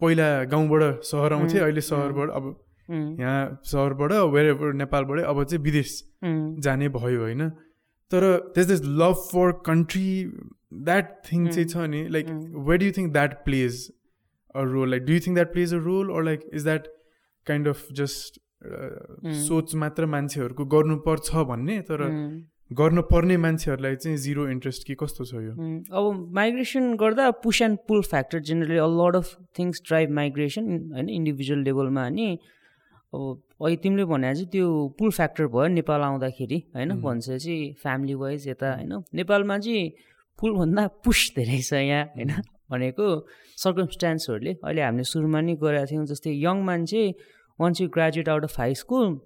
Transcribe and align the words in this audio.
पहिला 0.00 0.26
गाउँबाट 0.52 0.82
सहर 1.04 1.32
आउँथे 1.32 1.58
अहिले 1.58 1.80
सहरबाट। 1.80 2.28
अब 2.30 2.44
यहाँ 3.20 3.60
सहरबाट 3.64 4.12
वेरेभर 4.34 4.72
नेपालबाटै 4.74 5.22
अब 5.22 5.42
चाहिँ 5.44 5.62
विदेश 5.64 5.90
जाने 6.64 6.88
भयो 6.88 7.20
होइन? 7.20 7.48
तर 8.10 8.22
त्यस 8.54 8.66
this 8.66 8.82
love 9.00 9.14
for 9.32 9.52
country 9.66 10.08
that 10.88 11.06
thing 11.24 11.48
चाहिँ 11.48 11.68
छ 11.68 11.88
नि 11.92 12.00
like 12.08 12.26
why 12.68 12.78
do 12.78 12.84
you 12.84 12.92
think 12.98 13.12
that 13.12 13.32
plays 13.44 13.88
a 14.54 14.62
role 14.72 14.90
like 14.90 15.04
do 15.04 15.12
you 15.12 15.20
think 15.26 15.34
that 15.36 15.52
plays 15.52 15.74
a 15.74 15.78
role 15.88 16.10
or 16.10 16.22
like 16.24 16.40
is 16.54 16.64
that 16.64 16.86
kind 17.46 17.68
of 17.68 17.86
just 17.92 18.40
सोच 19.42 19.74
मात्र 19.74 20.06
मान्छेहरूको 20.14 20.64
गर्नुपर्छ 20.76 21.44
भन्ने? 21.50 21.80
तर 21.82 22.06
गर्न 22.70 23.00
पर्ने 23.02 23.36
मान्छेहरूलाई 23.36 23.96
चाहिँ 23.96 24.16
जिरो 24.18 24.48
इन्ट्रेस्ट 24.48 24.86
कि 24.86 24.94
कस्तो 24.94 25.24
छ 25.24 25.34
यो? 25.36 25.52
अब 25.90 26.28
माइग्रेसन 26.34 26.94
गर्दा 26.96 27.30
push 27.40 27.62
and 27.62 27.78
pull 27.88 28.02
factor 28.04 28.38
generally 28.40 28.76
a 28.76 28.86
lot 28.92 29.16
of 29.16 29.36
things 29.58 29.82
drive 29.86 30.10
migration 30.12 30.66
होइन 30.92 31.08
इन्डिभिजुअल 31.10 31.62
लेभलमा 31.62 32.04
अनि 32.06 32.28
अब 33.12 33.22
अहिले 33.60 33.76
तिमीले 33.78 34.04
भने 34.04 34.34
चाहिँ 34.34 34.48
त्यो 34.48 34.66
पुल 34.98 35.10
फ्याक्टर 35.10 35.46
भयो 35.46 35.66
नेपाल 35.70 36.00
आउँदाखेरि 36.02 36.58
होइन 36.74 37.00
भन्छ 37.00 37.26
चाहिँ 37.28 37.72
फ्यामिली 37.82 38.14
वाइज 38.16 38.48
यता 38.48 38.74
होइन 38.74 38.92
नेपालमा 39.14 39.58
चाहिँ 39.58 39.90
पुलभन्दा 40.38 40.86
पुस 41.04 41.32
धेरै 41.36 41.60
छ 41.62 41.72
यहाँ 41.82 42.04
होइन 42.12 42.34
भनेको 42.70 43.06
सर्कमस्टान्सहरूले 43.58 44.52
अहिले 44.54 44.82
हामीले 44.82 45.04
सुरुमा 45.04 45.40
नि 45.40 45.54
गरेका 45.56 45.84
थियौँ 45.86 46.04
जस्तै 46.06 46.36
यङ 46.36 46.62
मान्छे 46.64 47.02
once 47.58 47.80
you 47.80 47.88
graduate 47.88 48.28
out 48.28 48.44
of 48.44 48.58
high 48.58 48.74
school 48.74 49.18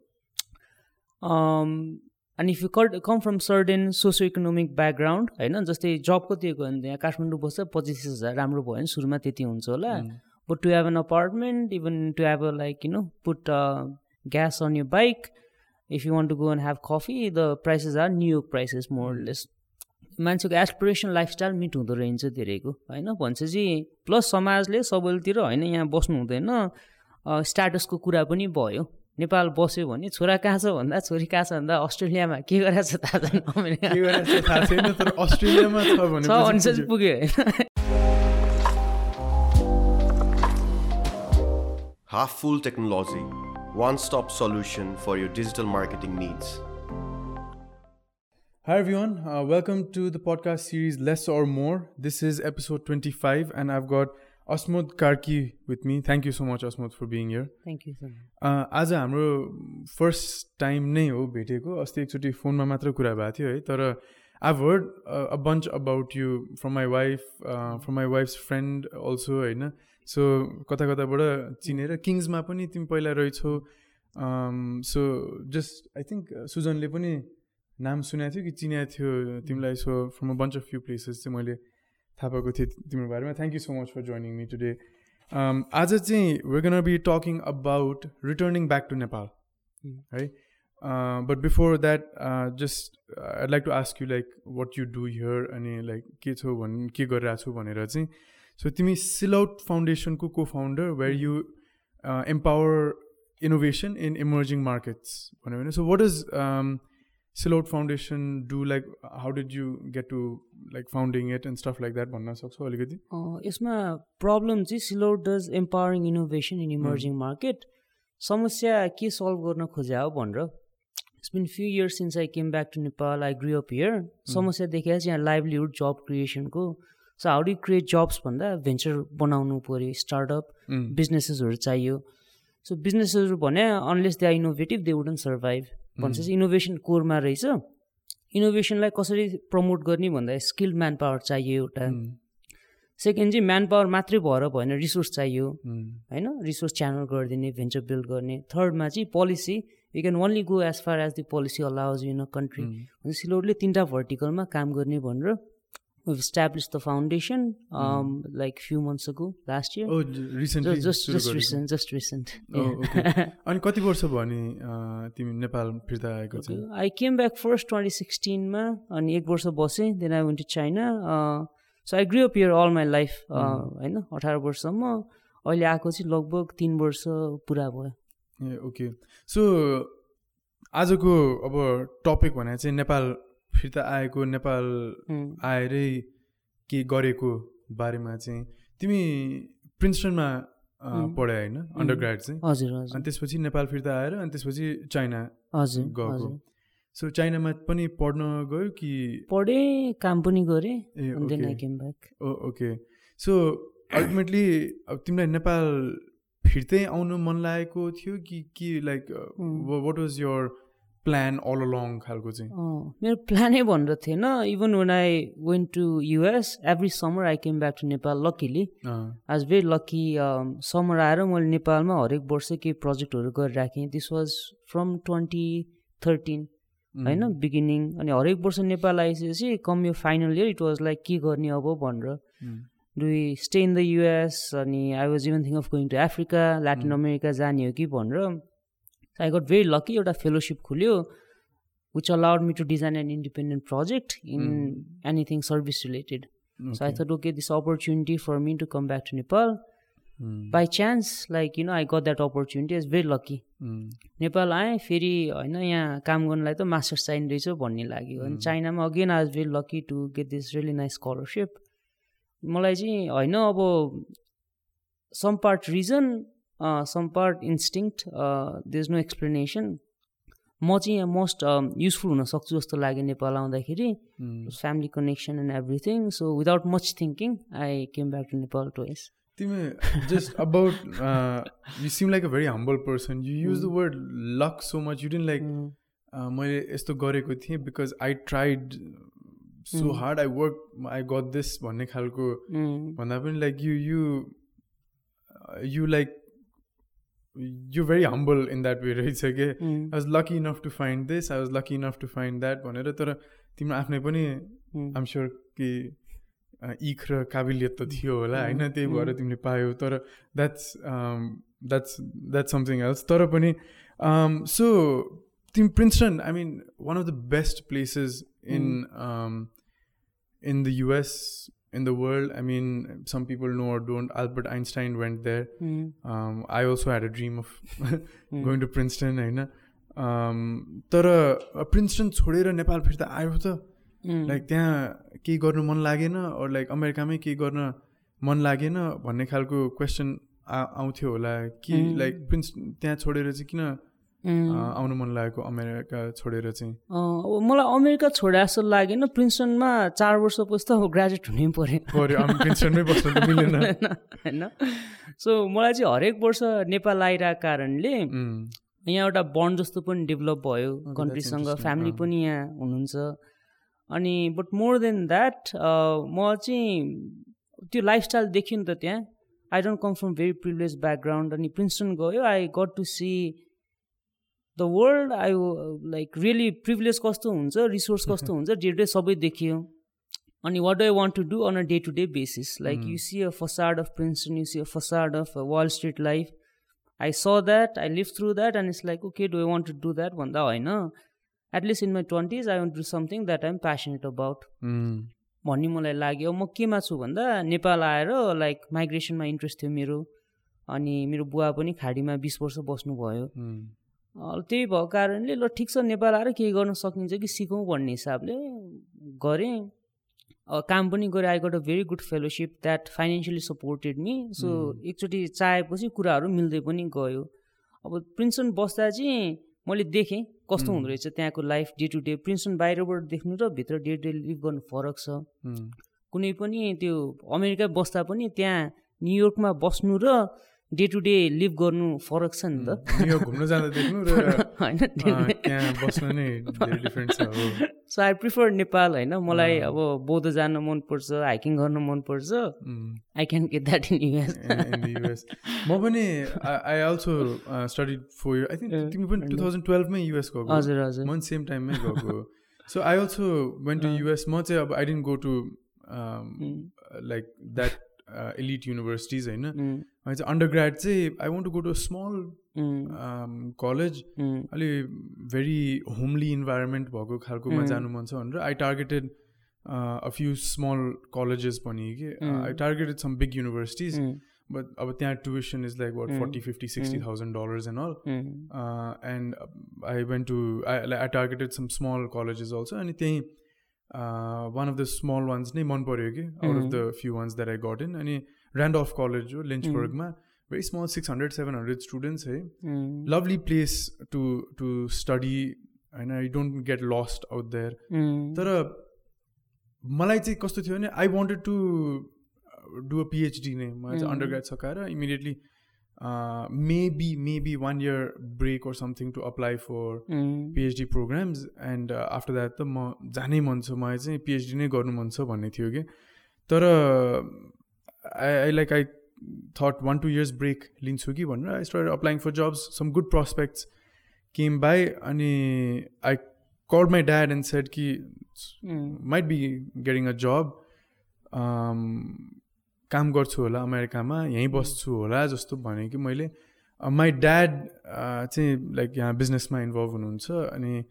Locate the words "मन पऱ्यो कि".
485.65-486.27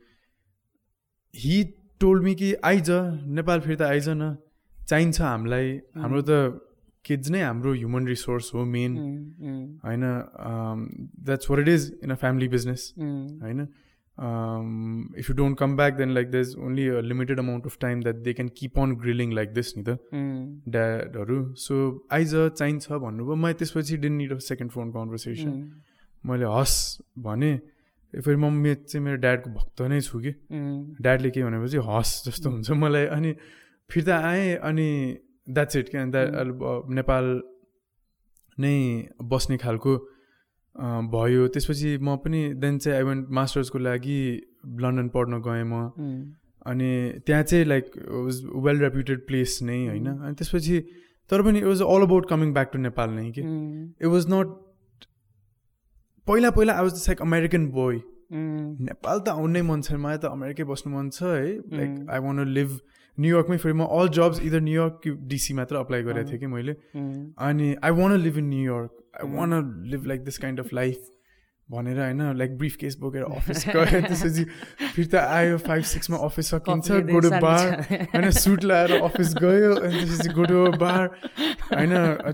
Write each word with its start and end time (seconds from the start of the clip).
he 1.34 1.64
told 2.02 2.24
me 2.24 2.34
कि 2.36 2.54
आइज 2.66 2.90
नेपाल 3.40 3.60
फिर्ता 3.62 3.88
आइज 3.88 4.10
न 4.10 4.36
चाहिन्छ 4.90 5.22
हामीलाई। 5.22 5.68
हाम्रो 5.96 6.22
त 6.30 6.32
किड्स 7.06 7.30
नै 7.32 7.42
हाम्रो 7.42 7.74
ह्युमन 7.74 8.08
रिसोर्स 8.08 8.54
हो 8.54 8.64
मेन 8.66 8.98
होइन 9.86 10.04
that's 11.26 11.50
what 11.52 11.60
it 11.60 11.68
is 11.68 11.84
in 12.04 12.12
a 12.12 12.16
family 12.24 12.48
business 12.48 12.94
होइन? 13.00 13.68
If 14.22 15.30
you 15.30 15.36
don't 15.36 15.58
come 15.58 15.76
back 15.78 15.94
then 15.94 16.10
like 16.14 16.30
there 16.32 16.40
is 16.40 16.56
only 16.60 16.88
a 16.88 17.00
limited 17.02 17.40
amount 17.40 17.66
of 17.66 17.78
time 17.82 18.02
that 18.04 18.16
they 18.24 18.34
can 18.34 18.50
keep 18.58 18.80
on 18.80 18.96
grilling 18.96 19.34
like 19.34 19.54
this 19.54 19.74
नि 19.78 19.84
त 19.84 19.98
ड्याडहरू 20.70 21.38
so 21.58 21.78
आइज 22.12 22.36
चाहिन्छ 22.58 22.92
भन्नुभयो 23.06 23.36
मैले 23.36 23.54
त्यसपछि 23.54 23.98
didn't 23.98 24.14
need 24.14 24.34
a 24.34 24.38
second 24.48 24.72
phone 24.72 24.92
conversation 24.92 25.56
मैले 26.24 26.46
हस् 26.50 26.78
भने 27.20 27.52
फेरि 28.14 28.36
मम्मी 28.36 28.76
चाहिँ 28.76 29.04
मेरो 29.06 29.18
ड्याडको 29.18 29.50
भक्त 29.50 29.82
नै 29.90 30.00
छु 30.02 30.20
कि 30.20 30.36
ड्याडले 31.02 31.30
के 31.30 31.44
भनेपछि 31.44 31.84
हस् 31.90 32.14
जस्तो 32.26 32.50
हुन्छ 32.50 32.72
मलाई 32.78 33.06
अनि 33.18 33.36
फिर्ता 33.90 34.18
आएँ 34.28 34.56
अनि 34.64 34.88
द्याट्स 35.50 35.76
इट 35.76 35.90
क्या 35.90 36.06
द्याट 36.06 36.90
नेपाल 37.00 37.30
नै 38.58 38.76
बस्ने 39.26 39.58
खालको 39.58 39.96
भयो। 40.76 41.48
त्यसपछि 41.48 41.98
म 41.98 42.16
पनि 42.24 42.42
देन 42.56 42.78
चाहिँ 42.78 42.98
आई 42.98 43.04
वेन्ट 43.04 43.30
मास्टर्सको 43.30 43.80
लागि 43.80 44.22
लन्डन 44.82 45.08
पढ्न 45.10 45.42
गएँ 45.48 45.64
म। 45.64 45.74
अनि 46.66 46.90
त्यहाँ 47.26 47.44
चाहिँ 47.44 47.66
like 47.66 47.86
was 48.10 48.44
well 48.66 48.80
reputed 48.80 49.26
place 49.28 49.60
नै 49.64 49.80
होइन। 49.88 50.08
अनि 50.08 50.34
त्यसपछि 50.36 50.80
तर 51.30 51.42
पनि 51.42 51.60
it 51.60 51.66
was 51.66 51.82
all 51.82 52.02
about 52.02 52.30
coming 52.30 52.54
back 52.54 52.70
to 52.74 52.80
Nepal 52.80 53.10
नै 53.10 53.32
कि? 53.32 53.42
इट 54.02 54.08
वाज 54.08 54.26
नट 54.32 54.48
पहिला 56.28 56.50
पहिला 56.52 56.74
I 56.74 56.82
was 56.84 56.94
just 56.94 57.10
like 57.10 57.22
American 57.22 57.68
boy 57.72 58.00
Nepal 58.32 59.20
त 59.20 59.30
आउनै 59.30 59.62
मन 59.62 59.82
छैन 59.82 60.00
मलाई 60.00 60.18
त 60.18 60.26
अमेरिकै 60.32 60.64
बस्नु 60.64 60.94
मन 60.94 61.10
छ 61.10 61.24
है। 61.24 61.48
लाइक. 61.78 61.92
आई 62.10 62.20
वान 62.20 62.46
लिभ 62.48 62.80
न्युयोर्कमै 63.18 63.58
फेरि 63.58 63.74
म 63.74 63.86
all 63.92 64.08
jobs 64.16 64.42
either 64.42 64.62
New York 64.62 65.00
कि 65.04 65.12
डिसी 65.28 65.54
मात्र 65.54 65.76
अप्लाई 65.76 66.04
गरेको 66.04 66.30
थिएँ 66.30 66.40
कि 66.40 66.48
मैले। 66.48 66.74
अनि 67.48 67.76
I 67.84 67.92
want 67.92 68.16
live 68.18 68.38
in 68.38 68.48
New York 68.50 69.01
I 69.14 69.32
want 69.32 69.54
live 69.92 70.06
like 70.08 70.24
this 70.26 70.38
kind 70.38 70.60
of 70.60 70.74
life 70.74 71.08
भनेर 71.70 72.00
होइन 72.00 72.22
लाइक 72.38 72.58
ब्रिफ 72.58 72.76
केस 72.76 72.96
बोकेर 73.00 73.24
अफिस 73.26 73.68
गयो 73.76 74.00
त्यसपछि 74.02 74.44
फिर्ता 74.96 75.20
आयो 75.36 75.58
फाइभ 75.60 75.84
सिक्समा 75.92 76.18
अफिस 76.26 76.50
सकिन्छ 76.50 76.88
कफीले 76.88 77.14
गोडो 77.14 77.30
सानो 77.30 77.42
बार 77.42 77.82
छ। 77.84 78.00
होइन 78.16 78.30
सुट 78.40 78.64
लगाएर 78.64 79.02
अफिस 79.02 79.34
गयो 79.38 79.74
अनि 79.76 80.00
त्यसपछि 80.00 80.34
गोडो 80.34 80.66
बार 80.78 81.06
होइन 81.70 81.94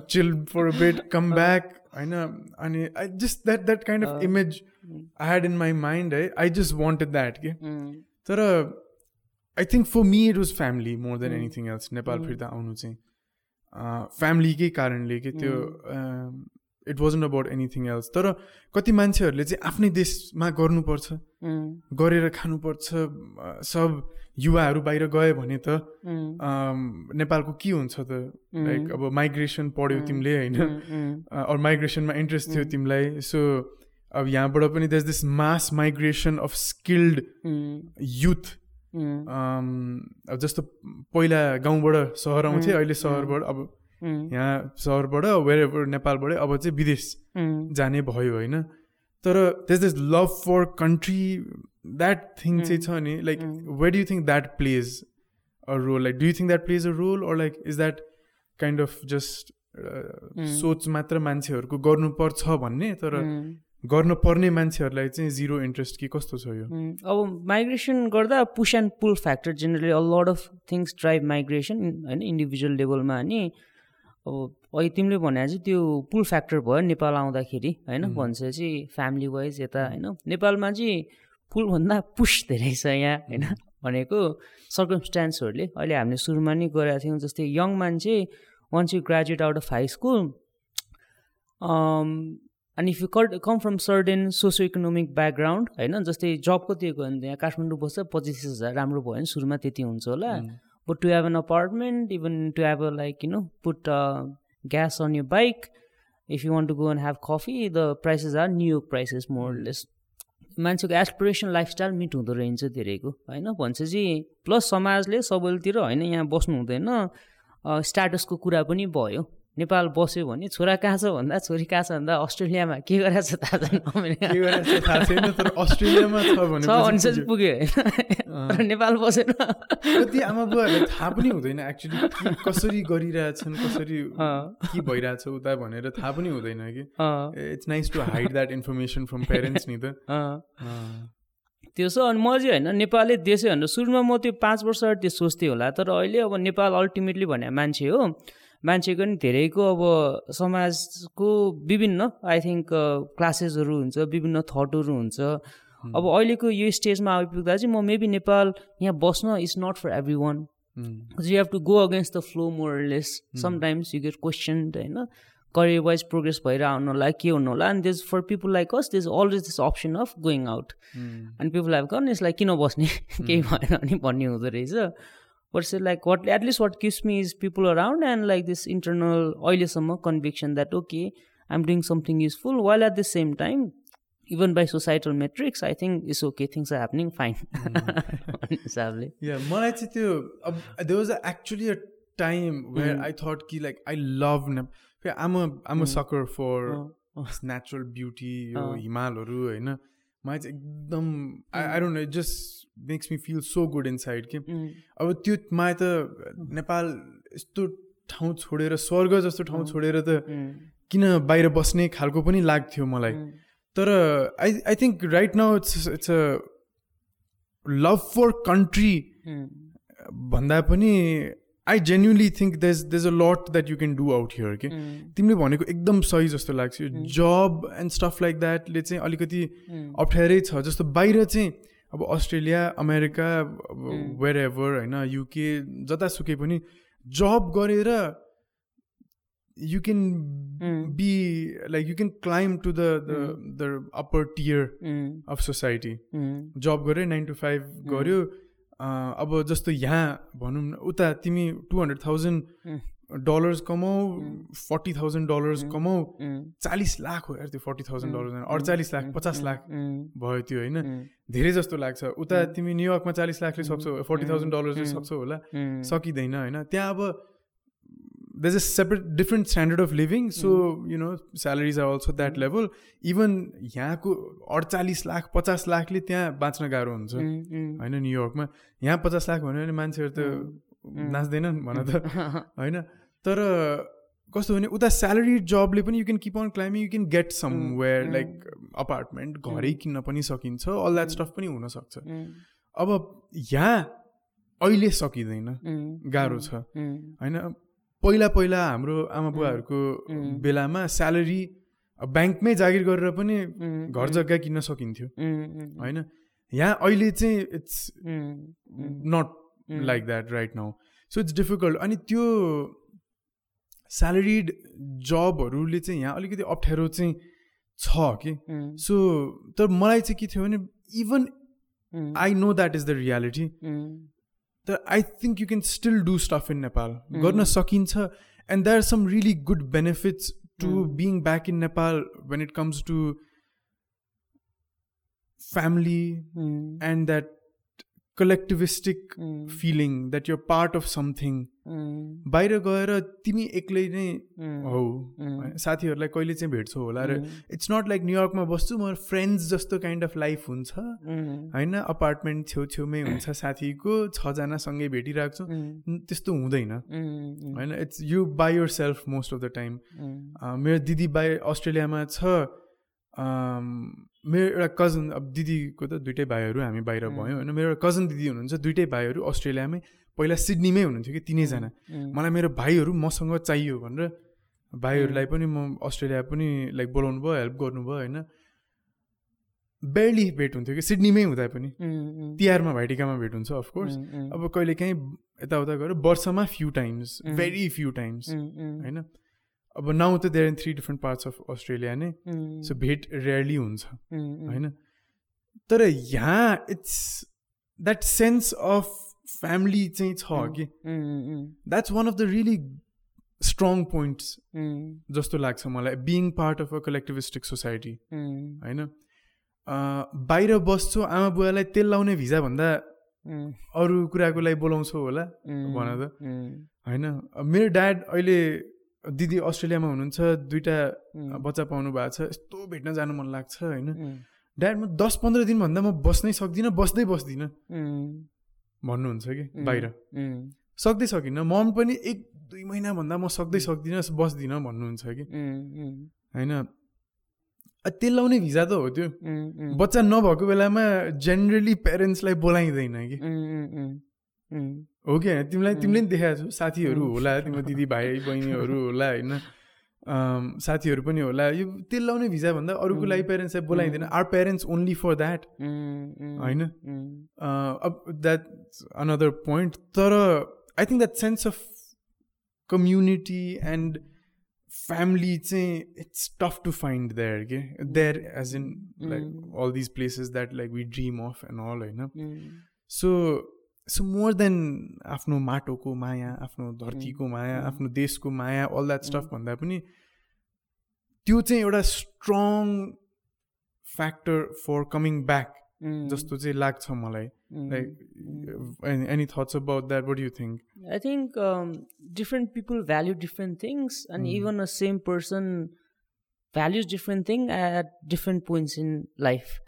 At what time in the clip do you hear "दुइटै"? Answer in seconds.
366.05-366.25, 368.65-368.85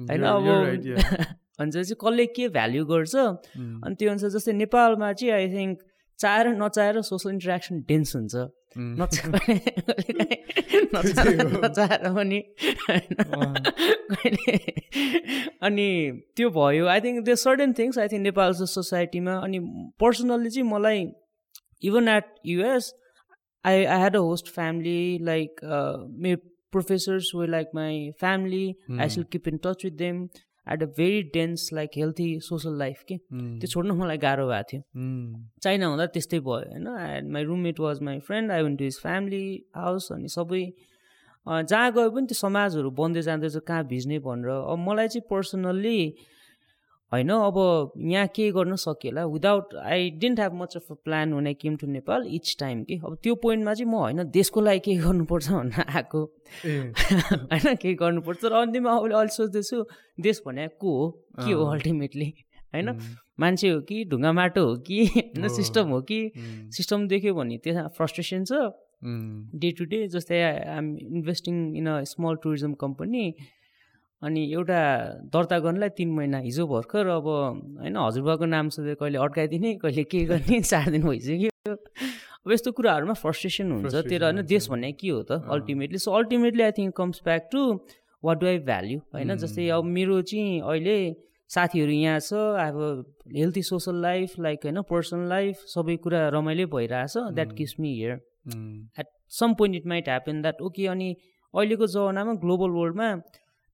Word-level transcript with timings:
होइन 0.00 0.22
अब 0.24 1.45
अनि 1.58 1.70
चाहिँ 1.72 1.96
कसले 2.04 2.26
के 2.36 2.48
भ्याल्यु 2.56 2.84
गर्छ? 2.86 3.14
अनि 3.84 3.94
त्यो 3.98 4.10
अनुसार 4.10 4.30
जस्तै 4.36 4.52
नेपालमा 4.52 5.12
चाहिँ 5.12 5.32
आई 5.34 5.48
थिङ्क 5.54 5.78
चाहेर 6.18 6.46
नचाहेर 6.62 7.00
सोसल 7.02 7.30
इन्टरेक्सन 7.30 7.80
डेन्स 7.88 8.16
हुन्छ. 8.16 8.34
नचाहेर 11.64 12.08
पनि 12.16 12.40
अनि 15.68 15.88
त्यो 16.36 16.50
भयो। 16.50 16.86
आई 16.86 17.00
थिङ्क 17.00 17.24
त्यो 17.24 17.36
certain 17.44 17.72
things 17.78 17.98
I 17.98 18.08
think 18.08 18.22
Nepal 18.22 18.52
सोसाइटीमा 18.64 19.34
अनि 19.46 19.58
पर्सनल्ली 20.00 20.50
चाहिँ 20.50 20.68
मलाई 20.70 21.06
even 21.84 22.08
at 22.08 22.24
US 22.46 22.92
I 23.64 23.84
I 23.84 23.98
had 23.98 24.16
a 24.16 24.20
host 24.28 24.48
family 24.54 25.18
like 25.22 25.60
मेरो 26.24 26.38
professors 26.72 27.30
way 27.34 27.46
like 27.46 27.68
my 27.74 28.10
family 28.20 28.66
I 29.00 29.08
should 29.08 29.24
keep 29.32 29.48
in 29.48 29.56
touch 29.64 29.84
with 29.84 29.92
them 29.98 30.26
at 30.66 30.82
a 30.82 30.86
very 30.96 31.22
dense 31.34 31.68
like 31.72 31.90
healthy 31.96 32.28
social 32.42 32.78
life 32.78 33.02
के. 33.08 33.16
त्यो 33.16 33.66
छोड्नु 33.66 33.94
मलाई 33.94 34.18
गाह्रो 34.18 34.46
भएको 34.48 34.68
थियो। 34.72 34.80
Mm. 34.80 35.46
चाइना 35.62 35.86
हुँदा 35.86 36.06
त्यस्तै 36.14 36.40
भयो 36.40 36.70
होइन? 36.70 36.86
And 36.86 37.32
my 37.32 37.44
roommate 37.44 37.80
was 37.80 38.02
my 38.02 38.18
friend 38.26 38.52
I 38.52 38.62
went 38.62 38.78
to 38.78 38.84
his 38.84 38.98
family 39.02 39.46
house 39.76 40.12
अनि 40.12 40.28
सबै 40.28 40.64
जहाँ 41.46 41.92
गयो 41.92 42.10
पनि 42.10 42.26
त्यो 42.26 42.34
समाजहरू 42.34 42.90
बन्दै 42.98 43.22
जाँदैछ 43.22 43.56
कहाँ 43.66 43.84
भिज्ने 43.86 44.18
भनेर। 44.18 44.50
अब 44.50 44.78
मलाई 44.88 45.08
चाहिँ 45.08 45.26
पर्सनल्ली 45.30 45.98
होइन 47.12 47.30
अब 47.30 47.56
यहाँ 48.10 48.26
के 48.36 48.50
गर्न 48.52 48.76
सकिएला। 48.76 49.24
Without 49.26 49.74
I 49.74 50.10
didn't 50.20 50.38
have 50.40 50.54
much 50.62 50.76
of 50.76 50.90
a 50.90 50.94
plan 51.04 51.32
one 51.32 51.46
I 51.46 51.54
came 51.54 51.76
to 51.76 51.86
Nepal 51.86 52.26
each 52.34 52.56
time 52.60 52.82
कि 52.84 52.96
अब 53.04 53.16
त्यो 53.22 53.34
पोइन्टमा 53.42 53.74
चाहिँ 53.74 53.90
म 53.92 53.96
होइन 53.96 54.22
देशको 54.30 54.60
लागि 54.60 54.78
के 54.78 54.94
गर्नुपर्छ 54.96 55.50
भनेर 55.50 55.84
आएको। 55.96 56.24
होइन 56.64 57.74
केही 57.74 57.94
गर्नुपर्छ। 57.94 58.44
र 58.44 58.52
अन्तिममा 58.52 58.96
अहिले 58.96 59.14
अहिले 59.14 59.34
सोच्दैछु 59.36 59.84
देश 60.20 60.42
भने 60.46 60.66
को 60.80 60.96
हो? 60.98 61.10
के 61.44 61.52
हो 61.52 61.64
अल्टिमेटली 61.64 62.32
होइन 62.74 62.98
मान्छे 63.40 63.68
हो 63.68 63.80
कि 63.80 64.04
ढुङ्गा 64.04 64.32
माटो 64.32 64.66
हो 64.66 64.74
कि? 64.86 65.04
होइन 65.06 65.48
सिस्टम 65.48 65.88
हो 65.88 66.00
कि. 66.00 66.20
सिस्टम 66.76 67.06
देख्यो 67.08 67.34
भने 67.34 67.58
त्यसमा 67.58 67.86
फ्रस्ट्रेसन 67.96 68.44
छ. 68.44 68.52
डे 69.54 69.70
टु 69.78 69.84
डे 69.84 70.06
जस्तै 70.08 70.40
I'm 70.42 70.96
investing 70.98 71.56
in 71.76 71.86
a 71.86 72.02
small 72.02 72.36
tourism 72.42 72.72
company 72.74 73.24
अनि 74.22 74.42
एउटा 74.52 74.80
दर्ता 75.32 75.58
गर्नलाई 75.58 75.88
तिन 75.96 76.10
महिना 76.12 76.38
हिजो 76.40 76.66
भर्खर 76.66 77.06
अब 77.14 77.26
होइन 77.80 77.96
हजुरबाको 77.96 78.44
नाम 78.46 78.68
सोधेर 78.76 78.94
कहिले 79.00 79.18
अड्काइदिने 79.18 79.74
कहिले 79.82 80.04
के 80.04 80.24
गर्ने 80.24 80.60
चार 80.70 80.90
दिन 80.90 81.02
भइसक्यो। 81.02 81.74
अब 81.74 82.52
यस्तो 82.52 82.72
कुराहरूमा 82.72 83.14
फ्रस्ट्रेसन 83.22 83.72
हुन्छ 83.72 83.94
त्यो 84.08 84.18
होइन। 84.24 84.42
देश 84.46 84.68
भन्ने 84.70 84.92
के 84.92 85.08
हो 85.08 85.22
त 85.22 85.42
ultimately 85.52 85.98
so 85.98 86.12
ultimately 86.16 86.62
I 86.62 86.72
think 86.78 86.96
comes 86.96 87.20
back 87.24 87.48
to 87.52 87.62
what 88.22 88.38
do 88.40 88.46
I 88.46 88.58
value 88.64 88.98
होइन 89.14 89.36
जस्तै 89.36 89.68
अब 89.76 89.84
मेरो 89.96 90.20
चाहिँ 90.32 90.60
अहिले 90.62 90.96
साथीहरू 91.50 91.92
यहाँ 91.92 92.20
छ 92.20 92.32
अब 92.64 92.76
हेल्थी 93.36 93.62
सोसल 93.62 94.02
लाइफ 94.02 94.38
लाइक 94.40 94.64
होइन 94.64 94.82
पर्सनल 94.90 95.28
लाइफ 95.28 95.64
सबै 95.74 95.96
कुरा 96.06 96.28
रमाइलो 96.34 96.66
भइरहेछ 96.74 97.16
that 97.36 97.52
keeps 97.58 97.74
me 97.80 97.92
here. 97.94 98.20
At 99.00 99.06
some 99.38 99.54
point 99.60 99.76
it 99.76 99.86
might 99.92 100.08
happen 100.08 100.42
that 100.42 100.62
okay 100.62 100.86
अनि 100.88 101.14
अहिलेको 101.54 101.86
जमानामा 101.92 102.32
ग्लोबल 102.42 102.70
वर्ल्डमा 102.78 103.10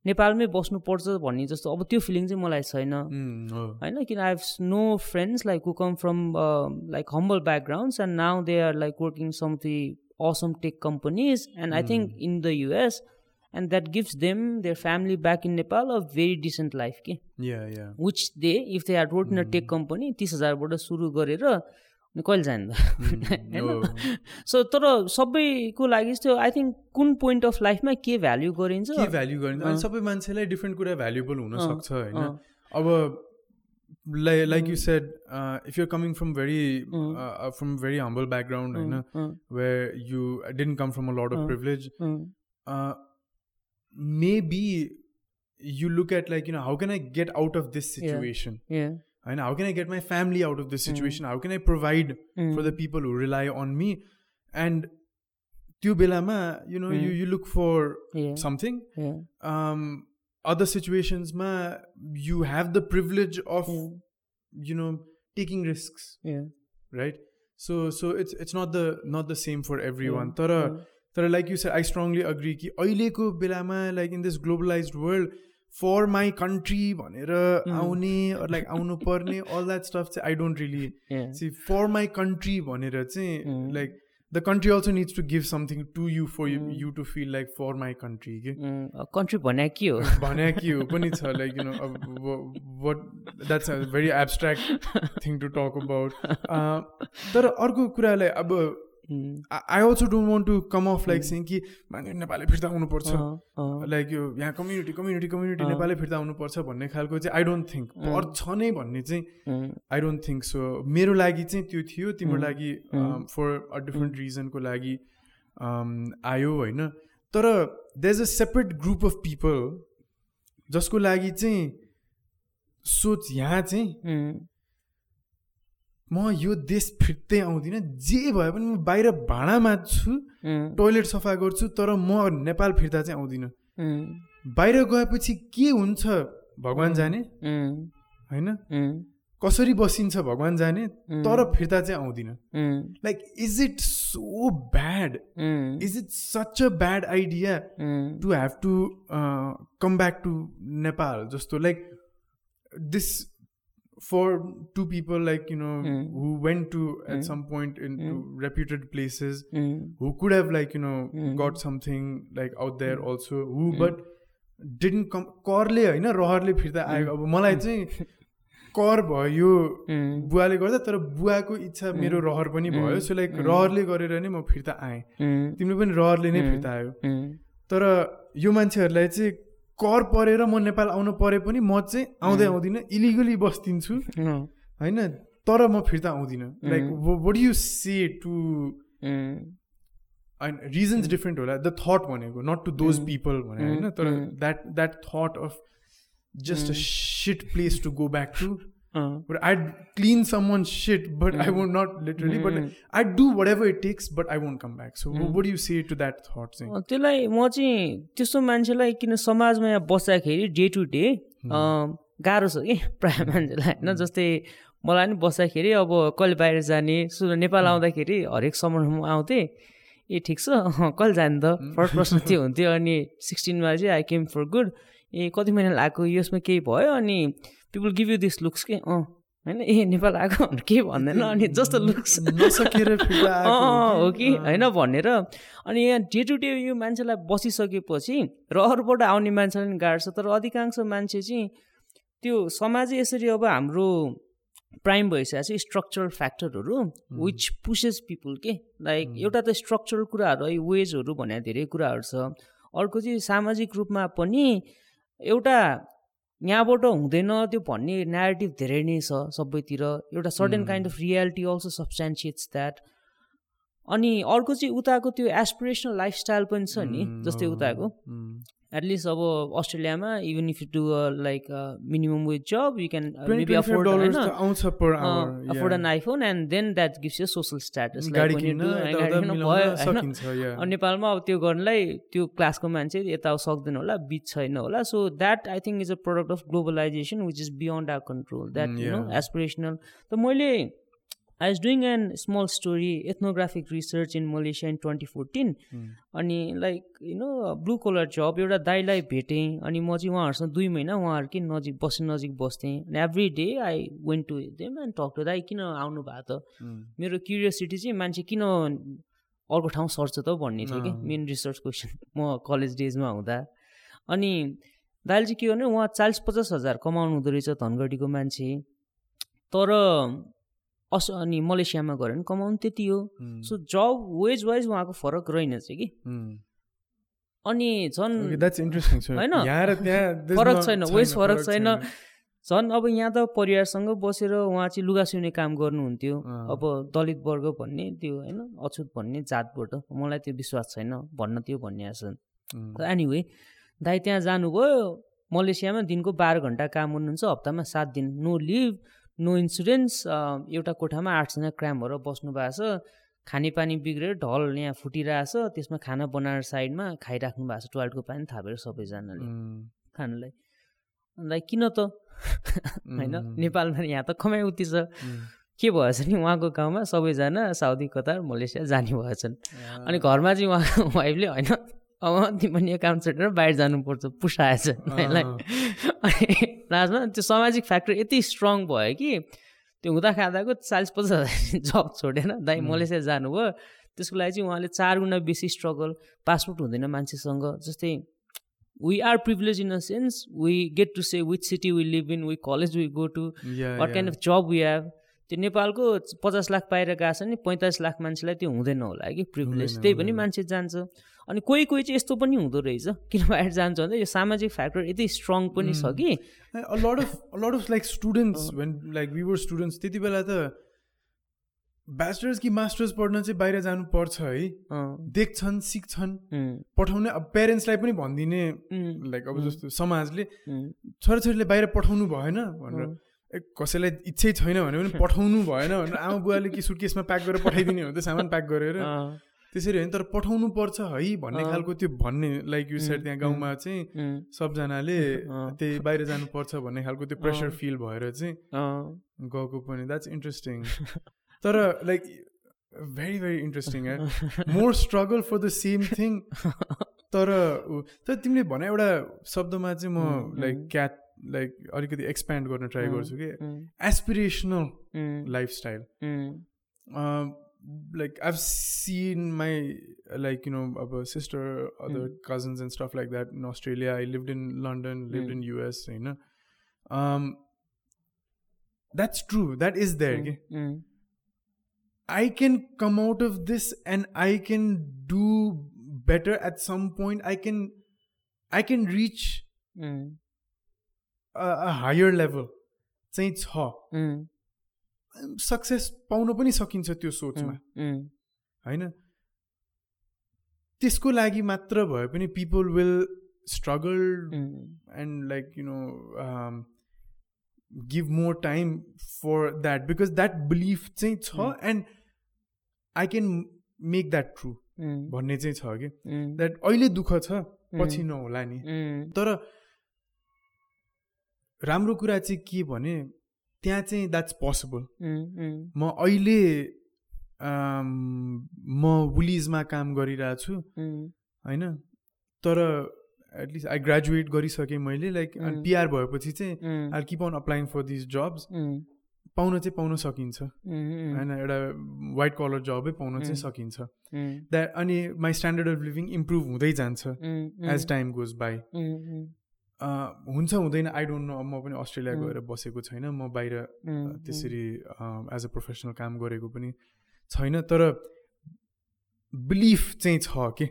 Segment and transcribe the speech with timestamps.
[0.05, 3.53] नेपालमै बस्नुपर्छ भन्ने जस्तो अब त्यो फिलिङ चाहिँ मलाई छैन Mm.
[3.53, 3.67] Oh.
[3.83, 6.21] होइन किन I have no friends like who come from
[6.97, 9.75] like humble backgrounds and now they are like working some the
[10.27, 12.99] awesome tech companies and i think in the us
[13.55, 17.17] and that gives them their family back in nepal a very decent life के
[18.07, 21.43] which they if they had worked in a tech company तिस हजारबाट सुरु गरेर
[22.17, 22.73] कहिले जानु
[23.63, 23.77] Oh.
[24.53, 24.85] So तर
[25.17, 28.91] सबैको लागि चाहिँ आई थिङ्क कुन पोइन्ट अफ लाइफमा के भ्याल्यु गरिन्छ?
[28.91, 32.17] के भ्याल्यु गर्ने अनि सबै मान्छेलाई डिफ्रेन्ट कुरा भ्यालुएबल हुन सक्छ होइन।
[32.73, 32.89] अब
[34.53, 35.05] like you said
[35.69, 36.61] if you're coming from very
[36.93, 39.39] from very humble background होइन?
[39.59, 40.25] Where you
[40.61, 42.93] didn't come from a lot of privilege अँ,
[44.21, 44.61] maybe
[45.63, 48.05] you look at like you know how can i get out of this Yeah.
[48.05, 48.55] situation?
[48.77, 48.93] yeah,
[49.27, 52.17] and how can i get my family out of this situation how can i provide
[52.37, 53.91] for the people who rely on me
[54.55, 54.91] and
[55.85, 56.39] त्यो बेलामा
[56.73, 59.17] you know you, you look for yeah, something yeah,
[59.53, 59.81] um
[60.45, 61.51] other situations ma
[62.29, 63.71] you have the privilege of
[64.69, 64.91] you know
[65.41, 66.45] taking risks yeah,
[67.01, 67.19] right
[67.67, 70.55] so so it's it's not the not the same for everyone तर
[71.17, 75.35] तर like you I strongly agree कि अहिलेको बेलामा like in this globalize world
[75.81, 77.31] for my country भनेर
[77.73, 80.93] आउने like आउनु पर्ने all that stuff चाहिँ I don't really.
[81.33, 83.99] See for my country भनेर चाहिँ like
[84.33, 87.75] the country also needs to give something to you for you to feel like for
[87.75, 88.55] my country के
[89.15, 89.99] country भने के हो?
[90.23, 92.55] भने के हो पनि छ लाइक यु नो अब
[92.85, 92.97] what
[93.49, 94.89] that's a very abstract
[95.27, 96.13] thing to talk about
[97.35, 98.49] तर अर्को कुरालाई अब
[99.11, 101.61] I also don't want to come off like सिङ कि
[101.93, 103.13] मान्छे नेपाली फिर्ता आउनुपर्छ
[103.89, 107.93] लाइक यो यहाँ कम्युनिटी कम्युनिटी कम्युनिटी नेपाली फिर्ता आउनुपर्छ भन्ने खालको चाहिँ आई डोन्ट थिङ्क
[107.99, 112.75] पर्छ नै भन्ने चाहिँ आई डोन्ट थिङ्क सो मेरो लागि चाहिँ त्यो थियो तिम्रो लागि
[113.31, 114.99] फर अ डिफ्रेन्ट रिजनको लागि
[115.57, 116.89] um, आयो होइन।
[117.35, 117.45] तर
[117.99, 119.59] there is a separate group of people
[120.71, 121.73] जसको लागि चाहिँ
[122.87, 123.87] सोच यहाँ चाहिँ
[126.13, 130.13] म यो देश फिर्तै आउँदिनँ। जे भए पनि म बाहिर भाँडा माझ्छु
[130.77, 133.51] टोइलेट सफा गर्छु तर म नेपाल फिर्ता चाहिँ आउँदिनँ।
[134.57, 136.07] बाहिर गएपछि के हुन्छ
[136.61, 137.19] भगवान् जाने?
[138.31, 138.49] होइन?
[139.43, 140.87] कसरी बसिन्छ भगवान् जाने?
[141.25, 142.37] तर फिर्ता चाहिँ आउँदिनँ।
[143.05, 145.19] Like is it so bad
[145.83, 147.59] is it such a bad idea
[148.23, 148.73] to have to
[149.83, 150.31] come back to
[150.85, 151.89] Nepal जस्तो like
[152.73, 153.09] this
[154.11, 154.23] for
[154.77, 155.99] two people like you know Mm.
[156.21, 157.27] who went to at Mm.
[157.27, 158.41] some point into Mm.
[158.45, 159.69] reputed places Mm.
[160.01, 161.37] who could have like you know Mm.
[161.43, 162.09] got something
[162.41, 163.05] like out there Mm.
[163.13, 163.79] also who Mm.
[163.85, 164.01] but
[164.83, 167.87] didn't come करले होइन रहरले फिर्ता आयो अब मलाई चाहिँ
[168.79, 169.53] कर भयो
[169.91, 170.11] Mm.
[170.35, 172.27] बुवाले गर्दा तर बुवाको इच्छा मेरो Mm.
[172.27, 172.83] रहर पनि Mm.
[172.85, 173.47] भयो सो लाइक Mm.
[173.49, 175.57] रहरले गरेर नै म फिर्ता आएँ Mm.
[175.59, 176.51] तिम्रो पनि रहरले नै Mm.
[176.51, 177.25] फिर्ता आयो Mm.
[177.71, 177.83] तर
[178.45, 179.33] यो मान्छेहरूलाई चाहिँ
[179.79, 182.47] कर परेर म नेपाल आउनु परे पनि म चाहिँ आउँदै.
[182.47, 183.95] आउँदिनँ इलिगली बस्दिन्छु.
[184.81, 184.99] होइन
[185.47, 186.85] तर म फिर्ता आउँदिनँ like.
[187.27, 188.31] What you say to
[189.03, 189.39] Mm.
[190.75, 192.99] Reasons different होला द थट भनेको नट टु दोज.
[193.07, 193.91] पिपल भने होइन.
[193.91, 194.05] तर.
[194.39, 195.59] That that thought of
[196.35, 196.75] just a.
[196.75, 198.49] Shit place to go back to
[198.95, 199.63] But I'd
[199.97, 202.39] clean someone's shit, but I would not literally.
[202.39, 202.59] But
[202.93, 204.97] I'd do whatever it takes, but I won't come back.
[204.97, 206.59] So what do you say to that thought?
[206.61, 211.05] अँ, त्यसलाई म चाहिँ त्यस्तो मान्छेलाई किन समाजमा यहाँ बस्दाखेरि डे टु डे
[212.29, 214.29] गाह्रो छ कि प्रायः मान्छेलाई। होइन जस्तै
[214.85, 219.45] मलाई नि बस्दाखेरि अब कहिले बाहिर जाने सु नेपाल आउँदाखेरि हरेक समरमा आउँथेँ।
[220.11, 220.49] ए ठिक छ
[221.01, 221.57] कहिले जाने त?
[221.77, 222.97] फर्स्ट प्रश्न त्यो हुन्थ्यो अनि
[223.29, 224.71] सिक्सटिनमा चाहिँ आई केम फर गुड
[225.15, 227.19] ए कति महिना लागेको यसमा केही भयो अनि
[227.75, 229.01] people give you this looks के अँ
[229.47, 234.29] होइन ए नेपाल आएको भनेर केही भन्दैन अनि जस्तो लुक्स अँ, हो कि?
[234.37, 238.19] होइन भनेर। अनि यहाँ डे टु डे यो मान्छेलाई बसिसकेपछि
[238.53, 241.49] र अरूबाट आउने मान्छेलाई पनि गाड्छ तर अधिकांश मान्छे चाहिँ
[242.23, 243.89] त्यो समाजै यसरी अब हाम्रो
[244.85, 246.77] प्राइम भइसकेको छ स्ट्रक्चरल फ्याक्टरहरू
[247.19, 248.53] विच पुसेस पिपुल के?
[248.83, 252.31] लाइक एउटा त स्ट्रक्चरल कुराहरू है वेजहरू भने धेरै कुराहरू छ।
[252.75, 254.47] अर्को चाहिँ सामाजिक रूपमा पनि
[255.21, 255.59] एउटा
[256.43, 259.83] यहाँबाट हुँदैन त्यो भन्ने नेगेटिभ धेरै नै छ सबैतिर।
[260.15, 262.81] एउटा certain kind of reality also substantiates that
[263.89, 267.87] अनि अर्को चाहिँ उताको त्यो एसपिरेसनल लाइफस्टाइल पनि छ नि जस्तै उताको।
[268.73, 269.19] एटलिस्ट अब
[269.59, 270.83] अस्ट्रेलियामा even if you do
[271.23, 271.45] like
[271.95, 273.89] minimum wage job you can maybe afford
[275.53, 278.09] afford an iPhone and then that gives you social status.
[280.57, 285.09] अनि नेपालमा अब त्यो गर्नलाई त्यो क्लासको मान्छे यता सक्दैन होला बिच छैन होला। So
[285.21, 288.89] that I think is a product of globalization which is beyond our control that you
[288.97, 290.53] know aspirational त मैले
[291.43, 295.55] I was doing an small story ethnographic research in Malaysia in twenty fourteen
[296.21, 300.69] अनि like you know blue collar job एउटा दाईलाई भेटेँ अनि म चाहिँ उहाँहरूसँग दुई
[300.69, 305.13] महिना उहाँहरूकै नजिक बस्ने नजिक बस्थेँ। अनि every day I went to them and talk
[305.17, 306.43] to दाई किन आउनु भएको त?
[307.01, 310.29] मेरो क्युरियोसिटी चाहिँ मान्छे किन अर्को ठाउँ सर्छ त?
[310.43, 313.39] भन्ने थियो कि मेन रिसर्च क्वेसन म कलेज डेजमा हुँदा।
[314.09, 314.33] अनि
[315.07, 318.49] दाइले चाहिँ के गर्ने उहाँ चालिस पचास हजार कमाउनु हुँदो रहेछ धनगढीको मान्छे।
[319.53, 319.69] तर
[320.93, 322.99] अस अनि मलेसियामा गऱ्यो भने कमाउनु त्यति हो।
[323.49, 325.87] सो जब वेज वाइज उहाँको फरक रहेनछ कि।
[327.45, 328.17] अनि झन्
[329.19, 329.33] होइन?
[330.39, 331.69] फरक छैन वेज फरक छैन।
[332.47, 336.19] झन् अब यहाँ त परिवारसँग बसेर उहाँ चाहिँ लुगा सिउने काम गर्नुहुन्थ्यो।
[336.51, 341.59] अब दलित वर्ग भन्ने त्यो होइन अछुत भन्ने जातबाट। मलाई त्यो विश्वास छैन भन्न त्यो
[341.59, 342.03] भन्ने आछ
[342.83, 343.25] एनिवे
[343.81, 348.75] दाइ त्यहाँ जानुभयो। मलेसियामा दिनको बाह्र घन्टा काम गर्नुहुन्छ हप्तामा सात दिन। No leave.
[349.25, 349.95] नो इन्सुरेन्स
[350.57, 352.81] एउटा कोठामा आठजना क्राम भएर बस्नु भएको छ।
[353.27, 358.57] खानेपानी बिग्रेर ढल यहाँ फुटिरहेछ त्यसमा खाना बनाएर साइडमा खाइराख्नु भएको छ। टोयलेटको पानी थापेर
[358.67, 359.27] सबैजनाले
[359.97, 360.31] खानलाई।
[361.19, 361.79] अन्त किन त?
[362.99, 364.91] होइन नेपालमा यहाँ त कमाइ उति छ।
[365.61, 366.83] के भएछ नि उहाँको गाउँमा?
[366.93, 369.35] सबैजना साउदी कतार मलेसिया जाने भएछन्।
[369.87, 371.51] अनि घरमा चाहिँ उहाँको वाइफले होइन।
[372.03, 378.67] अब तिमी एकाउन्ट छेडेर बाहिर जानुपर्छ पुसाएछ यसलाई अनि लास्टमा त्यो सामाजिक फ्याक्टर यति स्ट्रङ
[378.67, 379.11] भयो कि
[379.85, 383.51] त्यो हुँदा खाँदाको चालिस पचास हजार जब छोडेर दाइ मलेसिया जानुभयो।
[383.99, 385.95] त्यसको लागि चाहिँ उहाँले चार गुणा बेसी स्ट्रगल
[386.27, 387.93] पासपोर्ट हुँदैन मान्छेसँग। जस्तै
[388.83, 392.25] we are privilege in a sense we get to say which city we live in
[392.25, 393.27] we college we go to
[393.81, 394.91] what kind of job we have
[395.33, 395.85] त्यो नेपालको
[396.21, 399.95] पचास लाख बाहिर गएको छ नि पैँतालिस लाख मान्छेलाई त्यो हुँदैन होला कि प्रिभिलेज त्यही
[399.97, 400.75] पनि मान्छे जान्छ।
[401.25, 404.85] अनि कोही कोही चाहिँ यस्तो पनि हुँदो रहेछ किन बाहिर जान्छ भन्दा यो सामाजिक फ्याक्टर
[404.93, 406.11] यति स्ट्रङ पनि छ कि।
[406.85, 410.53] lot of like students when like we were students त्यति बेला त
[411.89, 414.49] ब्याचलर्स कि मास्टर्स पढ्न चाहिँ बाहिर जानु पर्छ है
[415.17, 416.13] देख्छन् सिक्छन्।
[416.77, 418.43] पठाउने अब पेरेन्ट्सलाई पनि भनिदिने
[419.11, 422.93] लाइक अब जस्तो समाजले छोराछोरीले बाहिर पठाउनु भएन भनेर।
[423.33, 427.83] कसैलाई इच्छै छैन भने पनि पठाउनु भएन भनेर आमा बुवाले कि सुटकेसमा प्याक गरेर पठाइदिने
[427.83, 428.77] हो त सामान प्याक गरेर।
[429.53, 433.55] त्यसरी होइन तर पठाउनु पर्छ है भन्ने खालको त्यो भन्ने लाइक यु सेट त्यहाँ गाउँमा
[433.55, 433.81] चाहिँ
[434.33, 435.01] सबजनाले।
[435.61, 438.35] त्यही बाहिर जानुपर्छ भन्ने खालको त्यो प्रेसर फिल भएर चाहिँ
[439.33, 440.57] गएको पनि। द्याट्स इन्ट्रेस्टिङ
[441.45, 442.03] तर like
[442.73, 443.83] very very interesting
[444.57, 446.21] more struggle for the same thing
[447.13, 447.29] तर
[448.07, 448.89] तर तिमीले भने एउटा
[449.29, 450.93] शब्दमा चाहिँ म लाइक क्याट
[451.25, 453.59] लाइक अलिकति एक्सप्यान्ड गर्न ट्राई गर्छु कि उम्,
[453.89, 454.63] एसपिरेसनल
[455.03, 457.33] उम्, लाइफस्टाइल उम्,
[457.95, 459.51] like I've seen my
[460.23, 461.43] like you know of a sister,
[461.89, 463.93] other cousins and stuff like that in Australia.
[463.93, 466.17] I lived in London, lived in US, you know.
[466.91, 467.29] Um,
[468.95, 469.55] that's true.
[469.57, 470.17] That is there.
[470.23, 470.35] okay?
[470.51, 470.83] उम्,
[472.09, 474.67] I can come out of this and I can
[475.07, 475.29] do
[476.11, 477.23] better at some point.
[477.25, 477.63] I can,
[478.51, 479.45] I can reach
[479.79, 480.03] उम्,
[481.83, 482.47] higher level.
[483.13, 483.71] चाहिँ छ।
[485.43, 487.53] Success पाउन पनि सकिन्छ त्यो सोचमा।
[488.65, 488.89] होइन?
[490.83, 492.95] त्यसको लागि मात्र भए पनि people will
[493.47, 494.01] struggle
[495.01, 495.79] and like you know
[497.71, 501.85] give more time for that because that belief चाहिँ छ and
[502.97, 503.27] I can
[503.81, 504.51] make that true.
[505.13, 505.89] भन्ने चाहिँ छ कि.
[506.37, 507.45] द्याट अहिले दुःख छ
[507.81, 508.59] पछि नहोला नि.
[509.17, 509.27] तर
[511.63, 512.95] राम्रो कुरा चाहिँ के भने
[513.65, 514.87] त्यहाँ चाहिँ द्याट्स पोसिबल.
[515.77, 516.41] म अहिले
[517.43, 521.11] म वुलिजमा काम गरिरहेको छु Mm.
[521.45, 521.63] होइन
[522.45, 522.59] तर
[523.35, 525.63] एटलिस्ट आई ग्रेजुएट गरिसकेँ मैले लाइक अनि.
[525.63, 526.55] पिआर भएपछि चाहिँ.
[526.95, 528.47] I keep on applying for this jobs.
[529.37, 530.43] पाउन चाहिँ पाउन सकिन्छ.
[530.43, 531.59] होइन एउटा
[532.17, 533.35] वाइट कलर जबै पाउन चाहिँ.
[533.43, 533.81] सकिन्छ.
[534.53, 537.07] द्याट अनि my standard of living improve हुँदै जान्छ.
[537.75, 538.57] As time goes by.
[539.83, 542.15] हुन्छ हुँदैन आई डोन्ट नो म पनि अस्ट्रेलिया.
[542.23, 543.55] गएर बसेको छैन म बाहिर.
[544.25, 544.65] त्यसरी
[545.35, 546.73] एज अ प्रोफेसनल काम गरेको पनि
[547.31, 547.81] छैन तर
[549.33, 550.67] बिलिफ चाहिँ छ कि.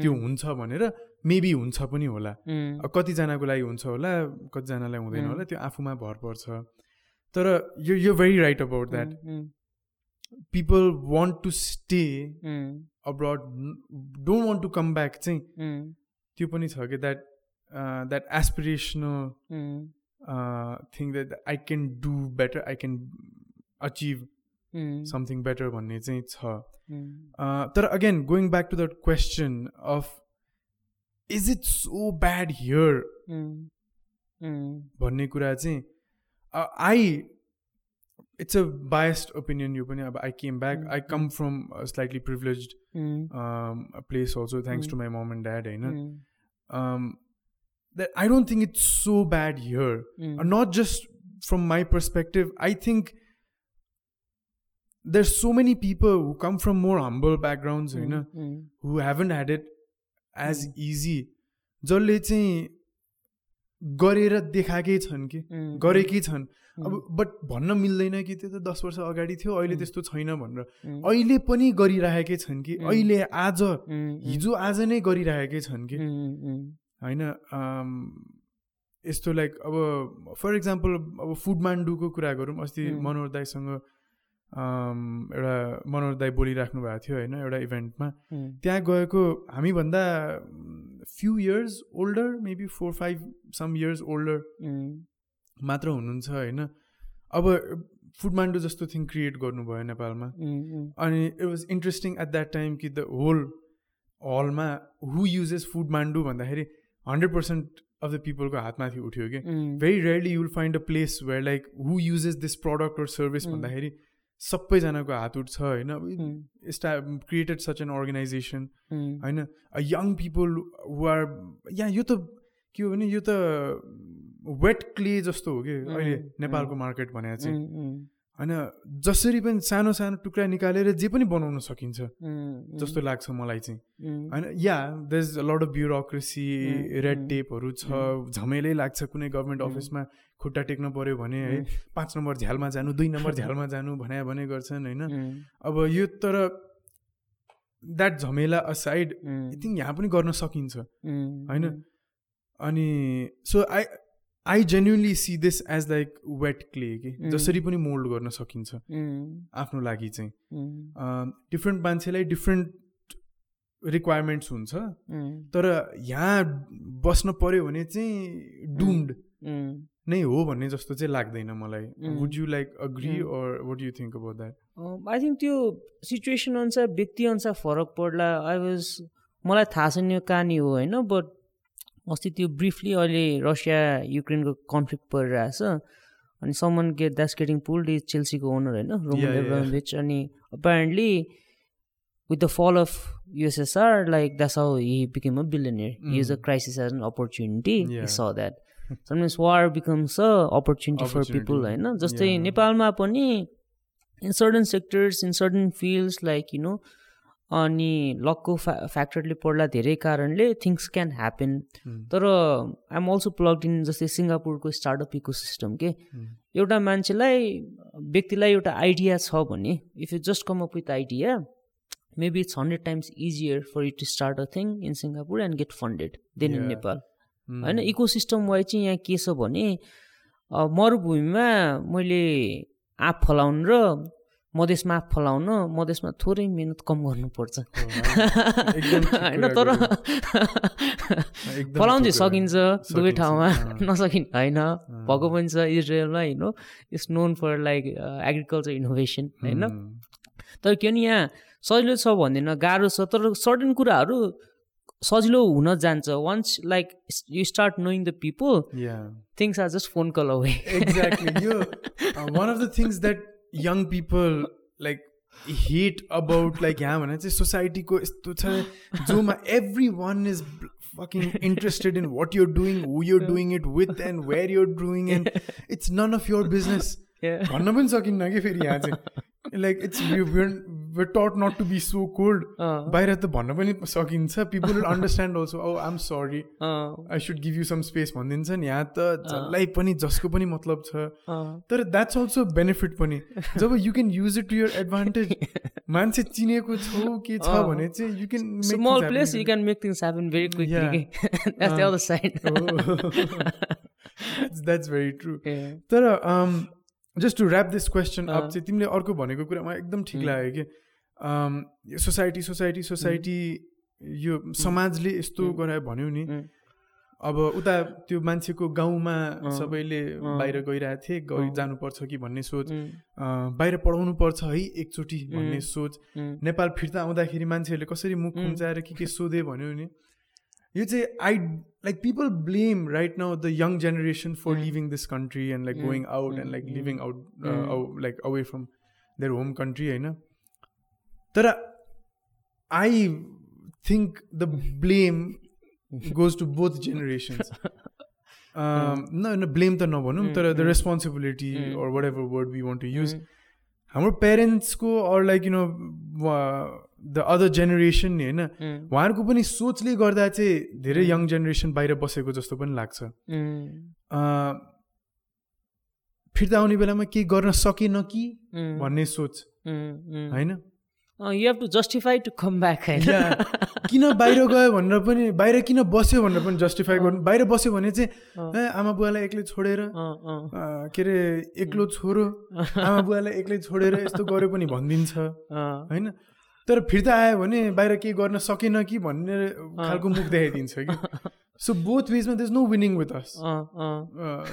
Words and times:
त्यो 0.00 0.12
हुन्छ 0.12 0.42
भनेर 0.60 0.82
मेबी 1.26 1.52
हुन्छ 1.52 1.82
पनि 1.92 2.06
होला. 2.06 2.32
अब 2.82 2.90
कतिजनाको 2.94 3.44
लागि 3.46 3.62
हुन्छ 3.62 3.86
होला 3.86 4.10
कतिजनालाई 4.54 5.00
हुँदैन. 5.00 5.26
होला 5.26 5.44
त्यो 5.44 5.58
आफूमा 5.58 5.94
भर 6.02 6.16
पर्छ 6.22 6.44
तर 7.34 7.46
यो 7.86 7.94
यो 7.96 8.12
very 8.14 8.38
right 8.38 8.62
about 8.62 8.90
that. 8.90 9.10
People 10.52 10.90
want 11.14 11.34
to 11.42 11.50
stay. 11.50 12.04
Abroad 13.06 13.40
don't 14.26 14.44
want 14.46 14.62
to 14.62 14.68
come 14.76 14.94
back 14.94 15.16
चाहिँ. 15.16 15.40
त्यो 16.38 16.46
पनि 16.48 16.68
छ 16.68 16.86
कि 16.90 16.96
that 16.98 17.18
that 17.72 18.26
aspirational 18.40 19.30
Mm. 19.52 19.84
Thing 20.94 21.12
that 21.12 21.32
I 21.48 21.56
can 21.68 21.86
do 22.00 22.12
better 22.38 22.60
I 22.68 22.74
can 22.76 22.96
achieve 23.88 24.26
Mm. 24.74 25.04
Something 25.12 25.42
better 25.42 25.68
भन्ने 25.70 26.00
चाहिँ 26.00 26.22
छ 26.30 26.56
Mm. 26.88 27.06
Uh, 27.42 27.66
तर 27.76 27.84
again 27.86 28.22
going 28.26 28.48
back 28.50 28.68
to 28.70 28.76
that 28.76 28.92
question 29.04 29.54
of 29.94 30.10
is 31.30 31.50
it 31.50 31.64
so 31.66 32.10
bad 32.20 32.50
here 32.58 33.00
Mm. 33.30 33.48
Mm. 34.40 34.82
भन्ने 35.00 35.26
कुरा 35.28 35.54
चाहिँ 35.54 35.82
I 36.88 37.08
it's 38.40 38.56
a 38.56 38.62
biased 38.92 39.30
opinion 39.38 39.76
यो 39.76 39.84
पनि 39.84 40.02
अब 40.02 40.16
I 40.24 40.30
came 40.40 40.58
back 40.60 40.86
I 40.94 41.00
come 41.10 41.28
from 41.36 41.60
slightly 41.92 42.18
privilege 42.28 42.68
Mm. 42.96 44.02
Place 44.08 44.36
also 44.38 44.62
thanks 44.62 44.88
to 44.90 44.96
my 44.96 45.08
mom 45.16 45.32
and 45.32 45.44
dad 45.44 45.66
होइन 45.66 45.84
Mm. 45.90 46.08
um, 46.70 47.10
that 47.95 48.09
I 48.15 48.27
don't 48.27 48.47
think 48.47 48.63
it's 48.63 48.81
so 48.81 49.23
bad 49.25 49.59
here. 49.59 50.03
Mm. 50.19 50.39
Uh, 50.39 50.43
not 50.43 50.71
just 50.71 51.07
from 51.41 51.67
my 51.67 51.83
perspective. 51.83 52.51
I 52.57 52.73
think 52.73 53.13
there's 55.05 55.35
so 55.35 55.51
many 55.53 55.75
people 55.75 56.11
who 56.23 56.33
come 56.35 56.57
from 56.59 56.77
more 56.77 56.99
humble 56.99 57.37
backgrounds, 57.37 57.95
you 57.95 58.05
know, 58.05 58.25
Mm. 58.35 58.65
who 58.81 58.99
haven't 58.99 59.31
had 59.31 59.49
it 59.49 59.65
as 60.35 60.67
easy. 60.75 61.19
जसले 61.83 62.17
चाहिँ 62.19 62.69
गरेर 64.01 64.39
देखाएकै 64.55 64.97
छन् 65.05 65.27
कि 65.29 65.39
Mm. 65.41 65.77
गरेकै 65.85 66.19
छन् 66.27 66.45
अब 66.87 66.93
but 67.19 67.27
भन्न 67.49 67.77
मिल्दैन 67.77 68.21
कि 68.27 68.35
त्यो 68.41 68.49
त 68.49 68.61
दस 68.67 68.81
वर्ष 68.85 68.99
अगाडि 69.05 69.35
थियो 69.43 69.55
अहिले 69.61 69.75
त्यस्तो 69.81 70.01
छैन 70.09 70.29
भनेर 70.41 70.65
Mm. 70.85 71.01
अहिले 71.09 71.37
पनि 71.49 71.71
गरिरहेकै 71.81 72.37
छन् 72.45 72.61
कि 72.67 72.75
अहिले 72.77 73.21
आज 73.45 73.61
Mm. 73.63 74.19
हिजो 74.29 74.51
आज 74.69 74.81
नै 74.93 74.99
गरिरहेकै 75.09 75.59
छन् 75.67 75.87
कि 75.89 75.97
Mm. 75.97 76.37
Mm. 76.45 76.61
होइन 77.02 77.20
यस्तो 79.04 79.32
लाइक 79.32 79.56
अब 79.66 80.34
फर 80.38 80.54
इक्जाम्पल 80.56 80.94
अब 81.22 81.34
फुड 81.42 81.60
मान्डुको 81.62 82.08
कुरा 82.10 82.32
गरौँ 82.34 82.56
अस्ति. 82.62 82.82
मनोहर 83.06 83.28
दाईसँग 83.30 83.68
एउटा 83.68 85.56
मनोहर 85.90 86.14
दाई 86.14 86.30
बोलिराख्नु 86.38 86.82
भएको 86.82 86.98
थियो 87.06 87.16
होइन 87.16 87.34
एउटा 87.34 87.58
इभेन्टमा. 87.66 88.08
त्यहाँ 88.62 88.80
गएको 88.88 89.22
हामीभन्दा 89.50 90.02
few 91.16 91.36
years 91.38 91.80
older 91.94 92.28
maybe 92.42 92.66
four 92.78 92.92
five 92.92 93.32
some 93.58 93.76
years 93.76 94.00
older. 94.02 94.38
मात्र 95.56 95.88
हुनुहुन्छ 95.88 96.28
होइन 96.30 96.68
अब 97.32 97.44
फुड 98.18 98.34
मान्डु 98.34 98.58
जस्तो 98.58 98.86
थिङ 98.86 99.06
क्रिएट 99.06 99.36
गर्नुभयो 99.38 99.82
नेपालमा. 99.82 100.26
अनि 100.98 101.26
it 101.26 101.42
was 101.42 101.66
interesting 101.70 102.16
at 102.20 102.28
that 102.30 102.52
time 102.52 102.76
कि 102.76 102.88
द 102.88 103.06
होल 103.12 103.38
हलमा 104.22 104.68
हु 105.14 105.26
युजेस 105.26 105.66
फुड 105.72 105.90
मान्डु 105.90 106.22
भन्दाखेरि 106.24 106.66
हन्ड्रेड 107.06 107.32
पर्सेन्ट 107.34 107.84
अफ 108.02 108.10
द 108.12 108.20
पिपलको 108.24 108.56
हातमाथि 108.62 109.00
उठ्यो 109.00 109.28
कि. 109.30 109.38
Very 109.80 110.00
rarely 110.00 110.32
you'll 110.32 110.48
find 110.54 110.76
a 110.76 110.80
place 110.86 111.18
where 111.24 111.42
like 111.42 111.66
who 111.86 111.98
uses 112.00 112.34
this 112.42 112.56
product 112.64 113.00
or 113.00 113.06
service. 113.12 113.46
भन्दाखेरि 113.46 113.90
सबैजनाको 114.40 115.12
हात 115.12 115.36
उठ्छ 115.36 115.60
होइन. 115.60 115.90
स्टा 116.70 116.98
क्रिएटेड 117.28 117.58
सच 117.60 117.80
एन 117.82 117.90
अर्गनाइजेसन. 117.90 118.68
होइन 119.24 119.46
यङ 119.92 120.14
पिपल 120.14 120.48
हु 120.88 121.06
आर 121.14 121.24
या 121.78 121.86
यो 121.94 122.02
त 122.02 122.18
के 122.74 122.82
हो 122.82 122.90
भने 122.90 123.06
यो 123.06 123.20
त 123.28 123.30
वेट 124.64 124.82
क्ले 124.96 125.20
जस्तो 125.22 125.54
हो 125.54 125.62
कि 125.62 125.70
अहिले. 125.70 126.16
नेपालको 126.40 126.74
मार्केट 126.76 127.12
भने 127.12 127.36
चाहिँ. 127.36 127.56
होइन 128.38 128.52
जसरी 129.00 129.40
पनि 129.40 129.60
सानो 129.64 129.92
सानो 129.96 130.16
टुक्रा 130.24 130.46
निकालेर 130.46 130.90
जे 130.92 131.08
पनि 131.08 131.24
बनाउन 131.24 131.58
सकिन्छ. 131.66 132.00
जस्तो 132.80 133.00
लाग्छ 133.00 133.30
मलाई 133.30 133.60
चाहिँ. 133.60 133.80
होइन 134.32 134.44
या 134.60 134.76
there 135.10 135.14
is 135.14 135.38
lot 135.40 135.62
of 135.62 135.70
bureaucracy 135.72 136.44
red 137.00 137.28
टेपहरू 137.28 137.72
छ 137.72 137.86
झमेलै 138.36 138.72
लाग्छ 138.74 139.04
कुनै 139.04 139.28
गभर्मेन्ट. 139.28 139.62
अफिसमा 139.62 140.04
खुट्टा 140.40 140.62
टेक्न 140.68 140.90
पऱ्यो 140.92 141.16
भने 141.16 141.40
है 141.44 141.64
पाँच 141.96 142.16
नम्बर 142.16 142.36
झ्यालमा 142.36 142.68
जानु 142.76 142.92
दुई 142.92 143.08
नम्बर 143.08 143.34
झ्यालमा 143.40 143.66
जानु 143.74 143.96
भने 143.96 144.22
भने 144.24 144.46
गर्छन् 144.46 144.86
होइन. 144.86 145.02
अब 145.64 145.84
यो 145.88 146.06
तर 146.22 146.36
द्याट 147.84 148.18
झमेला 148.20 148.58
असाइड. 148.68 149.08
आई 149.24 149.60
थिङ्क 149.62 149.78
यहाँ 149.78 149.94
पनि 149.94 150.08
गर्न 150.08 150.30
सकिन्छ. 150.36 150.76
होइन 150.76 151.64
अनि 152.60 152.88
so 153.44 153.64
I 153.70 153.84
I 154.46 154.64
genuinely 154.72 155.14
see 155.20 155.36
this 155.38 155.60
as 155.70 155.88
like 155.90 156.14
wet 156.42 156.62
clay 156.74 156.90
कि 156.98 157.10
Mm. 157.12 157.30
जसरी 157.32 157.60
पनि 157.60 157.76
मोल्ड 157.84 158.08
गर्न 158.08 158.28
सकिन्छ 158.36 158.74
Mm. 158.74 159.46
आफ्नो 159.62 159.80
लागि 159.80 160.08
चाहिँ 160.08 160.30
Mm. 160.30 161.32
डिफ्रेन्ट 161.52 161.82
मान्छेलाई 161.84 162.24
डिफ्रेन्ट 162.34 162.72
रिक्वायरमेन्ट्स 163.82 164.52
हुन्छ 164.52 164.74
Mm. 164.74 165.26
तर 165.54 165.66
यहाँ 166.04 166.44
बस्न 167.06 167.32
पर्यो 167.42 167.64
भने 167.66 167.84
चाहिँ 167.84 168.76
डुम्ड 168.78 169.14
Mm. 169.44 169.74
नै 170.08 170.20
हो 170.22 170.44
भन्ने 170.44 170.68
जस्तो 170.70 170.94
चाहिँ 170.94 171.12
लाग्दैन 171.12 171.50
मलाई 171.62 171.86
Mm. 171.86 172.16
Would 172.20 172.34
you 172.34 172.46
like 172.46 172.76
agree 172.88 173.16
Mm. 173.18 173.34
Or 173.38 173.60
what 173.68 173.82
you 173.82 173.90
think 174.00 174.16
about 174.16 174.36
that 174.36 175.08
I 175.08 175.20
think 175.20 175.38
त्यो 175.40 175.54
सिचुएसन 176.08 176.56
अनुसार 176.56 176.86
व्यक्ति 177.00 177.24
अनुसार 177.34 177.52
फरक 177.62 177.94
पर्ला 177.98 178.28
आई 178.50 178.58
वाज 178.58 178.90
मलाई 179.44 179.64
थाहा 179.76 179.88
छैन 179.90 180.10
यो 180.10 180.20
कहानी 180.28 180.56
हो 180.56 180.68
होइन 180.70 181.00
बट 181.12 181.34
अस्ति 182.06 182.30
त्यो 182.30 182.48
ब्रिफली 182.58 182.92
अहिले 182.92 183.24
रसिया 183.44 183.78
युक्रेनको 184.16 184.52
कन्फ्लिक्ट 184.72 185.04
परिरहेछ 185.12 185.62
अनि 185.62 186.52
someone 186.52 186.90
get 186.94 187.14
that's 187.16 187.34
getting 187.38 187.58
pulled 187.66 187.88
is 187.88 188.02
चेल्सीको 188.08 188.56
owner 188.56 188.70
होइन 188.70 188.90
रोमन. 188.90 189.34
एब्रामोभिच 189.36 189.94
अनि 189.94 190.18
apparently 190.52 191.10
with 192.30 192.38
the 192.38 192.46
fall 192.48 192.76
of 192.76 192.92
USSR 193.34 194.08
like 194.08 194.36
that's 194.36 194.58
how 194.58 194.76
he 194.76 195.06
became 195.14 195.38
a 195.40 195.42
billionaire 195.54 196.14
use 196.16 196.32
a 196.32 196.34
Mm. 196.34 196.42
Crisis 196.44 196.78
as 196.78 196.92
an 196.92 197.00
opportunity. 197.02 197.78
He 197.84 198.06
saw 198.06 198.20
that 198.36 198.54
sometimes 199.08 199.36
war 199.40 199.68
becomes 199.70 200.20
a 200.20 200.30
opportunity 200.56 201.04
for. 201.04 201.22
People 201.32 201.64
होइन 201.66 201.96
जस्तै. 201.96 202.36
नेपालमा 202.38 202.90
पनि 203.00 203.26
in 204.22 204.32
certain 204.32 204.62
sectors 204.64 205.24
in 205.24 205.32
certain 205.32 205.70
fields 205.70 206.22
like 206.24 206.54
you 206.54 206.62
know 206.62 206.76
अनि 207.50 208.18
लकको 208.26 208.54
फ्या 208.56 208.74
फ्याक्टरले 208.92 209.34
पर्ला 209.42 209.66
धेरै 209.74 209.94
कारणले 210.04 210.46
थिङ्स 210.64 210.88
क्यान 210.94 211.10
ह्यापन 211.18 211.58
तर 212.12 212.24
आइएम 212.26 213.10
अल्सो 213.12 213.30
प्लगड 213.40 213.64
इन 213.64 213.82
जस्तै 213.84 214.08
सिङ्गापुरको 214.14 214.70
स्टार्टअप 214.78 215.14
इको 215.16 215.32
सिस्टम 215.40 215.76
के 215.82 215.92
एउटा 216.56 216.78
मान्छेलाई 216.86 217.52
व्यक्तिलाई 218.16 218.52
एउटा 218.52 218.72
आइडिया 218.80 219.18
छ 219.26 219.44
भने 219.50 219.78
if 219.98 220.12
you 220.12 220.18
just 220.30 220.46
come 220.48 220.62
up 220.62 220.74
with 220.76 220.90
idea 220.96 221.36
maybe 222.18 222.40
it's 222.40 222.58
hundred 222.58 222.84
times 222.84 223.10
easier 223.28 223.60
for 223.74 223.84
you 223.84 223.90
to 223.98 224.06
start 224.14 224.40
a 224.40 224.44
thing 224.56 224.74
in 224.84 224.94
Singapore 225.02 225.42
and 225.42 225.54
get 225.56 225.72
funded 225.80 226.16
then 226.38 226.54
in. 226.54 226.66
Nepal 226.68 227.00
होइन 227.48 227.78
इको 227.86 228.06
सिस्टम 228.12 228.46
वाइज 228.48 228.66
चाहिँ 228.66 228.84
यहाँ 228.84 228.96
के 229.06 229.16
छ 229.18 229.38
भने 229.40 229.66
मरुभूमिमा 230.50 231.48
मैले 231.94 232.22
आँप 232.98 233.20
फलाउनु 233.24 233.64
र 233.70 233.80
मधेसमा 234.58 234.98
फलाउन 235.12 235.48
मधेसमा 235.76 236.10
थोरै 236.22 236.46
मिहिनेत 236.48 236.80
कम 236.88 236.98
गर्नुपर्छ। 237.06 237.58
होइन 239.24 239.44
तर 239.56 239.68
फलाउनु 241.78 242.04
चाहिँ। 242.06 242.18
सकिन्छ 242.20 242.54
दुवै 242.92 243.12
ठाउँमा। 243.12 243.48
नसकिने 243.88 244.30
होइन। 244.34 244.58
भएको 245.08 245.28
पनि 245.34 245.48
छ 245.48 245.56
इजरायलमा 245.76 246.18
होइन। 246.18 246.52
It's 246.92 247.06
known 247.10 247.34
for 247.34 247.58
like 247.58 247.84
agriculture 248.30 248.72
innovation 248.72 249.30
होइन। 249.44 249.62
तर 250.64 250.74
के 250.74 250.90
भने 250.90 251.00
यहाँ 251.00 251.28
सजिलो 251.62 251.96
छ 251.96 252.08
भन्दैन 252.16 252.54
गाह्रो 252.56 252.88
छ। 252.88 253.00
तर 253.12 253.32
सर्टन 253.34 253.72
कुराहरू 253.72 254.32
सजिलो 255.02 255.46
हुन 255.46 255.74
जान्छ। 255.76 256.08
Once 256.08 256.60
like 256.64 256.88
you 257.30 257.44
start 257.44 257.74
knowing 257.78 258.04
the 258.04 258.12
people. 258.20 258.62
Things 259.40 259.60
are 259.60 259.68
just 259.68 259.92
phone 259.92 260.10
call 260.10 260.30
away 260.30 260.52
uh, 262.16 262.26
one 262.32 262.48
of 262.48 262.58
the 262.58 262.68
things 262.68 263.00
that 263.00 263.35
young 263.67 263.85
people 263.93 264.45
like 264.79 265.01
hate 265.69 266.01
about 266.19 266.61
like 266.61 266.81
यहाँ 266.81 266.99
भने 267.01 267.17
चाहिँ 267.17 267.35
सोसाइटीको 267.37 267.99
यस्तो 268.01 268.33
छ 268.43 269.05
जोमा 269.09 269.37
everyone 270.03 270.27
is 270.27 270.43
fucking 270.95 271.27
interested 271.47 271.97
in 271.99 272.07
what 272.13 272.33
you're 272.37 272.53
doing 272.55 272.79
who 272.85 273.01
you're 273.09 273.25
doing 273.27 273.51
it 273.57 273.67
with 273.75 274.01
and 274.07 274.25
where 274.31 274.47
you're 274.53 274.71
doing 274.79 275.05
and 275.17 275.29
it's 275.75 275.89
none 275.99 276.17
of 276.17 276.27
your 276.33 276.41
business 276.55 276.89
Yeah. 277.23 277.41
भन्न 277.51 277.73
पनि 277.75 277.87
सकिन्न 277.87 278.29
कि 278.33 278.39
फेरि 278.41 278.65
यहाँ 278.65 278.77
चाहिँ 278.85 279.61
like 279.61 279.79
it's 279.83 280.01
taught 281.04 281.36
not 281.42 281.56
to 281.58 281.64
be 281.70 281.78
so 281.86 282.02
cold. 282.18 282.42
अँ, 282.60 282.90
बाहिर 282.92 283.14
त 283.14 283.26
भन्न 283.36 283.54
पनि 283.56 283.74
सकिन्छ। 283.92 284.38
People 284.52 284.72
will 284.72 284.82
understand 284.92 285.36
also 285.36 285.58
oh 285.58 285.76
I'm 285.86 285.96
sorry 286.04 286.42
I 286.62 287.18
should 287.26 287.38
give 287.46 287.56
you 287.56 287.64
some 287.70 287.80
space 287.88 288.12
भनिदिन्छ 288.16 288.50
नि। 288.50 288.66
यहाँ 288.66 288.84
त 288.98 289.06
जसलाई 289.28 289.66
पनि 289.76 289.94
जसको 290.04 290.28
पनि 290.36 290.44
मतलब 290.54 290.82
छ। 290.86 290.96
अँ, 290.96 291.60
तर 291.70 291.84
द्याट्स 291.90 292.18
अल्सो 292.18 292.44
बेनिफिट 292.60 292.96
पनि। 292.98 293.20
जब 293.58 293.76
you 293.78 293.92
can 293.92 294.10
use 294.10 294.38
it 294.38 294.48
to 294.50 294.56
your 294.56 294.72
advantage 294.84 295.34
मान्छे 295.96 296.22
चिनेको 296.22 296.76
छौ 296.76 297.18
के 297.26 297.38
छ 297.38 297.48
अँ। 297.48 297.66
भने 297.68 297.88
चाहिँ 297.88 298.12
you 298.20 298.26
can 298.34 298.60
small 298.72 299.00
place 299.10 299.34
you 299.34 299.44
can 299.52 299.64
make 299.66 299.80
things 299.82 300.00
happen 300.00 300.30
very 300.30 300.48
quickly. 300.48 300.72
Yeah. 300.72 300.90
के 300.94 301.52
that's 301.58 301.76
the 301.76 301.82
Uh, 301.82 301.88
other 301.88 301.98
side. 301.98 302.40
That's 304.66 304.88
very 304.90 305.10
true. 305.22 305.36
तर 305.92 306.02
just 307.16 307.38
to 307.38 307.48
wrap 307.48 307.66
this 307.72 307.88
question 307.88 308.26
up 308.28 308.42
अँ। 308.42 308.48
चाहिँ 308.50 308.64
तिमीले 308.66 308.86
अर्को 308.96 309.14
भनेको 309.14 309.44
कुरा 309.50 309.62
मलाई 309.62 309.78
एकदम 309.78 310.02
ठिक 310.08 310.20
उम्. 310.20 310.26
लाग्यो 310.26 310.50
कि। 310.56 310.64
सोसाइटी 311.18 312.42
सोसाइटी 312.42 312.82
सोसाइटी 312.82 313.38
यो 314.24 314.52
समाजले 314.52 315.10
यस्तो. 315.18 315.52
गरायो 315.58 315.80
भन्यो 315.80 316.08
नि. 316.10 316.24
अब 317.20 317.36
उता 317.58 317.74
त्यो 318.08 318.20
मान्छेको 318.20 318.68
गाउँमा। 318.76 319.16
सबैले। 319.58 320.00
बाहिर 320.20 320.60
गइरहेको 320.62 321.00
थिए 321.08 321.20
गइ। 321.30 321.50
जानुपर्छ 321.56 322.04
कि 322.04 322.16
भन्ने 322.20 322.42
सोच 322.42 322.72
बाहिर 323.58 323.76
पढाउनु 323.84 324.14
पर्छ 324.14 324.42
है 324.44 324.60
एकचोटि 324.84 325.18
भन्ने. 325.32 325.60
सोच 325.60 325.98
नेपाल 326.16 326.68
फिर्ता 326.78 327.00
आउँदाखेरि 327.02 327.44
मान्छेहरूले 327.44 327.86
कसरी 327.92 328.14
मुख. 328.14 328.34
खुम्चाएर 328.34 328.80
के 328.80 328.94
के 328.94 329.06
सोधे 329.16 329.42
भन्यो 329.42 329.72
नि 329.72 329.88
यो 330.74 330.84
चाहिँ 330.84 331.04
I 331.22 331.38
like 331.88 332.00
people 332.02 332.28
blame 332.44 332.88
right 332.90 333.18
now 333.18 333.36
the 333.36 333.56
young 333.56 333.78
generation 333.78 334.34
for. 334.34 334.58
Living 334.58 334.88
this 334.90 335.06
country 335.06 335.48
and 335.48 335.64
like 335.64 335.84
going 335.84 336.04
out 336.20 336.38
and 336.38 336.50
like. 336.52 336.64
Living 336.76 337.00
out. 337.00 338.00
Like 338.02 338.20
away 338.26 338.42
from 338.42 338.66
their 339.18 339.30
home 339.32 339.52
country 339.62 339.88
होइन 339.88 340.14
तर 341.36 341.46
I 342.70 343.08
think 343.88 344.18
the 344.34 344.48
blame 344.84 345.16
goes 346.14 346.38
to 346.38 346.46
both 346.54 346.78
generations 346.84 347.52
न 348.56 349.24
न 349.38 349.46
blame 349.54 349.76
त 349.76 349.82
नभनौँ 349.94 350.26
तर 350.34 350.52
the. 350.52 350.60
Responsibility. 350.66 351.50
Or 351.74 351.88
whatever 352.04 352.24
word 352.34 352.48
we 352.50 352.62
want 352.62 352.80
to 352.80 352.86
use 352.88 353.14
हाम्रो 353.94 354.10
पेरेन्ट्सको 354.22 354.90
or 355.10 355.22
like 355.24 355.44
you 355.44 355.50
know 355.52 355.64
the 357.14 357.24
other 357.34 357.48
generation 357.58 358.12
नि 358.12 358.24
होइन 358.24 358.40
उहाँहरूको 358.92 359.22
पनि 359.24 359.42
सोचले 359.48 359.94
गर्दा 359.96 360.28
चाहिँ 360.28 360.80
धेरै 360.82 361.04
यङ 361.04 361.26
जेनेरेसन 361.32 361.72
बाहिर 361.72 361.94
बसेको 362.02 362.32
जस्तो 362.38 362.56
पनि 362.56 362.74
लाग्छ 362.74 362.98
फिर्ता 366.34 366.58
आउने 366.58 366.76
बेलामा 366.76 367.04
केही 367.12 367.24
गर्न 367.34 367.50
सकेन 367.58 368.02
कि 368.12 368.24
भन्ने 368.80 369.04
सोच. 369.12 369.44
होइन 370.32 370.50
you 371.20 371.46
have 371.48 371.58
to 371.58 371.68
justify 371.68 372.18
to 372.18 372.30
come 372.30 372.60
back 372.60 372.86
होइन 372.86 373.02
या, 373.08 373.20
किन 373.88 374.02
बाहिर 374.20 374.46
गयो 374.46 374.72
भनेर 374.72 374.98
पनि 375.06 375.30
बाहिर 375.32 375.60
किन 375.68 375.82
बस्यो 375.88 376.22
भनेर 376.22 376.42
पनि 376.44 376.56
जस्टिफाई 376.60 376.98
गर्नु 376.98 377.22
बाहिर 377.24 377.44
बस्यो 377.48 377.72
भने 377.72 377.90
चाहिँ. 377.90 378.08
ए 378.52 378.66
आमा 378.76 378.92
बुवालाई 378.92 379.24
एक्लै 379.24 379.42
छोडेर 379.48 379.80
के 380.92 381.02
अरे 381.02 381.16
एक्लो 381.64 381.86
छोरो 381.96 382.24
आमा 382.52 383.00
बुवालाई 383.00 383.32
एक्लै 383.40 383.58
छोडेर 383.64 383.94
यस्तो 384.04 384.24
गर्यो 384.24 384.48
पनि 384.52 384.66
भनिदिन्छ। 384.68 385.12
होइन? 385.16 386.12
तर 386.68 386.80
फिर्ता 386.90 387.12
आयो 387.14 387.38
भने 387.38 387.58
बाहिर 387.72 387.96
केही 388.04 388.14
गर्न 388.20 388.38
सकेन 388.44 388.82
कि 388.84 388.98
भन्ने 389.08 389.34
खालको 389.80 390.08
मुख 390.08 390.26
देखाइदिन्छ 390.36 390.74
कि। 390.78 390.94
So 391.56 391.74
both 391.80 392.10
वेजमा 392.12 392.34
there's 392.36 392.50
no 392.52 392.66
winning 392.68 392.96
with 393.00 393.12
us 393.16 393.32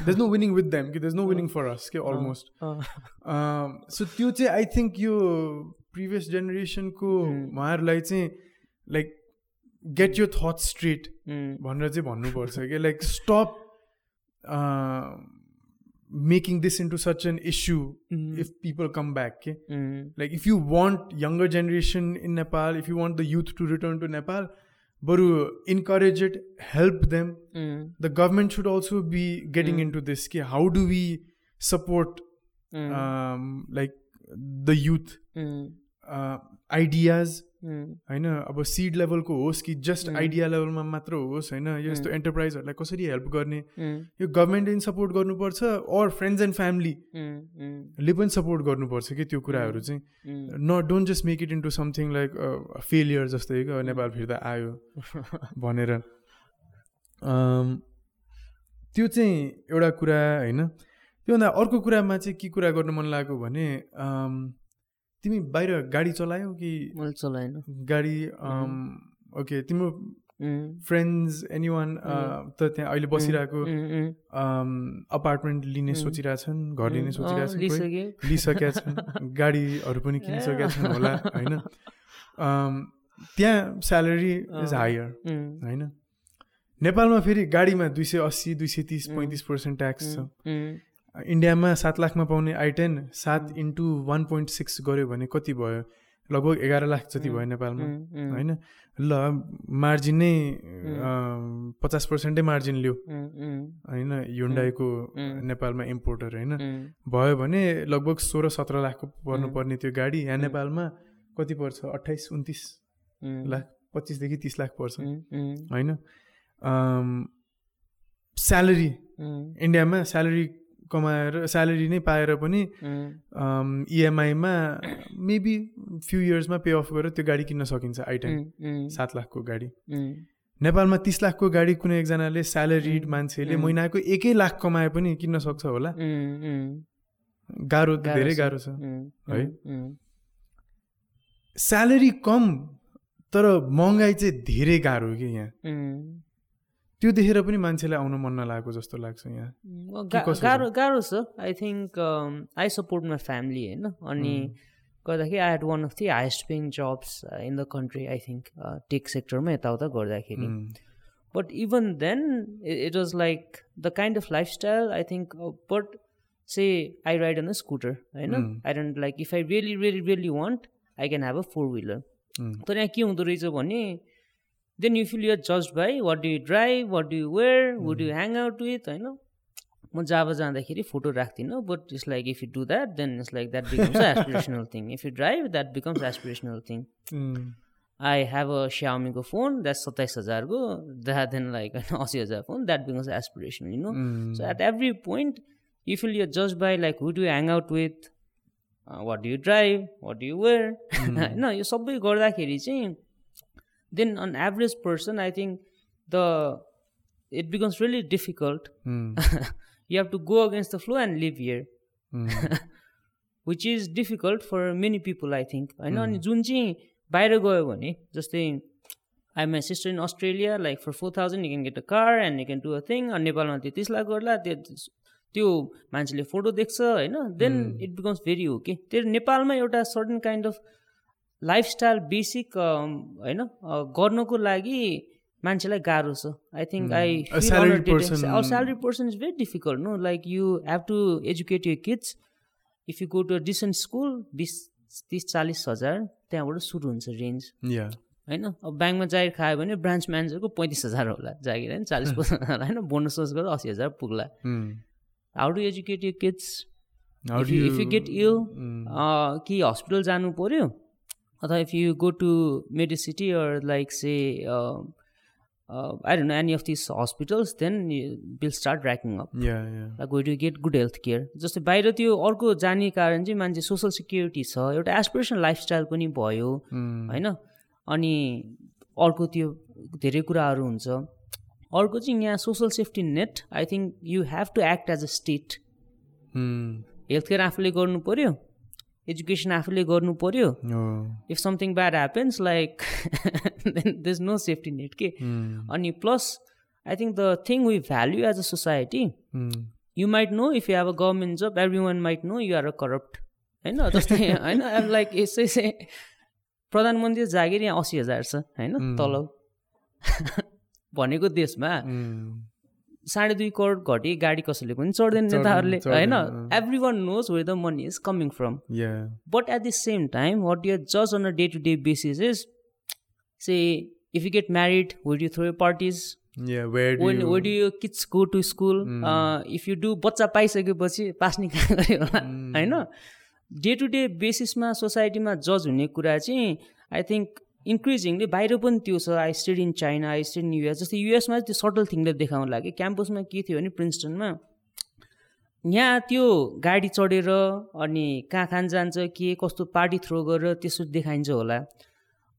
there's 0.07 0.17
no 0.17 0.27
winning 0.31 0.53
with 0.55 0.67
them 0.71 0.91
कि 0.91 0.99
there's 1.03 1.15
no 1.15 1.25
winning 1.27 1.47
for 1.51 1.65
us 1.75 1.89
के 1.91 1.99
अलमोस्ट 1.99 2.45
सो 3.91 4.05
त्यो 4.15 4.31
चाहिँ 4.31 4.51
आई 4.51 4.65
थिङ्क 4.75 4.99
यो 4.99 5.15
प्रिभियस 5.93 6.29
जेनेरेसनको 6.31 7.09
Hmm. 7.25 7.57
उहाँहरूलाई 7.57 8.01
चाहिँ 8.01 8.29
लाइक 8.87 9.13
गेट 9.99 10.19
यो 10.19 10.25
थट 10.37 10.57
स्ट्रेट 10.69 11.07
उम्, 11.27 11.57
भनेर 11.63 11.89
चाहिँ 11.89 12.05
भन्नुपर्छ 12.09 12.59
कि 12.71 12.77
like 12.77 13.03
stop 13.03 13.59
making 16.31 16.59
this 16.61 16.79
into 16.81 16.97
such 17.03 17.25
an 17.27 17.37
issue 17.51 17.77
um, 17.79 18.39
if 18.39 18.49
people 18.63 18.87
come 18.95 19.13
back 19.13 19.39
के 19.43 19.51
um, 19.51 20.11
like 20.21 20.33
if 20.39 20.45
you 20.49 20.57
want 20.73 21.13
younger 21.23 21.47
generation 21.55 22.11
in 22.27 22.35
nepal 22.41 22.75
if 22.81 22.87
you 22.91 22.97
want 23.03 23.17
the 23.21 23.25
youth 23.35 23.53
to 23.59 23.65
return 23.71 23.99
to 24.03 24.07
nepal 24.17 24.47
baru 25.03 25.29
encourage 25.75 26.21
it 26.27 26.35
help 26.73 27.07
them 27.15 27.31
उम्, 27.61 27.79
the 28.07 28.11
government 28.21 28.51
should 28.57 28.67
also 28.73 29.01
be 29.15 29.25
getting 29.57 29.79
Mm. 29.81 29.85
into 29.87 30.03
this 30.11 30.27
ki 30.35 30.43
how 30.53 30.61
do 30.77 30.85
we 30.93 31.01
support 31.71 32.21
उम्, 37.63 37.91
होइन 38.09 38.25
अब 38.27 38.61
seed 38.63 38.95
लेभलको 38.95 39.35
होस् 39.43 39.61
कि 39.63 39.73
just. 39.87 40.09
Idea 40.09 40.47
लेभलमा 40.47 40.83
मात्र 40.83 41.13
होस् 41.15 41.51
होइन 41.53 41.67
यो 41.67 41.91
यस्तो. 41.91 42.09
एन्टरप्राइजहरूलाई 42.09 42.73
कसरी 42.79 43.05
हेल्प 43.05 43.27
गर्ने? 43.33 43.57
यो 44.21 44.27
गभर्मेन्टले 44.27 44.73
पनि 44.73 44.81
सपोर्ट 44.81 45.11
गर्नुपर्छ 45.13 45.63
अर 45.63 46.09
फ्रेन्ड्स 46.19 46.41
एन्ड 46.41 46.53
फ्यामिलीले 46.55 48.13
पनि 48.13 48.29
सपोर्ट 48.29 48.61
गर्नुपर्छ 48.65 49.13
कि 49.13 49.25
त्यो 49.25 49.39
कुराहरू 49.47 49.79
चाहिँ? 49.81 50.01
न 50.59 50.81
don't 50.87 51.07
just 51.07 51.25
make 51.25 51.43
it 51.43 51.51
into 51.51 51.69
something 51.69 52.11
like 52.13 52.31
failure 52.81 53.27
जस्तै 53.35 53.63
क्या 53.63 53.81
नेपाल 53.81 54.09
फिर्ता 54.11 54.35
आयो 54.43 54.71
भनेर। 55.63 55.91
त्यो 58.95 59.07
चाहिँ 59.07 59.35
एउटा 59.71 59.89
कुरा 60.03 60.19
होइन? 60.39 60.67
त्योभन्दा 60.67 61.47
अर्को 61.47 61.79
कुरामा 61.79 62.17
चाहिँ 62.17 62.37
के 62.41 62.49
कुरा 62.49 62.69
गर्नु 62.75 62.91
मन 62.91 63.05
लागेको 63.07 63.39
भने 63.39 63.65
तिमी 65.23 65.39
बाहिर 65.53 65.69
गाडी 65.93 66.11
चलायौ 66.11 66.49
कि 66.53 66.71
मैले 66.97 67.11
चलाएन 67.21 67.51
गाडी 67.91 68.17
ओके 69.41 69.61
तिम्रो 69.69 69.89
फ्रेन्ड्स 70.87 71.43
एनी 71.51 71.69
वान 71.69 71.89
त 72.59 72.59
त्यहाँ 72.75 72.91
अहिले 72.91 73.07
बसिरहेको 73.07 73.59
अपार्टमेन्ट 75.17 75.65
लिने. 75.65 75.93
सोचिरहेछन् 75.95 76.59
घर 76.75 76.91
लिने 76.91 77.11
सोचिरहेछन्। 77.11 77.59
लिइसकेका 78.29 78.69
छन् 78.77 78.95
गाडीहरू 79.39 79.99
पनि 80.03 80.19
किनिसकेका 80.19 80.67
छन् 80.67 80.87
होला 80.93 81.13
होइन? 81.25 81.53
त्यहाँ 83.37 83.79
स्यालेरी 83.79 84.33
इज। 84.63 84.73
हायर 84.73 85.07
होइन? 85.63 85.81
नेपालमा 86.81 87.19
फेरि 87.23 87.45
गाडीमा 87.55 87.87
दुई 87.95 88.03
सय 88.03 88.17
अस्सी 88.27 88.55
दुई 88.55 88.67
सय 88.67 88.83
तिस. 88.89 89.07
पैँतिस 89.15 89.41
पर्सेन्ट 89.47 89.77
ट्याक्स 89.79 90.03
छ। 90.15 90.17
इन्डियामा 91.15 91.73
सात 91.75 91.99
लाखमा 91.99 92.23
पाउने 92.25 92.53
आई 92.53 92.71
टेन 92.71 93.09
सात. 93.13 93.53
इन्टु 93.57 93.83
वान 94.05 94.23
पोइन्ट 94.25 94.49
सिक्स 94.49 94.77
गऱ्यो 94.81 95.07
भने 95.07 95.27
कति 95.33 95.53
भयो? 95.53 95.83
लगभग 96.29 96.57
एघार 96.63 96.85
लाख 96.87 97.07
जति. 97.13 97.29
भयो 97.29 97.45
नेपालमा 97.45 97.85
होइन? 98.33 98.57
ल 98.97 99.11
मार्जिन 99.83 100.15
नै. 100.15 100.33
पचास 101.81 102.05
पर्सेन्टै 102.05 102.41
मार्जिन 102.41 102.75
लियो। 102.75 102.93
होइन 103.89 104.11
युन्डाईको. 104.29 104.87
नेपालमा 105.43 105.83
इम्पोर्टर 105.93 106.35
होइन? 106.35 106.57
भयो 107.09 107.35
भने 107.37 107.61
लगभग 107.85 108.17
सोह्र 108.23 108.49
सत्र 108.49 108.81
लाखको 108.81 109.07
पर्नुपर्ने 109.25 109.75
त्यो 109.77 109.91
गाडी 109.91 110.19
यहाँ. 110.23 110.37
नेपालमा 110.37 110.85
कति 111.37 111.53
पर्छ? 111.53 111.79
अठाइस 111.93 112.29
उन्तिस 112.31 112.61
लाख 113.21 113.63
पच्चिसदेखि 113.93 114.37
तिस 114.43 114.59
लाख 114.59 114.71
पर्छ। 114.79 114.99
होइन? 115.71 115.89
स्यालेरी 118.37 118.89
इन्डियामा 119.61 120.03
स्यालेरी 120.03 120.45
कमाएर 120.91 121.45
स्यालेरी 121.47 121.87
नै 121.89 121.99
पाएर 121.99 122.35
पनि 122.35 122.61
इएमआईमा 123.89 124.53
मेबी 125.17 125.55
फ्यु 126.07 126.19
इयर्समा 126.21 126.57
पे 126.57 126.71
अफ 126.71 126.93
गरेर 126.93 127.11
त्यो 127.11 127.25
गाडी 127.25 127.43
किन्न 127.43 127.63
सकिन्छ 127.63 127.99
उम्, 127.99 128.89
सात 128.89 129.15
लाखको 129.15 129.41
गाडी। 129.43 129.67
नेपालमा 130.61 130.97
तिस 130.97 131.17
लाखको 131.23 131.49
गाडी 131.49 131.73
कुनै 131.75 131.99
एकजनाले 131.99 132.43
स्यालेरिड 132.43 133.05
मान्छेले. 133.05 133.55
महिनाको 133.55 133.97
एकै 133.99 134.33
लाख 134.33 134.59
कमाए 134.61 134.89
पनि 134.89 135.15
किन्न 135.15 135.39
सक्छ 135.39 135.65
होला। 135.65 135.91
गाह्रो 137.67 137.97
धेरै। 137.97 138.33
गाह्रो 138.35 138.57
छ। 138.57 138.67
है? 139.29 139.43
स्यालेरी 141.57 142.09
कम 142.25 142.43
तर 143.33 143.45
महँगाइ 143.69 144.13
चाहिँ 144.13 144.33
धेरै 144.41 144.79
गाह्रो 144.79 145.15
कि 145.15 145.25
यहाँ। 145.25 145.49
त्यो 147.03 147.11
देखेर 147.11 147.41
पनि 147.43 147.57
मान्छेलाई 147.59 147.99
आउन 147.99 148.13
मन 148.23 148.33
नलागेको 148.39 148.71
जस्तो 148.71 148.97
लाग्छ 149.03 149.21
यहाँ? 149.27 149.47
गाह्रो 150.07 150.67
गाह्रो 150.71 150.99
छ। 151.03 151.19
I 151.35 151.53
think 151.59 151.99
I 151.99 152.69
support 152.75 153.03
my 153.11 153.19
family 153.23 153.63
होइन? 153.67 153.89
अनि 154.11 154.35
गर्दाखेरि 155.05 155.41
I 155.45 155.51
had 155.51 155.63
one 155.69 155.83
of 155.83 155.93
the 155.99 156.07
highest 156.07 156.47
paying 156.47 156.69
jobs 156.77 157.17
in 157.27 157.55
the 157.59 157.65
country 157.73 158.05
I 158.13 158.19
think 158.27 158.47
tech 158.95 159.09
सेक्टरमा 159.15 159.51
यताउता 159.51 159.87
गर्दाखेरि। 159.97 160.47
But 161.35 161.51
even 161.65 161.93
then 162.05 162.23
it 162.77 162.95
was 162.95 163.15
like 163.23 163.59
the 163.79 163.91
kind 163.97 164.23
of 164.23 164.31
lifestyle 164.37 164.91
I 164.99 165.03
think 165.11 165.35
but 165.73 165.99
say 166.49 166.69
I 167.07 167.17
ride 167.25 167.39
on 167.39 167.47
a 167.47 167.57
scooter 167.61 167.99
होइन. 168.15 168.33
I 168.65 168.73
don't 168.73 168.97
like 169.07 169.21
if 169.27 169.33
I 169.33 169.43
really 169.51 169.75
really 169.83 170.01
really 170.07 170.29
want 170.39 170.67
I 170.97 171.09
can 171.09 171.23
have 171.23 171.37
a 171.37 171.45
four 171.53 171.67
wheeler 171.75 171.99
तर 172.39 172.77
यहाँ 172.77 172.95
के 172.95 173.01
हुँदो 173.01 173.23
रहेछ 173.23 173.45
भने 173.59 173.83
then 174.79 174.95
you 174.97 175.05
feel 175.05 175.25
your 175.25 175.41
जज 175.47 175.69
by 175.75 175.99
what 176.01 176.21
do 176.21 176.29
you 176.29 176.39
drive 176.45 176.89
what 176.91 177.09
do 177.09 177.15
you 177.17 177.35
wear 177.37 177.75
would 177.79 178.01
you 178.01 178.07
hang 178.09 178.37
out 178.37 178.61
with 178.61 178.89
होइन 178.89 179.17
म 179.95 180.03
जाब 180.05 180.31
जाँदाखेरि 180.33 180.81
फोटो 180.83 181.11
राख्दिनँ 181.13 181.61
but 181.65 181.93
it's 181.93 182.07
like 182.07 182.27
if 182.27 182.43
you 182.43 182.49
do 182.53 182.65
that 182.65 182.95
then 182.97 183.19
it's 183.19 183.33
like 183.33 183.51
that 183.51 183.69
becomes 183.71 183.95
aspirational 184.03 184.65
thing 184.73 184.91
if 184.93 185.05
you 185.05 185.11
drive 185.13 185.47
that 185.47 185.73
becomes 185.73 186.03
aspirational 186.03 186.61
thing 186.69 186.85
I 187.99 188.23
have 188.31 188.49
a 188.51 188.67
स्यामीको 188.71 189.21
phone 189.23 189.61
that 189.61 189.75
सत्ताइस 189.75 190.17
हजारको 190.17 190.61
that 191.03 191.29
then 191.31 191.51
like 191.51 191.75
होइन 191.75 192.01
असी 192.03 192.19
हजार 192.19 192.41
phone 192.47 192.65
that 192.65 192.85
becomes 192.87 193.09
aspirational 193.17 193.73
you 193.73 193.79
know 193.81 193.93
so 194.35 194.49
at 194.49 194.61
every 194.63 194.91
point 195.05 195.39
you 195.87 195.97
feel 195.97 196.15
you 196.15 196.25
जज 196.33 196.53
by 196.59 196.77
like 196.77 196.99
who 197.01 197.11
do 197.11 197.21
hang 197.23 197.49
out 197.49 197.71
with 197.71 198.09
what 198.87 199.19
do 199.19 199.29
you 199.29 199.37
wear 199.39 199.87
what 200.03 200.17
do 200.17 200.25
you 200.25 200.41
where 200.41 200.69
होइन 200.99 201.45
यो 201.51 201.63
सबै 201.67 201.97
गर्दाखेरि 201.99 202.59
चाहिँ 202.59 202.93
then 203.93 204.15
on 204.17 204.35
average 204.41 204.75
person 204.83 205.19
I 205.19 205.31
think 205.31 205.59
the 206.07 206.25
it 207.31 207.49
becomes 207.49 207.81
really 207.81 208.01
difficult 208.09 208.69
you 208.87 209.97
have 209.97 210.11
to 210.11 210.19
go 210.25 210.43
against 210.47 210.75
the 210.75 210.79
flow 210.79 210.99
and 210.99 211.17
live 211.17 211.37
here 211.39 211.65
which 213.47 213.65
is 213.67 213.93
difficult 213.93 214.41
for 214.43 214.71
many 214.75 214.99
people 215.01 215.33
I 215.33 215.43
think 215.53 215.71
होइन 215.79 215.97
अनि 215.99 216.19
जुन 216.19 216.43
चाहिँ 216.43 216.75
बाहिर 217.11 217.37
गयो 217.39 217.65
भने 217.65 217.95
जस्तै 218.15 218.43
I 219.35 219.45
my 219.47 219.61
sister 219.63 219.89
in 219.89 219.97
Australia 219.99 220.57
like 220.59 220.79
for 220.79 220.91
four 220.93 221.11
thousand 221.17 221.45
you 221.45 221.51
can 221.51 221.63
get 221.63 221.77
a 221.77 221.81
car 221.89 222.19
and 222.19 222.39
you 222.39 222.45
can 222.45 222.59
do 222.59 222.71
a 222.71 222.79
thing 222.89 223.09
अनि 223.09 223.23
नेपालमा 223.23 223.57
त्यो 223.59 223.71
तिस 223.71 223.89
लाख 223.91 224.05
गर्ला 224.07 224.35
त्यो 224.39 224.55
त्यो 225.35 225.47
मान्छेले 225.93 226.23
फोटो 226.25 226.51
देख्छ 226.53 226.81
होइन 226.81 227.15
देन 227.37 227.55
इट 227.81 227.91
बिकम्स 227.91 228.21
भेरी 228.25 228.43
हो 228.45 228.57
कि 228.59 228.75
त्यो 228.91 229.01
नेपालमा 229.09 229.55
एउटा 229.55 229.83
certain 229.91 230.19
kind 230.19 230.47
of 230.47 230.59
lifestyle 231.43 231.99
basic 232.11 232.57
होइन 232.57 233.39
अ, 233.39 233.83
गर्नको 233.97 234.37
लागि 234.37 234.81
मान्छेलाई 235.43 235.79
गाह्रो 235.85 236.13
छ। 236.13 236.33
I 236.55 236.65
think 236.73 236.91
I 236.93 237.23
salary 238.49 238.73
person 238.83 239.07
is 239.07 239.15
very 239.23 239.31
difficult 239.39 239.79
no 239.79 239.95
like 240.03 240.21
you 240.27 240.55
have 240.67 240.81
to 240.87 240.97
educate 241.33 241.67
you 241.67 241.75
kids 241.85 242.15
if 242.87 243.01
you 243.01 243.07
go 243.15 243.23
to 243.31 243.37
decent 243.49 243.75
school 243.75 244.23
बिस 244.35 244.53
तिस 245.09 245.25
चालिस 245.33 245.65
हजार 245.69 245.99
त्यहाँबाट 246.31 246.59
सुरु 246.61 246.87
हुन्छ 246.89 247.09
रेन्ज 247.19 247.51
होइन? 248.27 248.43
अब 248.45 248.77
ब्याङ्कमा 248.79 249.05
जागिर 249.13 249.31
खायो 249.37 249.57
भने 249.57 249.75
ब्रान्च 249.85 250.05
म्यानेजरको 250.09 250.47
पैँतिस 250.59 250.85
हजार 250.85 251.07
होला। 251.07 251.31
जागिर 251.43 251.71
होइन 251.71 251.83
चालिस 251.91 252.11
पचास 252.17 252.39
हजार 252.41 252.61
होइन 252.63 252.79
बोनस 252.93 253.15
सोस 253.15 253.33
गरेर 253.33 253.47
असी 253.55 253.69
हजार 253.69 253.89
पुग्ला। 253.99 254.27
How 255.35 255.49
do 255.57 255.61
educate 255.71 256.03
you 256.03 256.11
kids 256.21 256.47
if 257.25 257.79
you 257.79 257.85
get 257.89 258.09
ill 258.09 258.39
कि 259.47 259.61
हस्पिटल 259.61 260.03
जानु 260.03 260.31
पऱ्यो 260.39 260.67
अथवा 261.43 261.57
if 261.57 261.73
you 261.75 261.93
go 262.03 262.09
to 262.19 262.29
medicity 262.81 263.29
or 263.39 263.63
like 263.65 263.91
say 263.91 264.13
I 265.69 266.15
don't 266.17 266.27
know 266.27 266.33
any 266.33 266.53
of 266.53 266.61
this 266.65 266.87
hospitals 266.99 267.55
then 267.59 267.77
will 268.41 268.51
start 268.57 268.85
racking 268.85 269.17
up 269.19 269.29
like 269.99 270.13
we 270.13 270.23
to 270.23 270.35
get 270.41 270.57
good 270.67 270.75
health 270.75 270.97
care 271.05 271.27
जस्तै 271.45 271.61
बाहिर 271.69 271.91
त्यो 271.99 272.15
अर्को 272.27 272.53
जाने 272.63 272.89
कारण 272.97 273.23
चाहिँ 273.23 273.37
मान्छे 273.39 273.61
सोसल 273.69 273.89
सिक्युरिटी 273.97 274.43
छ 274.51 274.67
एउटा 274.75 274.97
एसपिरेसनल 274.99 275.41
लाइफस्टाइल 275.41 275.85
पनि 275.91 276.07
भयो 276.19 276.49
उम्, 276.73 277.09
होइन? 277.09 277.27
अनि 277.87 278.13
अर्को 278.97 279.25
त्यो 279.35 279.47
धेरै 280.01 280.21
कुराहरू 280.21 280.63
हुन्छ। 280.65 280.87
अर्को 281.71 281.99
चाहिँ 281.99 282.23
यहाँ 282.23 282.37
social 282.37 282.69
safety 282.73 283.03
net 283.03 283.39
I 283.51 283.65
think 283.71 283.93
you 284.13 284.23
have 284.33 284.47
to 284.55 284.61
act 284.71 284.89
as 284.89 285.03
a 285.03 285.11
state 285.13 285.53
health 286.33 287.27
care 287.27 287.41
आफूले 287.41 287.71
गर्नु 287.79 287.99
पऱ्यो 288.09 288.31
एजुकेसन 289.07 289.51
आफूले 289.51 289.83
गर्नु 289.83 290.13
पऱ्यो 290.23 290.47
हो, 290.49 290.81
if 291.31 291.37
something 291.37 291.73
bad 291.75 291.95
happens 291.95 292.39
like 292.41 292.81
then 293.67 294.01
there's 294.03 294.19
no 294.21 294.37
safety 294.45 294.71
net 294.71 294.93
के 295.01 295.07
अनि 295.75 295.91
plus 296.03 296.29
I 296.85 296.95
think 297.01 297.15
the 297.19 297.35
thing 297.49 297.65
we 297.67 297.79
value 297.89 298.25
as 298.29 298.37
a 298.37 298.47
society 298.49 299.03
um, 299.35 299.51
you 300.01 300.07
might 300.13 300.31
know 300.37 300.45
if 300.59 300.67
you 300.69 300.75
have 300.75 300.87
a 300.91 300.95
government 301.03 301.39
job 301.43 301.57
everyone 301.63 301.99
might 302.07 302.23
know 302.29 302.39
you 302.43 302.55
are 302.59 302.65
a 302.69 302.75
corrupt. 302.83 303.19
होइन 303.65 303.77
जस्तै 303.91 304.15
होइन 304.31 304.61
अब 304.69 304.89
like 304.91 305.09
यसै 305.15 305.45
चाहिँ 305.47 305.71
प्रधानमन्त्री 306.73 307.25
जागिर 307.33 307.61
यहाँ 307.63 307.79
असी 307.79 307.99
हजार 307.99 308.23
छ 308.23 308.41
होइन 308.59 308.95
तलब 308.97 309.29
भनेको 310.93 311.29
देशमा 311.37 311.69
साढे 313.05 313.35
दुई 313.35 313.49
करोड 313.49 313.83
घटी 313.87 314.15
गाडी 314.15 314.41
कसैले 314.41 314.73
पनि 314.73 314.91
चढ्दैन 314.91 315.23
नेताहरूले 315.23 315.77
होइन। 315.77 316.13
Everyone 316.77 316.97
knows 316.97 317.31
where 317.31 317.45
the 317.45 317.49
money 317.49 317.85
is 317.85 317.97
coming 317.97 318.29
from 318.29 318.59
yeah 318.71 319.19
but 319.29 319.49
at 319.49 319.61
the 319.61 319.69
same 319.69 320.07
time 320.07 320.41
what 320.41 320.65
you 320.65 320.77
जज 320.77 321.15
on 321.15 321.25
a 321.25 321.29
day 321.29 321.47
to 321.47 321.59
day 321.59 321.75
basis 321.75 322.21
is 322.21 322.47
say 323.39 323.57
if 324.15 324.23
you 324.23 324.29
get 324.29 324.51
married 324.51 324.93
would 325.05 325.21
you 325.21 325.29
throw 325.29 325.51
parties 325.53 326.17
yeah 326.49 326.65
your 327.59 327.71
kids 327.71 328.05
go 328.05 328.25
to 328.25 328.39
school? 328.41 328.79
Uh, 329.05 329.43
if 329.57 329.67
you 329.67 329.75
do 329.75 329.95
बच्चा 329.95 330.25
पाइसकेपछि 330.25 331.11
pass 331.11 331.35
कहाँ 331.39 331.77
गऱ्यो 331.77 331.99
होला 331.99 332.19
होइन? 332.51 332.85
Day 333.53 333.75
to 333.75 333.87
day 333.87 334.07
बेसिसमा 334.07 334.73
सोसाइटीमा 334.73 335.35
जज 335.35 335.67
हुने 335.67 335.87
कुरा 335.87 336.17
चाहिँ 336.17 336.57
आई 336.93 337.03
थिङ्क 337.03 337.39
इन्क्रिजिङली 337.65 338.25
बाहिर 338.31 338.57
पनि 338.63 338.79
त्यो 338.85 338.97
छ 338.99 339.09
I 339.19 339.33
stayed 339.41 339.59
in 339.59 339.71
China 339.81 340.09
I 340.11 340.23
stayed 340.29 340.43
in 340.43 340.53
US 340.53 340.79
जस्तै 340.79 340.97
युएसमा 340.97 341.39
त्यो 341.49 341.55
सटल 341.55 341.85
थिङले 341.91 342.13
देखाउनु 342.21 342.51
लाग्यो। 342.51 342.71
क्याम्पसमा 342.77 343.21
के 343.31 343.41
थियो 343.41 343.59
भने 343.59 343.69
प्रिन्सटनमा 343.77 344.29
यहाँ 345.63 345.99
त्यो 346.09 346.23
गाडी 346.63 346.89
चढेर 346.89 347.29
अनि 347.83 348.05
कहाँ 348.31 348.47
खान 348.51 348.67
जान्छ 348.67 349.07
के 349.17 349.35
कस्तो 349.43 349.65
पार्टी 349.75 349.97
थ्रो 350.03 350.23
गरेर 350.23 350.53
त्यसो 350.59 350.85
देखाइन्छ 350.91 351.29
होला। 351.29 351.57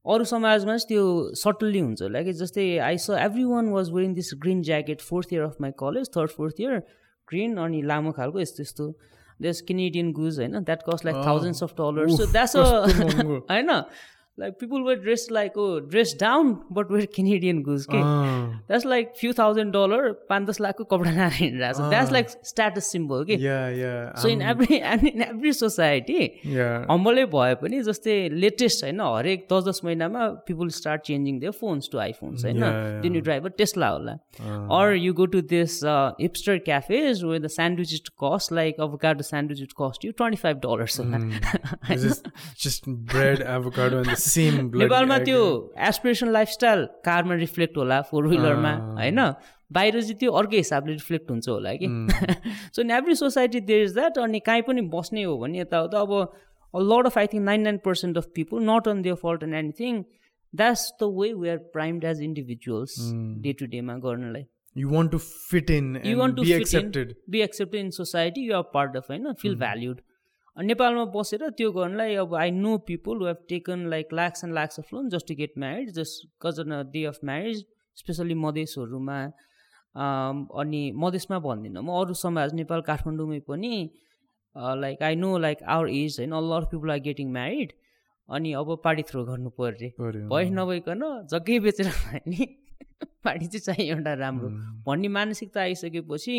अरू 0.05 0.23
समाजमा 0.29 0.75
चाहिँ 0.77 0.87
त्यो 0.87 1.03
सटल्ली 1.35 1.79
हुन्छ 1.79 2.01
होला 2.01 2.21
कि 2.21 2.33
जस्तै 2.37 2.67
I 2.85 2.97
saw 3.01 3.17
everyone 3.45 3.69
was 3.73 3.89
wearing 3.91 4.13
this 4.13 4.29
green 4.41 4.61
jacket 4.63 5.01
fourth 5.01 5.33
year 5.33 5.43
of 5.43 5.55
my 5.61 5.71
college 5.79 6.09
third 6.15 6.29
fourth 6.31 6.61
year 6.61 6.79
green 7.27 7.57
अनि 7.57 7.81
लामो 7.81 8.11
खालको 8.13 8.39
यस्तो 8.39 8.63
यस्तो। 8.63 8.85
देस 9.41 9.61
केनेडियन 9.67 10.11
गुज 10.13 10.39
होइन? 10.39 10.59
That 10.63 10.81
cost 10.89 11.05
like 11.05 11.15
thousands 11.25 11.63
of 11.63 11.73
dollars 11.79 12.17
so 12.17 12.25
that's. 12.31 12.55
होइन? 13.49 13.71
Like 14.39 14.53
people 14.59 14.81
wear 14.83 14.97
dress 14.99 15.27
like 15.31 15.57
oh 15.57 15.65
dress 15.91 16.15
down 16.21 16.47
but 16.77 16.89
wear 16.91 17.05
Canadian 17.15 17.61
goose 17.63 17.85
के 17.91 17.97
अँ, 17.97 18.47
that's 18.67 18.85
like 18.85 19.11
few 19.19 19.31
thousand 19.37 19.73
dollar 19.73 20.11
पाँच 20.29 20.47
दस 20.49 20.59
लाखको 20.61 20.83
कपडा 20.93 21.11
लगाएर 21.11 21.31
हिँडिरहेको 21.33 21.83
छ 21.85 21.89
द्याट्स 21.89 22.11
लाइक 22.11 22.29
स्ट्याटस 22.49 22.91
सिम्बल 22.91 23.23
के 23.29 23.35
yeah 23.43 23.59
yeah 23.77 23.93
so 24.21 24.27
in 24.29 24.41
every 24.53 24.75
in 25.11 25.21
every 25.27 25.53
society 25.59 26.19
yeah 26.55 26.67
हम्बलै 26.91 27.25
भए 27.35 27.53
पनि 27.61 27.81
जस्तै 27.89 28.17
लेटेस्ट 28.33 28.83
होइन 28.83 28.99
हरेक 29.05 29.47
दस 29.53 29.63
दस 29.67 29.81
महिनामा 29.85 30.27
people 30.49 30.69
start 30.79 31.01
changing 31.11 31.39
their 31.39 31.51
phones 31.61 31.89
to 31.91 31.97
iPhones 32.07 32.45
होइन 32.45 32.63
Yeah, 32.65 32.75
yeah. 32.81 33.01
Then 33.03 33.15
you 33.15 33.21
driver 33.29 33.49
Tesla 33.63 33.89
होला 33.95 34.17
or 34.79 34.93
you 34.95 35.13
go 35.21 35.25
to 35.37 35.41
this 35.55 35.79
hipster 36.21 36.57
cafes 36.67 37.23
where 37.23 37.39
the 37.39 37.53
sandwich 37.55 37.93
it 37.93 38.09
cost 38.25 38.51
like 38.59 38.79
अब 38.87 38.99
गाडो 39.03 39.23
sandwich 39.31 39.61
it 39.61 39.73
cost 39.81 40.05
you 40.05 40.11
twenty 40.17 40.41
five 40.43 40.59
dollars 40.67 40.99
होला 40.99 41.23
This 41.87 42.03
is 42.05 42.21
just 42.61 42.87
bread, 43.09 43.41
avocado, 43.55 43.97
and 43.97 44.09
the 44.09 44.15
नेपालमा. 44.83 45.17
त्यो 45.25 45.41
aspiration 45.89 46.29
lifestyle 46.31 46.85
कारमा 47.05 47.35
reflect 47.35 47.77
होला 47.77 48.01
four 48.11 48.27
व्हिलरमा 48.27 48.73
होइन? 49.01 49.19
बाहिर 49.71 50.01
चाहिँ 50.01 50.15
त्यो 50.19 50.31
अर्कै 50.31 50.57
हिसाबले 50.57 50.93
रिफ्लेक्ट 50.93 51.31
हुन्छ 51.31 51.49
होला 51.49 51.73
कि? 51.73 51.87
So 52.75 52.81
in 52.81 52.91
every 52.91 53.15
society 53.15 53.59
there 53.69 53.83
is 53.83 53.93
that 53.93 54.17
अनि 54.17 54.39
काहीँ 54.39 54.61
पनि 54.67 54.81
बस्ने 54.95 55.23
हो 55.23 55.37
भने 55.37 55.59
यताउता 55.59 55.99
अब 55.99 56.11
lot 56.73 57.05
of 57.05 57.17
I 57.17 57.27
think 57.33 57.45
nine 57.45 57.61
nine 57.61 57.77
percent 57.85 58.17
of 58.17 58.25
people 58.35 58.63
not 58.69 58.87
on 58.87 59.01
their 59.01 59.15
fault 59.23 59.43
and 59.43 59.55
anything 59.55 60.03
that's 60.53 60.91
the 61.01 61.09
way 61.19 61.33
we 61.33 61.49
are 61.49 61.57
primed 61.77 62.03
as 62.03 62.21
individuals 62.21 62.95
day 63.45 63.53
to 63.53 63.65
डेमा 63.65 63.97
गर्नलाई. 64.09 64.45
And 65.95 66.05
you 66.05 66.17
want 66.17 66.35
to 66.37 66.41
be 66.41 66.49
fit 66.53 66.61
accepted. 66.61 67.11
in 67.11 67.31
be 67.31 67.41
accepted 67.41 67.79
in 67.79 67.91
society 67.91 68.41
you 68.41 68.55
are 68.55 68.65
part 68.73 68.97
of 69.01 69.09
होइन? 69.09 69.33
Feel 69.41 69.55
valued 69.55 70.01
नेपालमा 70.57 71.05
बसेर 71.13 71.49
त्यो 71.51 71.71
गर्नलाई 71.71 72.15
अब 72.15 72.35
I 72.35 72.51
know 72.53 72.77
people 72.87 73.21
who 73.21 73.25
have 73.27 73.37
taken 73.49 73.87
like 73.89 74.13
lakhs 74.13 74.43
and 74.43 74.55
lakhs 74.55 74.79
of 74.79 74.93
loan 74.93 75.09
just 75.09 75.27
to 75.27 75.35
get 75.35 75.53
married 75.57 75.89
just 75.93 76.27
cause 76.41 76.59
on 76.59 76.71
a 76.71 76.81
day 76.91 77.03
of 77.05 77.19
marriage 77.25 77.65
especially 77.97 78.33
मधेसहरूमा 78.35 79.19
um, 79.95 80.45
अनि 80.61 80.91
मधेसमा 80.95 81.39
भन्दिनँ 81.39 81.81
म 81.81 81.99
अरू 81.99 82.13
समाज 82.13 82.53
नेपाल 82.53 82.81
काठमाडौँमै 82.81 83.39
पनि 83.47 83.73
like 84.55 85.03
I 85.03 85.15
know 85.15 85.37
like 85.37 85.63
our 85.69 85.89
age 85.91 86.19
होइन 86.19 86.31
all 86.31 86.51
of 86.57 86.69
people 86.71 86.91
are 86.91 86.99
getting 87.07 87.31
married 87.31 87.73
अनि 88.29 88.53
अब 88.53 88.75
पार्टी 88.83 89.03
थ्रो 89.09 89.23
गर्नु 89.25 89.49
पर्यो। 89.59 90.27
भए 90.29 90.49
नभइकन 90.51 91.03
जग्गै 91.31 91.59
बेचेर 91.59 91.91
नि 92.27 92.47
पार्टी 93.23 93.47
चाहिँ 93.47 93.65
चाहियो 93.65 93.95
एउटा 93.95 94.13
राम्रो। 94.21 94.49
भन्ने 94.87 95.07
मानसिकता 95.17 95.61
आइसकेपछि 95.61 96.37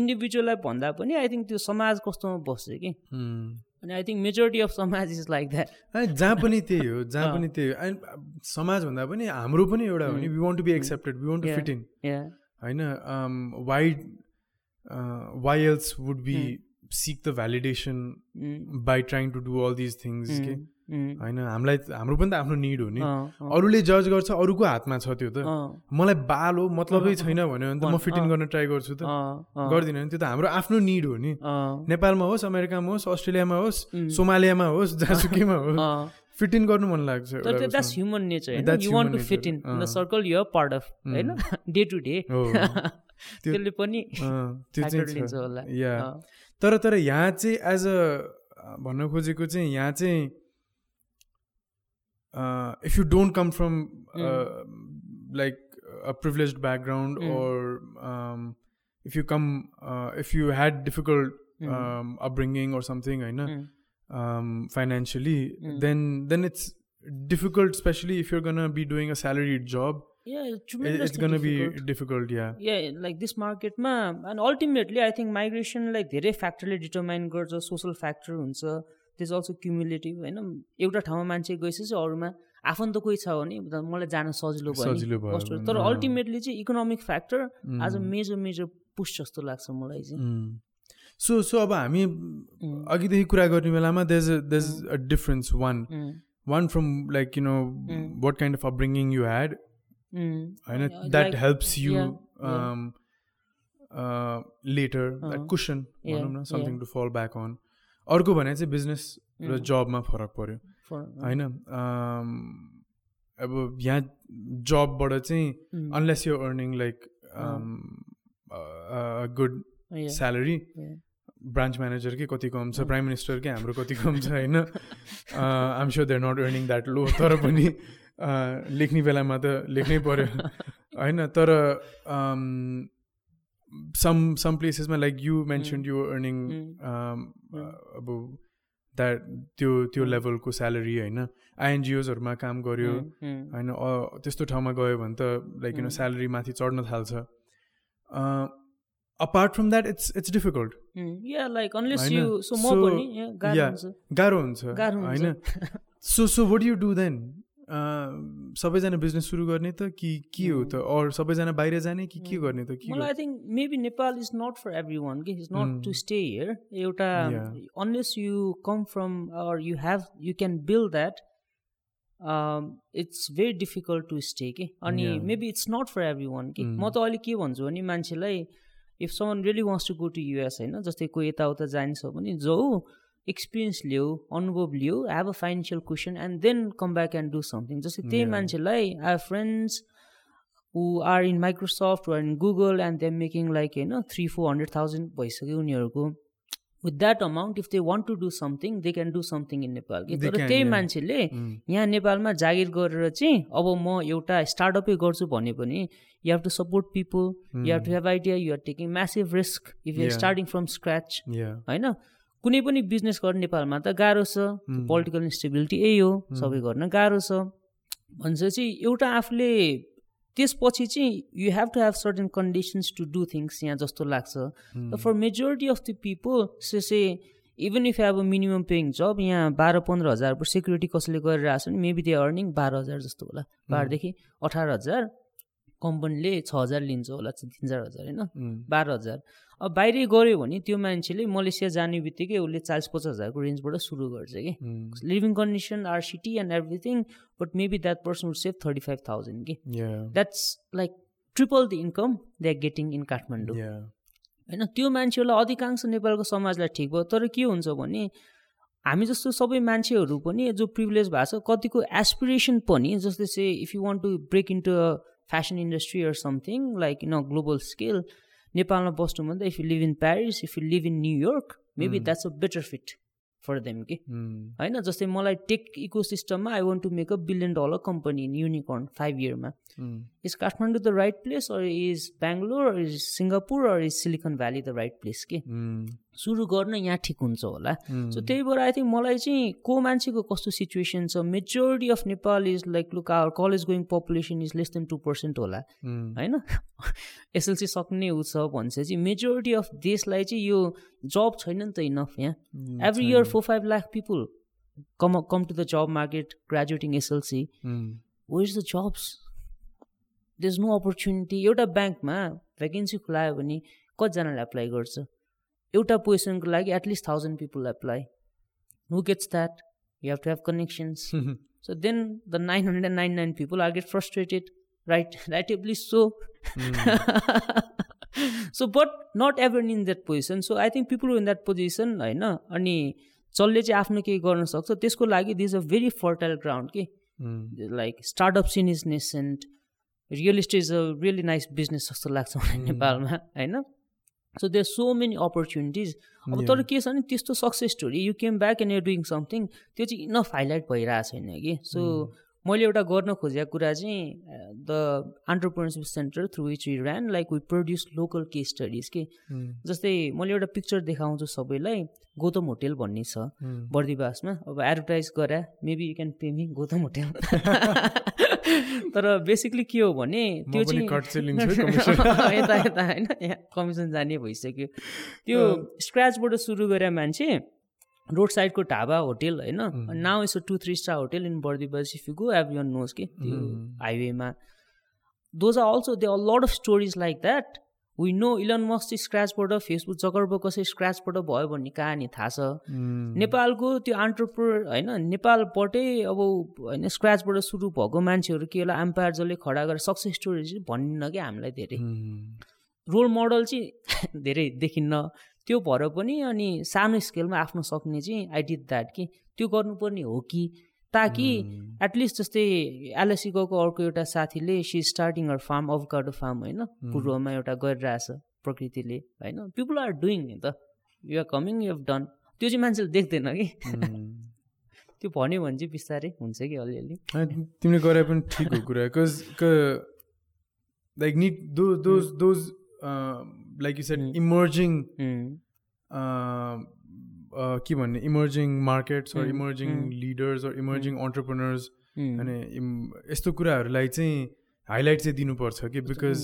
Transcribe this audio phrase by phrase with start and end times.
[0.00, 4.70] इन्डिभिजुअललाई भन्दा पनि आई थिङ्क त्यो समाज कस्तोमा बस्छ कि। अनि आई थिङ्क मेजोरिटी अफ
[4.70, 7.94] समाज इज लाइक द्याट जहाँ पनि त्यही हो जहाँ। पनि त्यही हो। अनि
[8.50, 11.42] समाज भन्दा पनि हाम्रो पनि एउटा हो नि we want to be accepted we want
[11.44, 11.54] to.
[11.54, 11.84] Fit in
[12.62, 12.80] होइन
[13.68, 13.84] why
[15.44, 16.38] why else would be
[16.92, 17.96] sick the validation
[18.86, 20.54] by trying to do all these things के?
[20.88, 23.02] होइन हामीलाई हाम्रो पनि त आफ्नो निड हो नि।
[23.42, 25.38] अरूले जज गर्छ अरूको हातमा छ त्यो त।
[25.90, 29.02] मलाई बाल हो मतलबै छैन भन्यो भने त म फिट इन गर्न ट्राई गर्छु त।
[29.56, 31.32] गर्दिनँ त्यो त हाम्रो आफ्नो निड हो नि।
[31.90, 33.78] नेपालमा होस् अमेरिकामा होस् अस्ट्रेलियामा होस्
[34.14, 35.82] सोमालियामा होस् जहाँसुकैमा होस्
[36.38, 39.46] फिट इन गर्नु मन लाग्छ तर त्यो द्याट्स। ह्युमन नेचर होइन you want to fit
[39.46, 39.84] in the.
[39.90, 41.28] Circle you part of होइन
[41.74, 42.16] डे टु डे
[43.42, 45.94] त्यसले पनि त्यो चाहिँ होला। या।
[46.62, 50.45] तर तर यहाँ चाहिँ एज अ भन्न खोजेको चाहिँ यहाँ चाहिँ
[52.87, 53.79] If you don't come from
[55.41, 55.57] like
[56.05, 57.31] a privilege background Mm.
[57.37, 58.55] or
[59.05, 59.45] if you come
[60.19, 61.37] if you had difficult
[62.27, 63.57] upbringing or something होइन Mm.
[64.09, 65.75] um, financially Mm.
[65.83, 65.99] then
[66.31, 66.63] then it's
[67.33, 69.99] difficult especially if you're gonna be doing a salaried job
[70.31, 71.77] Yeah, it's it- it's tremendously gonna difficult.
[71.77, 73.93] be difficult yeah yeah like this मार्केटमा
[74.31, 78.75] and ultimately I think माइग्रेसनलाई धेरै फ्याक्टरले determine गर्छ social factor हुन्छ
[79.18, 80.36] त्यस also cumulative होइन
[80.80, 82.28] एउटा ठाउँमा मान्छे गइसकेपछि अरूमा
[82.64, 83.56] आफन्त कोही छ भने
[83.90, 87.40] मलाई जान सजिलो भयो तर। अल्टिमेटली चाहिँ economic factor
[87.86, 88.06] as a Mm.
[88.14, 88.64] Major major
[88.96, 90.20] push जस्तो लाग्छ मलाई चाहिँ.
[91.20, 92.02] सो सो अब हामी
[92.94, 95.76] अघिदेखि कुरा गर्ने बेलामा there's there's a difference one.
[96.48, 97.54] One from like you know.
[98.24, 99.54] What kind of upbringing you had.
[100.68, 101.94] होइन that helps you.
[104.76, 105.04] Later
[105.50, 106.78] cushion भनौँ न something.
[106.78, 107.56] To fall back on
[108.08, 109.02] अर्को भने चाहिँ बिजनेस
[109.42, 109.58] र.
[109.60, 110.56] जबमा फरक पऱ्यो
[111.22, 111.40] होइन
[113.38, 114.00] अब यहाँ
[114.68, 115.46] जबबाट चाहिँ.
[115.92, 116.98] Unless you earning like
[119.38, 119.62] good
[120.18, 120.56] salary.
[121.56, 124.56] Branch म्यानेजरकै कति कम छ प्राइम मिनिस्टरकै हाम्रो कति कम छ होइन?
[124.56, 127.66] I'm sure they're not earning that low तर पनि
[128.80, 130.26] लेख्ने बेलामा त लेख्नै पऱ्यो
[131.00, 131.48] होइन तर
[133.96, 137.62] some some प्लेसेसमा like you mention you earning Mm.
[137.98, 138.06] अब
[138.96, 139.18] द्याट
[139.58, 140.10] त्यो त्यो Mm.
[140.10, 141.26] लेभलको स्यालेरी होइन?
[141.58, 143.40] आइएनजिओजहरूमा काम गऱ्यो Mm, mm.
[143.54, 143.68] होइन?
[144.24, 145.22] त्यस्तो ठाउँमा गयो भने त
[145.62, 145.96] like you know Mm.
[145.96, 147.12] Salary माथि चढ्न थाल्छ।
[149.20, 151.12] Apart from that it's it's difficult Mm,
[154.12, 154.40] गाह्रो.
[154.40, 154.64] हुन्छ।
[155.06, 155.34] होइन?
[156.00, 160.74] So so what you do then सबैजना बिजनेस सुरु गर्ने त कि के हो त
[160.96, 162.36] अरू सबैजना बाहिर जाने कि के.
[162.38, 165.82] गर्ने त के मलाई I think maybe Nepal is not for everyone कि is not
[165.84, 165.92] to.
[166.00, 167.08] Stay here एउटा.
[167.84, 171.24] Unless you come from or you have you can build that
[173.02, 175.08] it's very difficult to stay कि अनि.
[175.32, 176.64] Maybe it's not for everyone कि.
[176.64, 178.46] म त अहिले के भन्छु भने मान्छेलाई
[179.00, 182.80] if someone really wants to go to US होइन जस्तै कोही यताउता जान्छ भने जाऊ
[183.28, 184.06] एक्सपिरियन्स लियो
[184.40, 188.24] अनुभव लियो have a financial question and then come back and do something जस्तै त्यही.
[188.36, 189.82] मान्छेलाई I friends
[190.74, 194.46] who are in Microsoft or in Google and they're making like you know three four
[194.48, 196.02] hundred thousand भइसक्यो उनीहरूको
[196.84, 200.04] with that amount if they want to do something they can do something in Nepal
[200.08, 200.64] कि तर त्यही.
[200.72, 201.20] मान्छेले.
[201.70, 206.50] यहाँ नेपालमा जागिर गरेर चाहिँ अब म एउटा स्टार्टअपै गर्छु भने पनि you have to
[206.58, 207.32] support people
[207.68, 210.16] you have to have idea you are taking massive risk if you Yeah.
[210.18, 211.22] Starting from scratch.
[211.68, 211.94] होइन
[212.44, 214.36] कुनै पनि बिजनेस गर्ने नेपालमा त गाह्रो छ.
[214.90, 216.10] पोलिटिकल इन्स्टेबिलिटी यही हो
[216.40, 217.30] सबै गर्न गाह्रो छ।
[218.22, 219.52] भनेपछि एउटा आफूले
[220.36, 221.12] त्यसपछि चाहिँ
[221.42, 224.32] you have to have certain conditions to do things यहाँ जस्तो लाग्छ.
[225.02, 227.00] For majority of the people say say
[227.58, 231.68] even if have a minimum paying job यहाँ बाह्र पन्ध्र हजारको सेक्युरिटी कसैले गरिरहेको छ
[231.68, 234.10] भने मेबी दे अर्निङ बाह्र हजार जस्तो होला। बाह्रदेखि
[234.42, 235.08] अठार हजार
[235.82, 238.20] कम्पनीले छ हजार लिन्छ होला तिन चार हजार होइन.
[238.68, 239.18] बाह्र हजार
[239.60, 244.08] अब बाहिरै गऱ्यो भने त्यो मान्छेले मलेसिया जाने बित्तिकै उसले चालिस पचास हजारको रेन्जबाट सुरु
[244.10, 244.52] गर्छ कि.
[245.10, 247.02] Living condition are city and everything
[247.40, 249.56] but maybe that person would save thirty five thousand कि.
[249.66, 250.96] That's like
[251.36, 253.56] triple the income they are getting in Kathmandu.
[254.48, 258.02] होइन त्यो मान्छेहरूलाई अधिकांश नेपालको समाजलाई ठिक भयो तर के हुन्छ भने
[258.84, 263.74] हामी जस्तो सबै मान्छेहरू पनि जो प्रिभिलेज भएको छ कतिको एसपिरेसन पनि जस्तै चाहिँ if
[263.74, 264.88] you want to break into a
[265.30, 268.02] fashion industry or something like in a global scale
[268.54, 272.30] नेपालमा बस्नुभन्दा if you live in Paris if you live in New York maybe that's a
[272.44, 272.96] better fit
[273.44, 273.98] for them कि.
[274.60, 278.34] होइन जस्तै मलाई tech इको सिस्टममा I want to make a billion dollar company in
[278.34, 279.50] unicorn five इयरमा.
[280.24, 284.76] Is Kathmandu the right place or is Bangalore is Singapore or is Silicon Valley the
[284.76, 285.42] right place के.
[286.16, 287.72] सुरु गर्न यहाँ ठिक हुन्छ होला।
[288.12, 292.46] सो त्यही भएर आई थिङ्क मलाई चाहिँ को मान्छेको कस्तो सिचुएसन छ majority of Nepal
[292.48, 296.40] is like look our college going population is less than two percent होला। होइन?
[297.36, 300.60] एसएलसी सक्ने ऊ छ भनेपछि मेजोरिटी अफ देशलाई चाहिँ यो
[301.04, 302.34] जब छैन नि त इनफ यहाँ।
[302.88, 304.26] Every year four five lakh people
[305.00, 307.42] come come to the job market graduating SLC
[308.28, 309.04] where is the jobs
[310.40, 312.16] there is no opportunity एउटा ब्याङ्कमा
[312.60, 313.60] भ्याकेन्सी खुलायो भने
[313.98, 314.98] कतिजनाले एप्लाई गर्छ?
[315.74, 318.00] एउटा पोजिसनको लागि at least thousand people apply
[318.90, 319.62] who gets that
[320.02, 321.10] you have to have connections
[321.66, 324.50] so then the nine hundred nine nine people are get frustrated
[324.86, 326.02] right rightfully so
[328.58, 328.88] so but
[329.22, 332.76] not ever in that position so I think people in that position होइन अनि
[333.34, 336.86] जसले चाहिँ आफ्नो केही गर्न सक्छ त्यसको लागि this a very fertile ground के
[337.76, 339.44] like startup scene is nascent
[340.10, 343.62] real estate is a really nice business जस्तो लाग्छ मलाई नेपालमा होइन?
[344.40, 348.38] So there so many opportunities अब तर के छ भने त्यस्तो success story you came
[348.38, 351.82] back and you doing something त्यो चाहिँ इनफ हाइलाइट भइरहेको छैन कि। सो
[352.46, 354.02] मैले एउटा गर्न खोजेको कुरा चाहिँ
[354.66, 354.70] the
[355.28, 359.02] entrepreneurship centre through which we ran like we produce local case studies के।
[359.66, 361.82] जस्तै मैले एउटा पिक्चर देखाउँछु सबैलाई
[362.18, 363.18] गौतम होटेल भन्ने छ।
[363.74, 367.08] बर्दिवासमा। अब एडभर्टाइज गरे maybe you can pay me Gautam hotel.
[368.94, 370.86] तर बेसिकली के हो भने त्यो चाहिँ
[372.38, 373.06] यता यता होइन?
[373.22, 374.66] यहाँ कमिसन जाने भइसक्यो।
[375.26, 375.40] त्यो
[375.80, 377.28] स्क्र्याचबाट सुरु गरे मान्छे
[378.08, 379.60] रोड साइडको ढाबा होटेल होइन?
[380.06, 383.06] Now a two three star hotel in Bardibas if you go even knows कि?
[383.06, 383.38] त्यो
[383.82, 384.32] हाइवेमा
[385.34, 387.58] those are also they are lot of stories like that
[387.98, 392.38] we know Elon Musk चाहिँ स्क्राचबाट फेसबुक जगरबाट कसै स्क्राचबाट भयो भन्ने कहानी थाहा छ।
[393.22, 396.18] नेपालको त्यो आन्टरप्रोर होइन नेपालबाटै अब
[396.60, 401.10] होइन स्क्राचबाट सुरु भएको मान्छेहरू के होला एम्पायर जसले खडा गरेर सक्सेस स्टोरी चाहिँ भनिन्न
[401.10, 401.78] क्या हामीलाई धेरै।
[402.88, 403.64] रोल मोडल चाहिँ
[404.26, 405.02] धेरै देखिन्न।
[405.46, 410.02] त्यो भएर पनि अनि सानो स्केलमा आफ्नो सक्ने चाहिँ आई डिड द्याट कि त्यो गर्नुपर्ने
[410.02, 410.42] हो कि?
[410.94, 411.28] ताकि
[411.82, 412.42] एटलिस्ट जस्तै
[413.02, 418.06] एलएसी गएको अर्को एउटा साथीले see starting or farm avocado farm होइन पूर्वमा एउटा गरिरहेछ
[418.44, 420.54] प्रकृतिले होइन। पिपुल आर डुइङ त
[421.04, 422.06] you are coming you have done
[422.40, 423.46] त्यो चाहिँ मान्छेले देख्दैन कि।
[425.00, 426.96] त्यो भन्यो भने चाहिँ बिस्तारै हुन्छ कि अलिअलि।
[427.60, 429.12] तिमीले गरे पनि ठिक हो कुरा because
[430.96, 432.46] like need though those those
[433.62, 434.78] like you said emerging
[437.36, 439.70] के भन्ने emerging markets or emerging
[440.00, 441.68] leaders or emerging entrepreneurs
[441.98, 442.36] अनि
[443.12, 444.28] यस्तो कुराहरूलाई चाहिँ
[444.68, 445.80] हाइलाइट चाहिँ दिनुपर्छ कि?
[445.90, 446.18] बिकज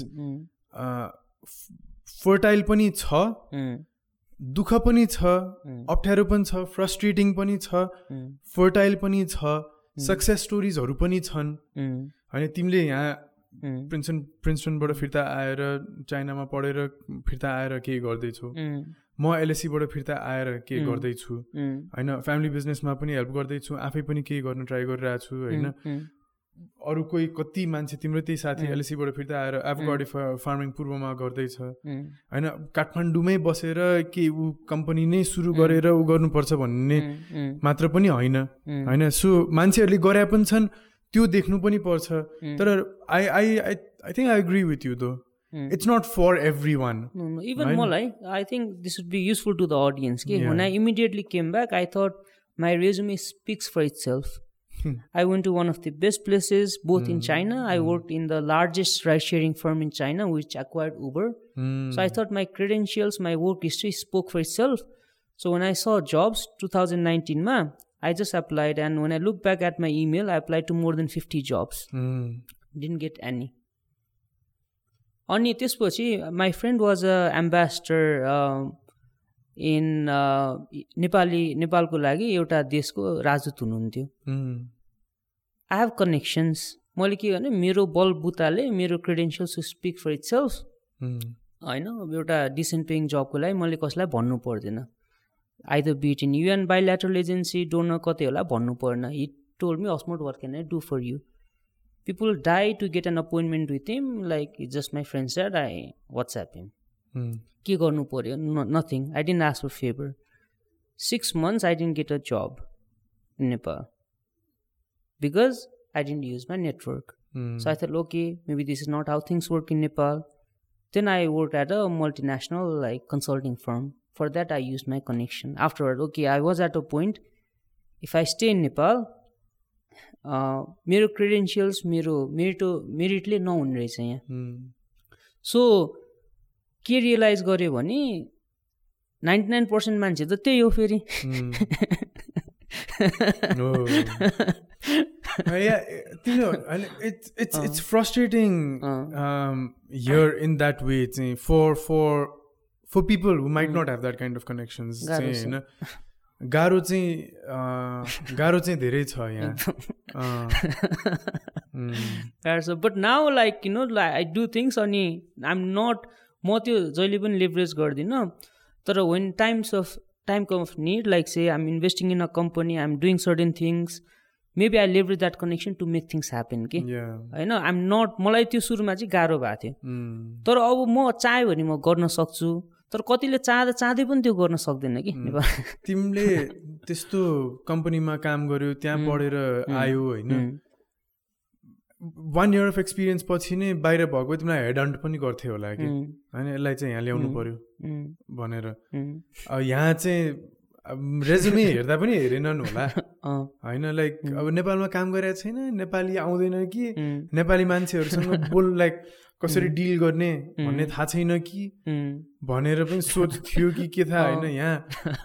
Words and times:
फर्टाइल 2.25 2.63
पनि 2.69 2.91
छ 2.97 3.25
दुःख 4.41 4.73
पनि 4.87 5.05
छ 5.07 5.35
अप्ठ्यारो 5.95 6.25
पनि 6.31 6.45
छ 6.45 6.65
फ्रस्ट्रेटिङ 6.77 7.35
पनि 7.35 7.57
छ 7.67 7.85
फर्टाइल 8.57 8.95
पनि 9.03 9.25
छ 9.35 9.59
सक्सेस 10.07 10.43
स्टोरिजहरू 10.43 10.95
पनि 11.03 11.21
छन्। 11.21 11.53
होइन 12.33 12.47
तिमीले 12.57 12.83
यहाँ 12.87 13.13
प्रिन्सन 13.91 14.19
प्रिन्सटनबाट 14.43 14.93
फिर्ता 15.01 15.23
आएर 15.37 15.61
चाइनामा 16.09 16.45
पढेर 16.53 16.87
फिर्ता 17.29 17.49
आएर 17.57 17.79
केही 17.87 18.01
गर्दैछौ? 18.01 18.49
म 19.19 19.35
एलएसीबाट 19.37 19.83
फिर्ता 19.93 20.15
आएर 20.15 20.49
के 20.69 20.85
गर्दैछु? 20.85 21.35
होइन 21.95 22.21
फ्यामिली 22.21 22.51
बिजनेसमा 22.51 22.95
पनि 22.95 23.13
हेल्प 23.15 23.31
गर्दैछु 23.31 23.75
आफै 23.77 24.03
पनि 24.03 24.23
केही 24.23 24.41
गर्न 24.43 24.65
ट्राई 24.65 24.85
गरिरहेको 24.85 25.25
छु 25.27 25.37
होइन? 25.37 25.65
अरू 26.85 27.03
कोही 27.11 27.27
कति 27.37 27.65
मान्छे 27.67 27.97
तिम्रो 27.97 28.21
त्यही 28.21 28.37
साथी 28.37 28.67
एलएसीबाट 28.73 29.11
फिर्ता 29.17 29.37
आएर 29.41 29.55
एभगाडी 29.73 30.05
फार्मिङ 30.45 30.71
पूर्वमा 30.77 31.13
गर्दैछ। 31.21 31.57
होइन 31.61 32.49
काठमाडौँमै 32.77 33.37
बसेर 33.47 33.79
के 34.13 34.29
ऊ 34.29 34.51
कम्पनी 34.69 35.05
नै 35.07 35.23
सुरु 35.25 35.53
गरेर 35.55 35.87
ऊ 35.89 36.03
गर्नुपर्छ 36.05 36.53
भन्ने 36.63 36.99
मात्र 37.65 37.89
पनि 37.89 38.09
होइन। 38.09 38.37
होइन 38.89 39.09
सो 39.11 39.29
मान्छेहरूले 39.51 39.99
गरे 39.99 40.25
पनि 40.33 40.45
छन् 40.45 40.69
त्यो 41.15 41.27
देख्नु 41.27 41.61
पनि 41.61 41.79
पर्छ। 41.79 42.07
तर 42.61 42.69
I 43.09 43.27
I 43.39 43.57
I 43.59 43.75
I 44.05 44.13
think 44.13 44.29
I 44.31 44.39
agree 44.39 44.63
with 44.65 44.87
you 44.87 44.95
though 44.95 45.11
it's 45.53 45.87
not 45.87 46.07
for 46.07 46.37
everyone 46.37 47.11
no, 47.15 47.25
no. 47.25 47.43
even 47.43 47.69
right? 47.69 47.79
Molai, 47.79 48.13
i 48.27 48.45
think 48.45 48.83
this 48.83 48.97
would 48.99 49.09
be 49.09 49.19
useful 49.19 49.55
to 49.57 49.67
the 49.67 49.77
audience 49.77 50.25
okay? 50.25 50.39
yeah. 50.39 50.49
when 50.49 50.61
i 50.61 50.69
immediately 50.69 51.23
came 51.23 51.53
back 51.53 51.73
i 51.73 51.85
thought 51.85 52.13
my 52.57 52.73
resume 52.73 53.17
speaks 53.17 53.69
for 53.69 53.83
itself 53.83 54.39
i 55.15 55.25
went 55.25 55.45
to 55.45 55.53
one 55.53 55.69
of 55.69 55.83
the 55.83 55.91
best 55.91 56.25
places 56.25 56.79
both 56.85 57.05
mm. 57.05 57.11
in 57.11 57.21
china 57.21 57.65
i 57.69 57.77
mm. 57.77 57.85
worked 57.85 58.11
in 58.11 58.27
the 58.27 58.41
largest 58.41 59.05
ride 59.05 59.23
sharing 59.23 59.55
firm 59.55 59.83
in 59.83 59.91
china 59.91 60.29
which 60.29 60.57
acquired 60.57 60.95
uber 61.01 61.33
mm. 61.57 61.95
so 61.95 62.03
i 62.03 62.09
thought 62.09 62.31
my 62.31 62.45
credentials 62.45 63.21
my 63.21 63.37
work 63.37 63.63
history 63.63 63.93
spoke 63.93 64.31
for 64.31 64.41
itself 64.41 64.81
so 65.37 65.51
when 65.51 65.63
i 65.63 65.73
saw 65.73 66.01
jobs 66.01 66.49
2019 66.61 67.45
ma 67.45 67.65
I 68.05 68.13
just 68.13 68.35
applied, 68.35 68.81
and 68.81 69.01
when 69.01 69.13
I 69.13 69.19
look 69.19 69.43
back 69.45 69.63
at 69.63 69.79
my 69.79 69.87
email, 69.87 70.29
I 70.29 70.37
applied 70.37 70.67
to 70.67 70.75
more 70.75 70.97
than 70.97 71.07
50 71.07 71.41
jobs. 71.41 71.87
Mm. 71.95 72.41
Didn't 72.77 72.99
get 72.99 73.17
any. 73.23 73.55
अनि 75.35 75.53
त्यसपछि 75.61 76.07
my 76.41 76.51
friend 76.53 76.81
was 76.81 77.05
a 77.05 77.17
ambassador 77.39 78.05
in 79.57 79.85
Nepali 80.99 81.43
नेपालको 81.63 81.99
लागि 81.99 82.27
एउटा 82.35 82.63
देशको 82.77 83.03
राजदूत 83.23 83.63
हुनुहुन्थ्यो। 83.63 84.05
I 85.71 85.79
have 85.79 85.91
connections 85.99 86.65
मैले 86.99 87.17
के 87.17 87.33
भने 87.33 87.51
मेरो 87.59 87.87
बलबुताले 87.97 88.71
मेरो 88.71 88.99
credentials 89.05 89.55
speak 89.69 89.99
for 90.01 90.11
it 90.13 90.25
self 90.25 90.53
होइन 91.65 91.87
एउटा 92.15 92.39
डिसेन्ट 92.55 92.89
पेइङ 92.89 93.07
जबको 93.09 93.39
लागि 93.39 93.55
मैले 93.59 93.77
कसैलाई 93.85 94.07
भन्नु 94.15 94.37
पर्दैन। 94.47 94.79
Either 95.71 95.95
be it 96.05 96.23
in 96.23 96.35
UN 96.35 96.67
bilateral 96.67 97.17
agency 97.17 97.65
donor 97.73 97.99
कतै 98.05 98.25
होला 98.25 98.43
भन्नु 98.51 98.75
पर्दैन 98.83 99.05
he 99.13 99.27
told 99.61 99.81
me 99.81 99.89
almost 99.91 100.21
work 100.23 100.39
can 100.41 100.55
I 100.57 100.63
do 100.71 100.79
for 100.89 101.01
you 101.03 101.19
people 102.08 102.36
die 102.48 102.72
to 102.82 102.90
get 102.96 103.10
an 103.12 103.18
appointment 103.24 103.74
with 103.76 103.92
him 103.94 104.08
like 104.34 104.54
it's 104.66 104.78
just 104.78 104.94
my 105.00 105.04
friend 105.12 105.34
said 105.36 105.60
i 105.66 105.72
whatsapp 106.20 106.58
him 106.62 106.72
के 107.66 107.76
गर्नु 107.80 108.04
पऱ्यो 108.12 108.36
nothing 108.76 109.06
I 109.18 109.24
didn't 109.30 109.44
ask 109.44 109.62
for 109.62 109.70
favour 109.78 110.14
six 111.00 111.36
months 111.36 111.66
I 111.66 111.76
didn't 111.82 111.96
get 111.96 112.12
a 112.12 112.18
job 112.30 112.62
in 113.40 113.48
Nepal 113.54 113.84
because 115.22 115.60
I 115.96 116.04
didn't 116.10 116.26
use 116.26 116.46
my 116.50 116.58
network 116.58 117.14
so 117.64 117.70
I 117.70 117.76
thought 117.82 117.96
okay 118.02 118.24
maybe 118.50 118.64
this 118.70 118.82
is 118.82 118.90
not 118.96 119.10
how 119.10 119.22
things 119.30 119.52
work 119.52 119.72
in 119.72 119.80
Nepal 119.88 120.24
then 120.94 121.08
I 121.08 121.28
worked 121.28 121.54
at 121.54 121.72
a 121.72 121.80
multinational 121.88 122.82
like 122.82 123.08
consulting 123.08 123.56
firm. 123.56 123.94
For 124.14 124.30
that, 124.30 124.52
I 124.52 124.58
used 124.58 124.88
my 124.88 125.00
connection. 125.00 125.56
Afterward, 125.58 126.00
okay, 126.02 126.28
I 126.28 126.40
was 126.40 126.60
at 126.60 126.76
a 126.76 126.82
point. 126.82 127.20
If 128.04 128.16
I 128.16 128.24
stay 128.24 128.50
in 128.50 128.62
Nepal, 128.62 129.08
मेरो 130.89 131.07
credentials 131.17 131.81
मेरो 131.87 132.15
मेरिटो 132.37 132.69
मेरिटले 132.99 133.39
नहुने 133.39 133.79
रहेछ 133.79 134.01
यहाँ। 134.01 134.21
So 135.45 135.61
के 136.87 137.01
realize 137.01 137.43
गर्यो 137.45 137.73
भने 137.73 138.01
नाइन्टी 139.23 139.49
नाइन 139.51 139.65
पर्सेन्ट 139.73 140.01
मान्छे 140.01 140.25
त 140.27 140.33
त्यही 140.45 140.59
हो 140.59 140.71
फेरि। 140.71 141.01
It's 147.07 147.33
it's 147.41 147.59
it's 147.65 147.81
frustrating 147.89 148.51
here 148.85 150.39
in 150.43 150.57
that 150.57 150.83
way 150.83 151.05
चाहिँ 151.07 151.35
for 151.35 151.75
for 151.83 152.25
for 152.89 153.03
people 153.09 153.39
who. 153.39 153.49
Might 153.49 153.71
not 153.71 153.91
have 153.91 154.01
that 154.01 154.17
kind 154.19 154.37
of 154.37 154.45
connections 154.49 155.07
चाहिँ। 155.09 155.35
होइन 155.35 155.61
गाह्रो 156.43 156.81
चाहिँ 156.81 158.37
गाह्रो 158.37 158.59
चाहिँ 158.59 158.79
धेरै 158.81 159.05
छ 159.05 159.19
यहाँ। 159.19 159.55
अँ, 160.17 160.49
उम्, 161.75 162.81
but 162.83 162.97
now 162.97 163.29
like 163.31 163.61
you 163.67 163.73
know 163.73 163.87
I 164.01 164.25
do 164.25 164.47
things 164.47 164.79
अनि 164.79 165.05
आइएम 165.45 165.59
नट 165.79 166.07
म 166.45 166.59
त्यो 166.59 166.79
जहिले 166.91 167.19
पनि 167.19 167.39
लेभरेज 167.39 167.75
गर्दिनँ। 167.79 168.27
तर 168.87 169.01
when 169.01 169.31
times 169.39 169.75
of 169.75 169.97
time 170.27 170.45
of 170.53 170.79
need 170.79 171.07
like 171.07 171.29
say 171.29 171.49
I'm 171.49 171.69
investing 171.69 172.13
in 172.13 172.21
a 172.21 172.27
company 172.35 172.77
I'm 172.77 172.97
doing 172.99 173.17
certain 173.17 173.53
things 173.61 174.01
maybe 174.57 174.77
I 174.79 174.87
leverage 174.87 175.19
that 175.19 175.37
connection 175.37 175.75
to 175.75 175.87
make 175.87 176.09
things 176.15 176.33
happen 176.35 176.67
कि 176.67 176.79
होइन 177.33 177.53
I'm 177.53 177.77
not 177.95 178.21
मलाई 178.21 178.45
त्यो 178.45 178.61
सुरुमा 178.61 178.95
चाहिँ 178.95 179.11
गाह्रो 179.11 179.39
भएको 179.39 179.57
थियो। 179.63 179.73
तर 180.47 180.57
अब 180.59 180.89
म 180.89 181.11
चाह्यो 181.11 181.49
भने 181.49 181.63
म 181.63 181.77
गर्न 181.87 182.07
सक्छु। 182.07 182.51
तर 182.93 183.01
कतिले 183.09 183.39
चाहँदा 183.39 183.73
चाहँदै 183.73 184.05
पनि 184.05 184.21
त्यो 184.23 184.35
गर्न 184.41 184.57
सक्दैन 184.65 185.01
कि? 185.03 185.13
नेपाल 185.13 185.49
तिमीले 185.87 186.27
त्यस्तो 186.87 187.21
कम्पनीमा 187.69 188.17
काम 188.27 188.41
गर्यो 188.49 188.75
त्यहाँ 188.83 188.99
पढेर 189.07 189.37
आयो 189.83 190.03
होइन? 190.03 190.33
वान 192.37 192.55
इयर 192.55 192.67
अफ 192.67 192.79
एक्सपिरियन्स 192.79 193.23
पछि 193.29 193.57
नै 193.57 193.73
बाहिर 193.83 194.07
भएको 194.15 194.37
तिमीलाई 194.37 194.65
हेड 194.65 194.79
हन्ट 194.79 194.97
पनि 195.03 195.19
गर्थे 195.25 195.49
होला 195.49 195.75
कि? 195.75 195.87
होइन 196.35 196.47
यसलाई 196.55 196.75
चाहिँ 196.75 196.93
यहाँ 196.93 197.03
ल्याउनु 197.03 197.29
पर्यो 197.37 197.55
भनेर। 198.39 198.67
यहाँ 199.65 199.93
चाहिँ 199.95 200.23
रेजुमे 200.87 201.65
हेर्दा 201.73 201.97
पनि 201.97 202.17
हेरेनन् 202.19 202.61
होला। 202.61 202.85
होइन 203.65 203.85
लाइक 203.95 204.19
अब 204.39 204.49
नेपालमा 204.51 204.87
काम 204.91 205.13
गरेको 205.13 205.39
छैन 205.41 205.57
नेपाली 205.79 206.17
आउँदैन 206.19 206.67
कि 206.75 206.85
नेपाली 207.33 207.65
मान्छेहरूसँग 207.65 208.51
बोल 208.53 208.77
लाइक 208.79 208.95
कसरी 209.43 209.69
डिल 209.75 209.99
गर्ने 209.99 210.31
भन्ने 210.59 210.87
थाहा 210.87 211.05
छैन 211.05 211.39
कि? 211.39 211.63
भनेर 212.47 212.83
पनि 212.85 213.01
सोच 213.03 213.39
थियो 213.47 213.71
कि 213.79 213.87
के 213.95 214.05
थाहा 214.11 214.27
होइन 214.27 214.45
यहाँ। 214.55 214.77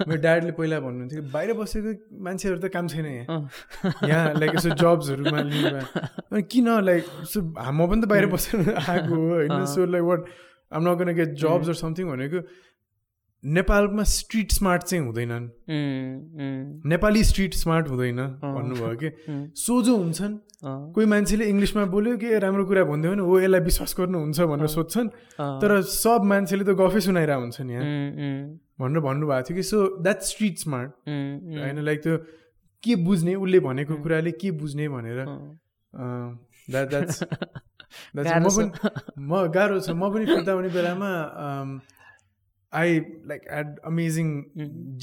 मेरो 0.07 0.21
ड्याडले 0.21 0.51
पहिला 0.57 0.79
भन्नुहुन्थ्यो 0.79 1.21
कि 1.21 1.29
बाहिर 1.33 1.53
बसेको 1.53 1.91
मान्छेहरू 2.25 2.57
त 2.61 2.69
काम 2.73 2.87
छैन 2.87 3.05
यहाँ। 3.05 3.49
यहाँ 4.09 4.33
लाइक 4.37 4.55
यसो 4.55 4.69
जब्सहरूमा 4.77 5.41
लिनुमा 5.41 6.41
किन 6.49 6.69
लाइक 6.85 7.03
सो 7.33 7.41
म 7.41 7.79
पनि 7.89 8.01
त 8.01 8.05
बाहिर 8.09 8.25
बसेर 8.33 8.73
आएको 8.73 9.13
हो 9.15 9.25
होइन? 9.33 9.65
So 9.73 9.85
like 9.85 10.03
what 10.05 10.21
am 10.73 10.81
not 10.89 10.97
gonna 10.97 11.13
get 11.17 11.29
jobs 11.37 11.67
or 11.69 11.77
something 11.81 12.05
भनेको 12.09 12.41
नेपालमा 13.43 14.03
स्ट्रिट 14.03 14.51
स्मार्ट 14.51 14.83
चाहिँ 14.83 15.05
हुँदैनन्। 15.05 15.49
नेपाली 16.85 17.23
स्ट्रिट 17.23 17.53
स्मार्ट 17.53 17.87
हुँदैन 17.87 18.17
भन्नुभयो 18.41 18.95
कि? 18.95 19.09
सोझो 19.55 19.97
हुन्छन् 19.97 20.37
कोही 20.93 21.05
मान्छेले 21.05 21.45
इङ्ग्लिसमा 21.45 21.85
बोल्यो 21.85 22.17
कि 22.17 22.37
राम्रो 22.39 22.65
कुरा 22.65 22.83
भनिदियो 22.83 23.11
भने 23.13 23.21
हो 23.21 23.39
यसलाई 23.39 23.61
विश्वास 23.61 23.95
गर्नुहुन्छ 23.99 24.39
भनेर 24.41 24.67
सोध्छन्। 24.67 25.09
तर 25.61 25.81
सब 25.81 26.21
मान्छेले 26.25 26.63
त 26.65 26.73
गफै 26.73 26.99
सुनाइरहेको 26.99 27.41
हुन्छन् 27.41 27.71
यहाँ। 27.71 27.85
भनेर 28.81 28.99
भन्नुभएको 29.05 29.49
थियो 29.49 29.55
कि 29.55 29.63
सो 29.63 30.01
द्याट 30.01 30.21
स्ट्रिट 30.21 30.57
स्मार्ट 30.57 30.91
होइन 31.07 31.79
लाइक 31.85 32.03
त्यो 32.03 32.17
के 32.83 32.95
बुझ्ने 33.05 33.35
उसले 33.35 33.59
भनेको 33.59 33.95
कुराले 34.01 34.31
के 34.31 34.51
बुझ्ने 34.51 34.89
भनेर। 34.89 35.25
पनि 38.49 38.71
म 39.17 39.47
गाह्रो 39.53 39.79
छ। 39.79 39.89
म 39.93 40.09
पनि 40.13 40.25
फिर्ता 40.25 40.51
हुने 40.51 40.69
बेलामा 40.69 41.09
I 42.77 42.99
like 43.27 43.47
had 43.53 43.79
amazing 43.85 44.29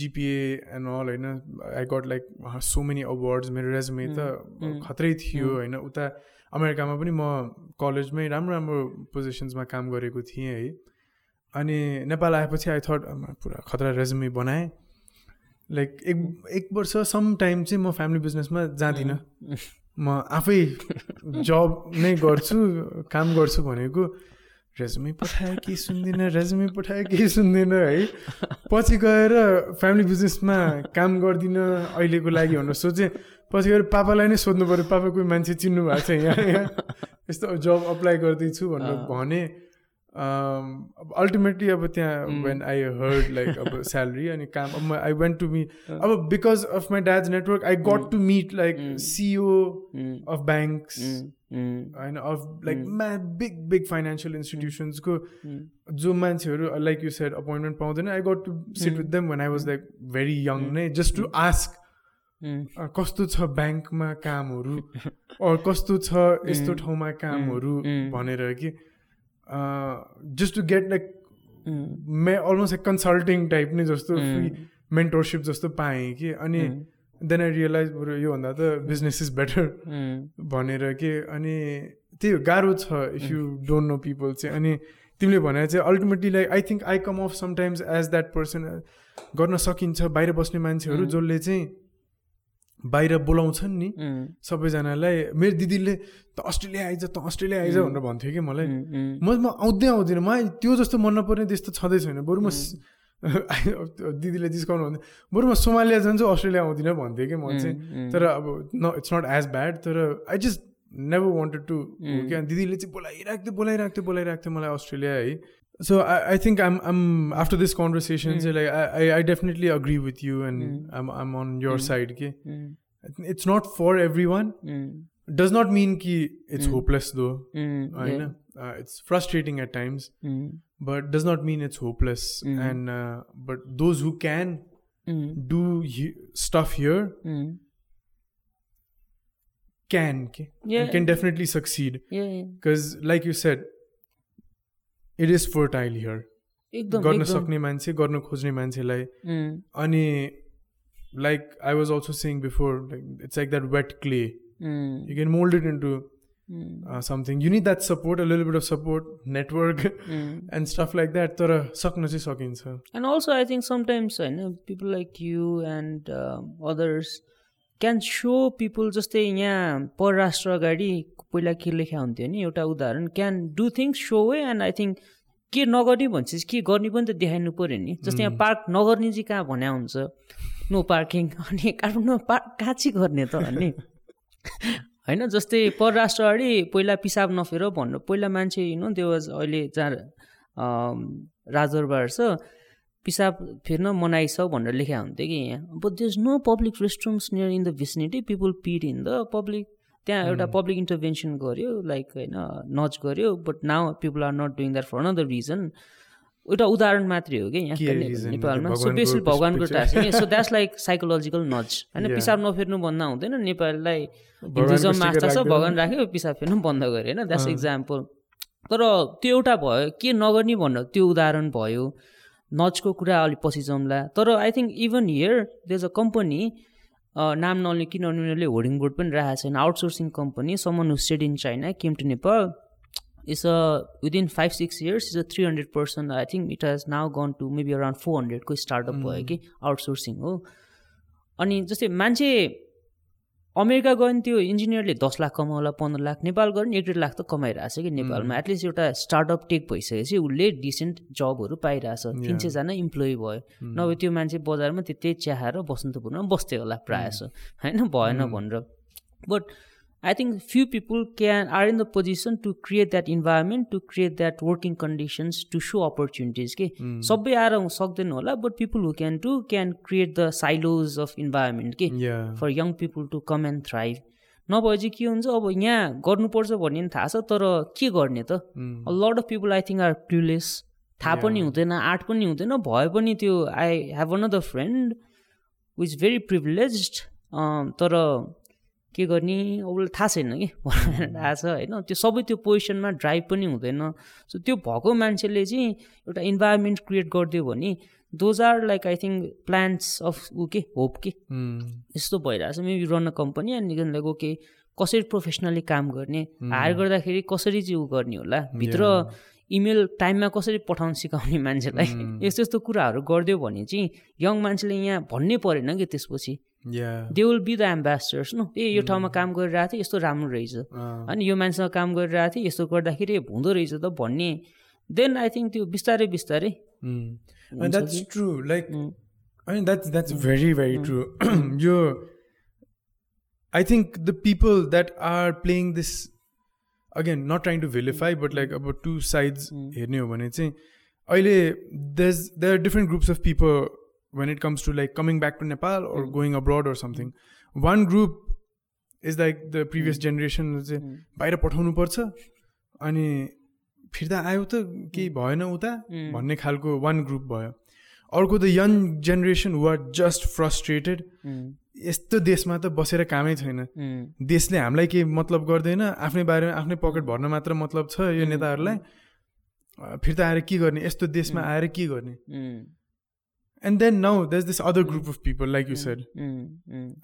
GPA 0.00 0.38
and 0.70 0.88
all 0.90 1.08
होइन 1.08 1.26
I 1.72 1.84
got 1.92 2.06
like 2.06 2.26
so 2.64 2.82
many 2.82 3.02
awards 3.10 3.50
मेरो 3.50 3.72
रेजुमे 3.72 4.08
त 4.10 4.80
खत्रै 4.86 5.12
थियो 5.20 5.52
होइन 5.52 5.76
उता 5.82 6.08
अमेरिकामा 6.52 6.96
पनि 6.96 7.12
म 7.12 7.74
कलेजमै 7.80 8.26
राम्रो 8.28 8.54
राम्रो 8.54 8.80
पोजिसन्समा 9.12 9.64
काम 9.70 9.90
गरेको 9.90 10.22
थिएँ 10.24 10.48
है 10.48 10.66
अनि 11.54 11.78
नेपाल 12.06 12.34
आएपछि 12.34 12.70
आई 12.70 12.80
थट 12.82 13.08
पुरा 13.42 13.62
खतरा 13.66 13.90
रेजुमे 13.92 14.28
बनाएँ 14.32 14.70
लाइक 15.70 15.96
एक 16.06 16.18
एक 16.52 16.68
वर्ष 16.72 16.96
सम 17.08 17.34
टाइम 17.36 17.64
चाहिँ 17.64 17.82
म 17.82 17.90
फ्यामिली 17.92 18.20
बिजनेसमा 18.20 18.64
जाँदिनँ 18.76 19.18
म 19.98 20.22
आफै 20.32 20.60
जब 21.42 21.92
नै 21.96 22.14
गर्छु 22.16 22.56
काम 23.10 23.34
गर्छु 23.34 23.62
भनेको 23.62 24.06
रेजुमे 24.80 25.12
पठायो 25.22 25.54
केही 25.62 25.76
सुन्दिनँ 25.78 26.28
रेजुमे 26.34 26.66
पठायो 26.74 27.04
केही 27.06 27.28
सुन्दिनँ 27.30 27.78
है? 27.78 28.06
पछि 28.66 28.96
गएर 28.98 29.32
फ्यामिली 29.78 30.04
बिजनेसमा 30.10 30.56
काम 30.90 31.10
गर्दिनँ 31.22 31.94
अहिलेको 31.94 32.30
लागि 32.34 32.56
भनेर 32.58 32.74
सोचेँ। 32.74 33.08
पछि 33.54 33.68
गएर 33.70 33.82
पापालाई 33.94 34.28
नै 34.34 34.36
सोध्नु 34.36 34.66
पऱ्यो 34.66 34.84
पापा 34.90 35.08
कोही 35.14 35.26
मान्छे 35.30 35.54
चिन्नु 35.62 35.82
भएको 35.86 36.02
छ 36.02 36.10
यहाँ 36.26 36.42
यहाँ? 36.42 36.66
यस्तो 37.30 37.56
जब 37.62 37.86
अप्लाई 37.94 38.16
गर्दैछु 38.18 38.64
भनेर 38.66 38.96
भने। 39.06 39.42
अल्टिमेटली 40.14 41.68
अब 41.68 41.86
त्यहाँ 41.94 42.26
वेन 42.42 42.62
आई 42.62 42.82
हर्ड 42.98 43.30
लाइक 43.34 43.58
अब 43.58 43.80
स्यालेरी 43.90 44.28
अनि 44.28 44.46
काम 44.56 44.70
अब 44.80 44.92
आई 44.96 45.12
वेन्ट 45.22 45.38
टु 45.38 45.48
मी 45.48 45.62
अब 45.90 46.28
because 46.30 46.64
of 46.64 46.90
my 46.92 47.00
dad's 47.00 47.28
network 47.28 47.64
I 47.64 47.76
got 47.88 48.10
to 48.10 48.18
meet 48.18 48.54
like 48.54 48.76
CEO 49.06 49.54
of 50.28 50.44
banks 50.46 51.00
होइन 51.54 52.16
अफ 52.16 52.60
लाइक 52.64 52.84
म्या 53.00 53.16
बिग 53.42 53.58
बिग 53.68 53.86
फाइनेन्सियल 53.90 54.36
इन्स्टिट्युसन्सको 54.36 55.18
जो 55.94 56.14
मान्छेहरू 56.14 56.70
लाइक 56.78 57.04
यु 57.04 57.10
सेड 57.10 57.34
अपोइन्टमेन्ट 57.34 57.78
पाउँदैन। 57.78 58.08
I 58.08 58.20
got 58.28 58.44
to 58.46 58.52
sit 58.80 58.98
with 58.98 59.10
them 59.10 59.28
one 59.28 59.40
I 59.40 59.48
was 59.48 59.66
like 59.68 59.88
very 60.12 60.36
young 60.48 60.70
नै 60.72 60.88
just 61.00 61.16
to 61.16 61.30
ask 61.42 61.82
कस्तो 62.96 63.26
छ 63.26 63.40
ब्याङ्कमा 63.58 64.12
कामहरू? 64.24 64.80
अर 65.48 65.56
कस्तो 65.66 65.98
छ 65.98 66.24
यस्तो 66.50 66.74
ठाउँमा 66.80 67.10
कामहरू? 67.22 67.76
भनेर 68.12 68.52
कि 68.54 68.72
just 69.48 70.54
to 70.54 70.62
get 70.62 70.88
like 70.90 71.12
may 72.24 72.34
almost 72.34 72.72
like 72.72 72.84
consulting 72.84 73.48
type 73.48 73.72
नै 73.74 73.84
जस्तो 73.84 74.16
फ्री 74.16 74.66
मेन्टरसिप 74.92 75.40
जस्तो 75.42 75.68
पाएँ 75.68 76.12
कि 76.14 76.32
अनि 76.32 76.62
देन 77.20 77.40
आई 77.40 77.50
रियलाइज 77.50 77.92
बरु 77.92 78.16
योभन्दा 78.16 78.52
त 78.52 78.86
बिजनेस 78.88 79.22
इज 79.22 79.30
बेटर 79.34 79.66
भनेर 80.52 80.92
के 80.92 81.12
अनि 81.36 81.54
त्यही 82.20 82.32
हो 82.34 82.40
गाह्रो 82.46 82.74
छ 82.74 83.06
if 83.14 83.30
you 83.30 83.46
don't 83.68 83.88
know 83.88 83.96
people 83.98 84.32
चाहिँ। 84.32 84.56
अनि 84.56 84.76
तिमीले 85.20 85.38
भने 85.38 85.66
चाहिँ 85.66 85.86
ultimately 85.86 86.30
like 86.30 86.50
I 86.50 86.62
think 86.62 86.82
I 86.84 86.98
come 86.98 87.18
of 87.24 87.32
sometimes 87.34 87.82
as 87.82 88.08
that 88.10 88.32
person 88.34 88.68
गर्न 89.36 89.56
सकिन्छ 89.64 90.02
बाहिर 90.18 90.32
बस्ने 90.32 90.60
मान्छेहरू 90.60 91.06
जसले 91.06 91.38
चाहिँ 91.38 91.66
बाहिर 92.84 93.12
बोलाउँछन् 93.24 93.74
नि। 93.80 93.88
सबैजनालाई 94.44 95.16
मेरो 95.32 95.54
दिदीले 95.56 95.94
त 96.36 96.38
अस्ट्रेलिया 96.44 96.84
आइज 96.86 97.04
त 97.08 97.16
अस्ट्रेलिया 97.16 97.60
आइज 97.64 97.76
भनेर 97.80 98.02
भन्थ्यो 98.04 98.30
कि 98.32 98.40
मलाई। 98.44 98.66
म 99.24 99.28
म 99.40 99.46
आउँदै 99.56 99.88
आउँदिनँ। 99.88 100.20
मलाई 100.20 100.44
त्यो 100.60 100.72
जस्तो 100.76 100.96
मन 101.00 101.12
नपर्ने 101.18 101.44
त्यस्तो 101.48 101.70
छँदै 101.80 101.98
छैन 102.04 102.20
बरु 102.28 102.40
म 102.44 102.50
दिदीले 104.20 104.48
जिस्काउनु 104.52 104.84
भन्थ्यो 104.84 105.00
बरु 105.32 105.44
म 105.48 105.52
सोमालिया 105.56 105.98
जान्छु 106.04 106.24
अस्ट्रेलिया 106.28 106.62
आउँदिनँ 106.62 106.92
भन्थ्यो 106.92 107.24
कि 107.24 107.36
म 107.40 107.56
चाहिँ। 107.56 108.12
तर 108.12 108.22
अब 108.36 108.44
न 108.76 108.84
इट्स 109.00 109.12
नट 109.16 109.24
एज 109.32 109.44
ब्याड 109.48 109.74
तर 109.80 109.96
I 110.28 110.38
just 110.44 110.60
never 110.92 111.30
wanted 111.40 111.62
to 111.64 111.76
क्या 112.04 112.40
दिदीले 112.52 112.76
चाहिँ 112.76 112.92
बोलाइरहेको 112.92 113.42
थियो 113.44 113.54
बोलाइरहेको 113.56 113.94
थियो 113.96 114.04
बोलाइरहेको 114.04 114.42
थियो 114.44 114.52
मलाई 114.54 114.70
अस्ट्रेलिया 114.76 115.14
है। 115.24 115.32
so 115.80 116.00
I, 116.00 116.32
I 116.32 116.36
think 116.38 116.60
I'm 116.60 116.80
I'm 116.82 117.32
after 117.32 117.56
this 117.56 117.74
conversation, 117.74 118.34
mm. 118.34 118.42
so 118.42 118.50
like 118.50 118.68
I, 118.68 119.18
I 119.18 119.22
definitely 119.22 119.68
agree 119.68 119.98
with 119.98 120.22
you 120.22 120.44
and 120.44 120.62
mm. 120.62 120.90
I'm 120.92 121.10
I'm 121.10 121.34
on 121.34 121.60
your 121.60 121.78
mm. 121.78 121.80
side. 121.80 122.12
Okay, 122.12 122.34
hmm. 122.44 122.72
it's 123.18 123.46
not 123.46 123.76
for 123.76 123.98
everyone. 123.98 124.54
Hmm. 124.62 124.88
Does 125.34 125.50
not 125.50 125.72
mean 125.72 125.98
ki 125.98 126.30
it's 126.48 126.66
hmm. 126.66 126.72
hopeless 126.72 127.10
though. 127.10 127.46
I 127.54 127.58
yeah. 127.58 128.16
know 128.18 128.34
uh, 128.60 128.74
it's 128.78 129.00
frustrating 129.00 129.58
at 129.58 129.72
times, 129.72 130.10
but 130.80 131.10
does 131.10 131.24
not 131.24 131.44
mean 131.44 131.62
it's 131.62 131.78
hopeless. 131.78 132.42
And 132.42 132.90
uh, 132.90 133.22
but 133.34 133.58
those 133.66 134.00
who 134.00 134.18
can 134.18 134.60
do 135.06 135.80
he- 135.80 136.14
stuff 136.34 136.72
here 136.72 137.14
can 139.90 140.26
okay? 140.26 140.50
yeah. 140.64 140.80
and 140.82 140.90
can 140.90 141.04
definitely 141.04 141.46
succeed. 141.46 142.00
Yeah, 142.10 142.42
because 142.54 142.94
yeah. 142.94 143.00
like 143.02 143.24
you 143.24 143.32
said, 143.32 143.64
it 145.18 145.30
is 145.38 145.46
fertile 145.56 145.98
here. 146.04 146.20
एकदम 146.72 147.02
गर्न 147.02 147.20
एकदम 147.22 147.32
सक्ने 147.32 147.58
मान्छे 147.64 147.92
गर्न 147.98 148.20
खोज्ने 148.28 148.50
मान्छेलाई 148.52 149.02
उम्, 149.02 149.50
अनि 149.82 150.06
like 151.26 151.50
I 151.64 151.74
was 151.74 151.90
also 151.96 152.12
saying 152.20 152.40
before 152.40 152.80
like 152.90 153.22
it's 153.24 153.38
like 153.38 153.50
that 153.50 153.64
wet 153.74 153.92
clay 154.02 154.24
um, 154.24 154.96
you 155.10 155.14
can 155.14 155.28
mould 155.36 155.54
it 155.54 155.64
into 155.72 155.92
um, 155.94 157.00
something 157.08 157.42
you 157.42 157.50
need 157.50 157.64
that 157.64 157.80
support 157.90 158.20
a 158.20 158.24
little 158.24 158.44
bit 158.50 158.56
of 158.56 158.62
support 158.70 159.04
network 159.36 159.84
um. 159.86 160.32
And 160.58 160.66
stuff 160.72 160.94
like 160.96 161.12
that 161.12 161.36
तर 161.42 161.52
सक्न 161.82 162.06
चाहिँ 162.06 162.20
सकिन्छ 162.26 162.74
And 162.94 163.06
also, 163.12 163.32
I 163.38 163.44
think 163.52 163.68
sometimes 163.70 164.18
होइन 164.20 164.40
people 164.72 164.90
like 164.98 165.20
you 165.28 165.46
and 165.76 166.10
uh, 166.10 166.36
can 167.80 168.00
show 168.00 168.50
people 168.60 168.90
जस्तै 168.96 169.20
यहाँ 169.20 169.80
परराष्ट्र 169.98 170.50
अगाडि 170.50 170.90
पहिला 171.32 171.52
के 171.62 171.70
लेखा 171.70 171.98
हुन्थ्यो 171.98 172.26
नि? 172.28 172.42
एउटा 172.42 172.64
उदाहरण 172.72 173.06
can 173.16 173.32
do 173.54 173.68
things 173.78 174.08
so 174.08 174.18
way 174.30 174.40
and 174.50 174.62
I 174.62 174.72
think 174.78 174.96
के 175.52 175.64
नगर्ने 175.66 176.08
भन्छेपछि 176.08 176.46
के 176.50 176.60
गर्ने 176.70 176.90
पनि 176.94 177.06
त 177.06 177.16
देखाइनु 177.22 177.52
पऱ्यो 177.58 177.78
नि। 177.78 177.98
जस्तै 178.04 178.22
यहाँ 178.22 178.36
पार्क 178.42 178.64
नगर्ने 178.70 179.10
चाहिँ 179.12 179.24
कहाँ 179.30 179.44
भन्या 179.50 179.70
हुन्छ? 179.70 179.96
नो 180.72 180.82
पार्किङ 180.92 181.30
अनि 181.50 181.72
काठमाडौँमा 181.82 182.16
पार्क 182.30 182.56
कहाँ 182.60 182.74
चाहिँ 182.74 182.94
गर्ने 183.00 183.26
त 183.26 183.34
अनि? 183.50 183.70
होइन 185.06 185.26
जस्तै 185.36 185.60
परराष्ट्र 185.80 186.22
अगाडि 186.24 186.50
पहिला 186.74 186.94
पिसाब 187.04 187.38
नफेर 187.38 187.68
भन्नु। 187.78 187.98
पहिला 188.08 188.28
मान्छे 188.36 188.62
नो 188.80 188.92
त्यो 188.96 189.10
अहिले 189.12 189.62
जहाँ 189.76 189.90
राजदरबार 191.56 192.08
छ। 192.08 192.36
पिसाब 193.04 193.38
फेर्न 193.66 193.86
मनाइ 193.96 194.26
छ 194.28 194.46
भनेर 194.52 194.74
लेखा 194.74 194.98
हुन्थ्यो 194.98 195.26
कि। 195.26 195.38
यहाँ 195.48 195.80
but 195.84 195.92
there 195.98 196.20
no 196.20 196.38
public 196.46 196.82
restrooms 196.82 197.32
near 197.32 197.50
in 197.50 197.62
the 197.64 197.74
vicinity 197.80 198.20
people 198.28 198.52
peed 198.64 198.84
in 198.84 199.02
the 199.04 199.24
public 199.32 199.66
त्यहाँ 200.06 200.24
एउटा 200.28 200.46
पब्लिक 200.54 200.78
इन्टरभेन्सन 200.78 201.36
गर्यो 201.42 201.80
लाइक 201.88 202.06
होइन 202.16 202.32
नच 202.78 202.98
गर्यो। 203.04 203.34
But 203.44 203.64
now 203.64 203.92
people 204.00 204.22
are 204.22 204.32
not 204.32 204.56
doing 204.56 204.72
that 204.72 204.84
for 204.84 204.98
another 205.00 205.26
reason 205.26 205.70
एउटा 206.46 206.64
उदाहरण 206.72 207.06
मात्रै 207.08 207.38
हो 207.40 207.50
कि 207.50 207.58
यहाँ 207.58 207.76
नेपालमा। 208.30 208.74
सो 208.76 208.90
बेसी 208.94 209.20
भगवान्को 209.28 209.64
टास 209.66 209.94
so 210.16 210.24
that's 210.26 210.52
like 210.52 210.78
psychological 210.78 211.46
nudge 211.52 211.76
होइन 211.94 212.14
पिसाब 212.14 212.46
नफेर्नु 212.46 212.78
भन्दा 212.78 213.04
हुँदैन। 213.04 213.40
नेपाललाई 213.42 214.00
हिन्दुजम 214.42 215.02
आस्था 215.04 215.28
छ 215.28 215.36
भगवान् 215.38 215.76
राख्यो 215.76 216.06
पिसाब 216.12 216.34
फेर्नु 216.40 216.60
बन्द 216.66 216.84
गर्यो 216.84 217.14
होइन 217.14 217.26
द्याट्स 217.26 217.46
इक्जाम्पल 217.48 218.02
तर 218.70 218.82
त्यो 219.22 219.36
एउटा 219.36 219.54
भयो 219.64 219.88
के 220.00 220.12
नगर्ने 220.14 220.56
भनेर 220.56 220.82
त्यो 220.92 221.08
उदाहरण 221.08 221.50
भयो। 221.56 221.84
नचको 222.60 222.92
कुरा 223.00 223.22
अलिक 223.24 223.38
पछि 223.44 223.62
जाउँला 223.68 223.98
तर 224.16 224.30
I 224.36 224.50
think 224.56 224.70
even 224.86 225.08
here 225.08 225.34
there 225.68 225.74
is 225.74 225.84
a 225.84 225.88
company 225.96 226.40
नाम 227.16 227.56
नलिने 227.64 227.84
किनभने 227.92 228.20
उनीहरूले 228.20 228.46
होर्डिङ 228.54 228.78
बोर्ड 228.78 228.94
पनि 228.98 229.10
राखेको 229.10 229.40
छैन। 229.42 229.56
Outsourcing 229.56 230.08
company 230.16 230.56
someone 230.62 230.90
who 230.90 230.96
stayed 231.04 231.22
in 231.22 231.36
China 231.42 231.72
came 231.82 231.94
to 231.94 232.06
Nepal 232.08 232.52
is 233.34 233.46
a 233.46 233.56
within 234.04 234.26
five 234.34 234.50
six 234.52 234.82
years 234.82 235.08
is 235.12 235.18
a 235.18 235.26
three 235.32 235.44
hundred 235.44 235.68
percent 235.74 236.12
I 236.12 236.24
think 236.32 236.52
it 236.52 236.64
has 236.64 236.84
now 236.88 237.08
gone 237.18 237.32
to 237.38 237.50
maybe 237.56 237.72
around 237.72 237.96
four 238.04 238.20
हन्ड्रेडको 238.20 238.54
startup 238.64 238.94
भयो 239.06 239.24
कि 239.30 239.40
outsourcing 239.62 240.16
हो। 240.26 240.32
अनि 241.38 241.60
जस्तै 241.70 241.88
मान्छे 242.02 242.30
America 243.56 243.92
गयो 243.94 244.06
भने 244.06 244.20
त्यो 244.20 244.38
इन्जिनियरले 244.42 244.94
दस 244.98 245.16
लाख 245.20 245.32
कमाउला 245.36 245.70
पन्ध्र 245.78 246.02
लाख 246.02 246.24
नेपाल 246.24 246.50
गयो 246.50 246.62
भने 246.64 246.78
एक 246.78 246.84
डेढ 246.86 246.96
लाख 246.96 247.12
त 247.14 247.22
कमाइरहेको 247.30 247.70
छ 247.70 247.84
कि 247.84 247.90
नेपालमा। 247.90 248.38
एटलिस्ट 248.38 248.64
एउटा 248.64 248.86
स्टार्टअप 248.98 249.46
टेक 249.48 249.66
भइसकेपछि 249.70 250.16
उसले 250.18 250.50
डिसेन्ट 250.58 250.96
जबहरू 251.14 251.56
पाइरहेछ। 251.62 252.02
तिन 252.18 252.38
सयजना 252.42 252.72
इम्प्लोइ 252.74 253.14
भयो। 253.14 253.40
नभए 253.78 253.94
त्यो 253.94 254.10
मान्छे 254.10 254.38
बजारमा 254.42 254.82
त्यही 254.90 255.14
चिहाएर 255.22 255.62
बसन्तपुरमा 255.70 256.22
बस्थ्यो 256.34 256.58
होला 256.60 256.76
प्रायः 256.82 257.22
होइन 257.62 257.86
भएन 257.94 258.26
भनेर। 258.34 258.58
But 259.30 259.42
I 260.04 260.14
think 260.14 260.40
few 260.50 260.66
people 260.72 261.04
can 261.18 261.46
are 261.58 261.68
in 261.68 261.78
the 261.78 261.86
position 261.94 262.36
to 262.44 262.52
create 262.64 262.90
that 262.90 263.08
environment 263.08 263.70
to 263.70 263.78
create 263.92 264.16
that 264.16 264.42
working 264.42 264.74
conditions 264.80 265.44
to 265.52 265.60
so 265.60 265.80
opportunities 265.80 266.54
के 266.54 266.70
सबै 267.08 267.34
आएर 267.34 267.56
सक्दैन 267.76 268.10
होला 268.12 268.34
but 268.46 268.58
people 268.58 268.84
who 268.84 268.92
can 268.98 269.18
to 269.18 269.40
can 269.50 269.72
create 269.86 270.18
the 270.18 270.28
silos 270.40 270.98
of 271.06 271.14
environment 271.18 271.74
के 271.82 271.88
for 272.40 272.50
young 272.50 272.72
people 272.82 273.06
to 273.12 273.20
come 273.32 273.46
and 273.46 273.62
thrive 273.66 274.02
नभए 274.48 274.76
चाहिँ 274.76 274.90
के 274.90 275.04
हुन्छ 275.04 275.26
अब 275.26 275.50
यहाँ 275.62 276.00
गर्नुपर्छ 276.08 276.52
भन्ने 276.52 276.80
पनि 276.80 276.88
थाहा 276.94 277.06
छ 277.08 277.24
तर 277.32 277.48
के 277.78 277.90
गर्ने 277.90 278.22
त? 278.30 278.40
Lot 279.02 279.18
of 279.18 279.26
people 279.28 279.52
I 279.52 279.60
think 279.70 279.80
are 279.80 279.92
clueless 280.12 280.52
थाहा 281.00 281.14
पनि 281.24 281.40
हुँदैन 281.40 281.72
आर्ट 281.72 282.02
पनि 282.08 282.24
हुँदैन। 282.24 282.56
भए 282.68 282.88
पनि 282.94 283.14
त्यो 283.20 283.44
I 283.62 283.82
have 283.98 284.12
on 284.14 284.28
the 284.28 284.40
friend 284.52 284.94
with 285.78 286.00
very 286.00 286.18
privilege 286.30 287.00
तर 287.80 287.94
के 288.94 289.06
गर्ने? 289.06 289.60
अब 289.60 289.88
थाहा 289.98 290.08
छैन 290.08 290.38
कि? 290.38 290.46
थाहा 291.16 291.34
छ 291.34 291.44
होइन? 291.44 291.80
त्यो 291.82 291.94
सबै 291.94 292.22
त्यो 292.22 292.36
पोजिसनमा 292.36 292.90
ड्राइभ 292.90 293.24
पनि 293.30 293.46
हुँदैन। 293.46 293.92
सो 294.28 294.38
त्यो 294.38 294.56
भएको 294.56 294.94
मान्छेले 294.94 295.44
चाहिँ 295.46 295.70
एउटा 296.08 296.20
इन्भाइरोमेन्ट 296.20 296.80
क्रिएट 296.86 297.08
गरिदियो 297.08 297.44
भने 297.44 297.76
those 298.12 298.40
are 298.40 298.64
like 298.66 298.86
I 298.86 298.96
think 298.96 299.32
plants 299.46 300.02
of 300.02 300.28
ऊ 300.32 300.46
के? 300.46 300.58
होप 300.76 300.96
के? 300.96 301.12
यस्तो 301.96 302.18
भइरहेछ। 302.18 302.58
Maybe 302.58 302.84
run 302.84 303.06
a 303.06 303.10
company 303.10 303.52
and 303.52 303.80
like 303.92 304.04
okay 304.04 304.34
कसरी 304.78 305.02
प्रोफेसनली 305.02 305.60
काम 305.60 305.90
गर्ने? 305.90 306.26
हायर 306.42 306.76
गर्दाखेरि 306.76 307.22
कसरी 307.32 307.62
चाहिँ 307.62 307.76
ऊ 307.76 307.86
गर्ने 307.86 308.16
होला? 308.16 308.40
भित्र 308.54 309.10
इमेल 309.50 309.88
टाइममा 310.00 310.28
कसरी 310.28 310.58
पठाउनु 310.58 310.94
सिकाउने 310.94 311.38
मान्छेलाई? 311.38 311.86
यस्तो 312.26 312.42
यस्तो 312.42 312.58
कुराहरू 312.58 313.02
गरिदियो 313.02 313.38
भने 313.38 313.64
चाहिँ 313.64 313.90
यङ 314.20 314.40
मान्छेले 314.42 314.74
यहाँ 314.74 315.06
भन्नै 315.12 315.36
परेन 315.36 315.76
कि 315.76 315.86
त्यसपछि। 315.86 316.38
They 316.66 317.22
will 317.24 317.38
be 317.44 317.56
the 317.56 317.60
ambassadors 317.60 318.34
न 318.34 318.48
ए 318.56 318.68
यो 318.68 318.82
ठाउँमा 318.88 319.08
काम 319.16 319.32
गरिरहेको 319.34 319.72
थिएँ 319.72 319.80
यस्तो 319.80 319.98
राम्रो 319.98 320.28
रहेछ। 320.30 320.54
अनि 321.10 321.28
यो 321.30 321.36
मान्छेसँग 321.36 321.70
काम 321.70 321.94
गरिरहेको 321.94 322.34
थिएँ 322.36 322.46
यस्तो 322.46 322.66
गर्दाखेरि 322.66 323.16
हुँदो 323.30 323.52
रहेछ 323.52 323.74
त 323.74 323.94
भन्ने। 324.00 324.30
देन 324.90 325.16
आई 325.16 325.28
थिङ्क 325.36 325.52
त्यो 325.52 325.66
बिस्तारै 325.74 326.06
बिस्तारै 326.14 326.50
द्याट्स 327.52 328.00
ट्रु 328.12 328.26
लाइक 328.48 328.66
होइन 328.72 329.64
that's 329.64 329.88
that's 329.90 330.12
very 330.24 330.52
very 330.54 330.76
true 330.84 330.98
यो 331.60 331.76
I 333.52 333.64
think 333.70 333.98
the 333.98 334.16
people 334.24 334.64
that 334.70 334.90
are 335.12 335.32
playing 335.44 335.72
this 335.74 335.92
again 336.96 337.24
not 337.32 337.42
trying 337.42 337.60
to 337.60 337.68
vilify 337.76 338.14
but 338.24 338.34
like 338.34 338.52
अब 338.52 338.72
टु 338.84 338.98
साइड्स 339.12 339.48
हेर्ने 339.76 339.98
हो 339.98 340.08
भने 340.08 340.28
चाहिँ 340.30 340.52
अहिले 341.08 341.38
these 342.02 342.20
there 342.38 342.58
different 342.58 342.88
groups 342.88 343.10
of 343.10 343.18
people 343.24 343.66
when 344.20 344.32
it 344.32 344.40
comes 344.42 344.62
to 344.64 344.72
like 344.80 344.94
coming 344.98 345.18
back 345.24 345.38
to 345.38 345.46
Nepal 345.52 345.86
or 345.86 346.02
mm. 346.02 346.12
going 346.18 346.34
abroad 346.40 346.68
or 346.72 346.74
something. 346.82 347.08
One 347.56 347.84
group 347.92 348.20
is 349.02 349.18
like 349.18 349.40
the 349.56 349.64
previous 349.72 349.98
mm. 349.98 350.04
generation 350.06 350.52
चाहिँ 350.68 350.94
बाहिर 351.18 351.36
पठाउनु 351.42 351.72
पर्छ 351.80 352.00
अनि 352.88 353.08
फिर्ता 353.94 354.20
आयो 354.28 354.44
त 354.54 354.62
केही 354.94 355.08
भएन 355.18 355.42
उता 355.42 355.72
भन्ने 356.14 356.36
खालको 356.36 356.78
वान 356.86 357.04
ग्रुप 357.10 357.28
भयो। 357.32 357.52
अर्को 358.12 358.38
the 358.38 358.44
young 358.44 358.72
generation 359.06 359.54
were 359.64 359.76
just 359.98 360.26
frustrated 360.34 361.02
यस्तो 361.86 362.18
देशमा 362.30 362.58
त 362.58 362.66
बसेर 362.78 363.04
कामै 363.12 363.34
छैन। 363.36 363.66
देशले 364.32 364.58
हामीलाई 364.58 364.86
केही 364.94 365.04
मतलब 365.18 365.46
गर्दैन 365.50 365.82
आफ्नै 365.82 366.24
बारेमा 366.30 366.52
आफ्नै 366.60 366.76
पकेट 366.82 367.04
भर्न 367.10 367.26
मात्र 367.34 367.52
मतलब 367.62 367.88
छ 367.90 368.14
यो 368.18 368.26
नेताहरूलाई। 368.30 368.76
फिर्ता 370.04 370.26
आएर 370.28 370.40
के 370.48 370.58
गर्ने? 370.58 370.80
यस्तो 370.86 371.06
देशमा 371.18 371.40
आएर 371.42 371.66
के 371.74 371.86
गर्ने? 371.90 372.14
and 373.63 373.79
then 373.85 373.97
now 374.01 374.11
there's 374.33 374.45
this 374.45 374.59
other 374.71 374.83
group 374.89 375.07
of 375.13 375.21
people 375.23 375.47
like 375.55 375.69
you 375.69 375.75
said 375.85 376.03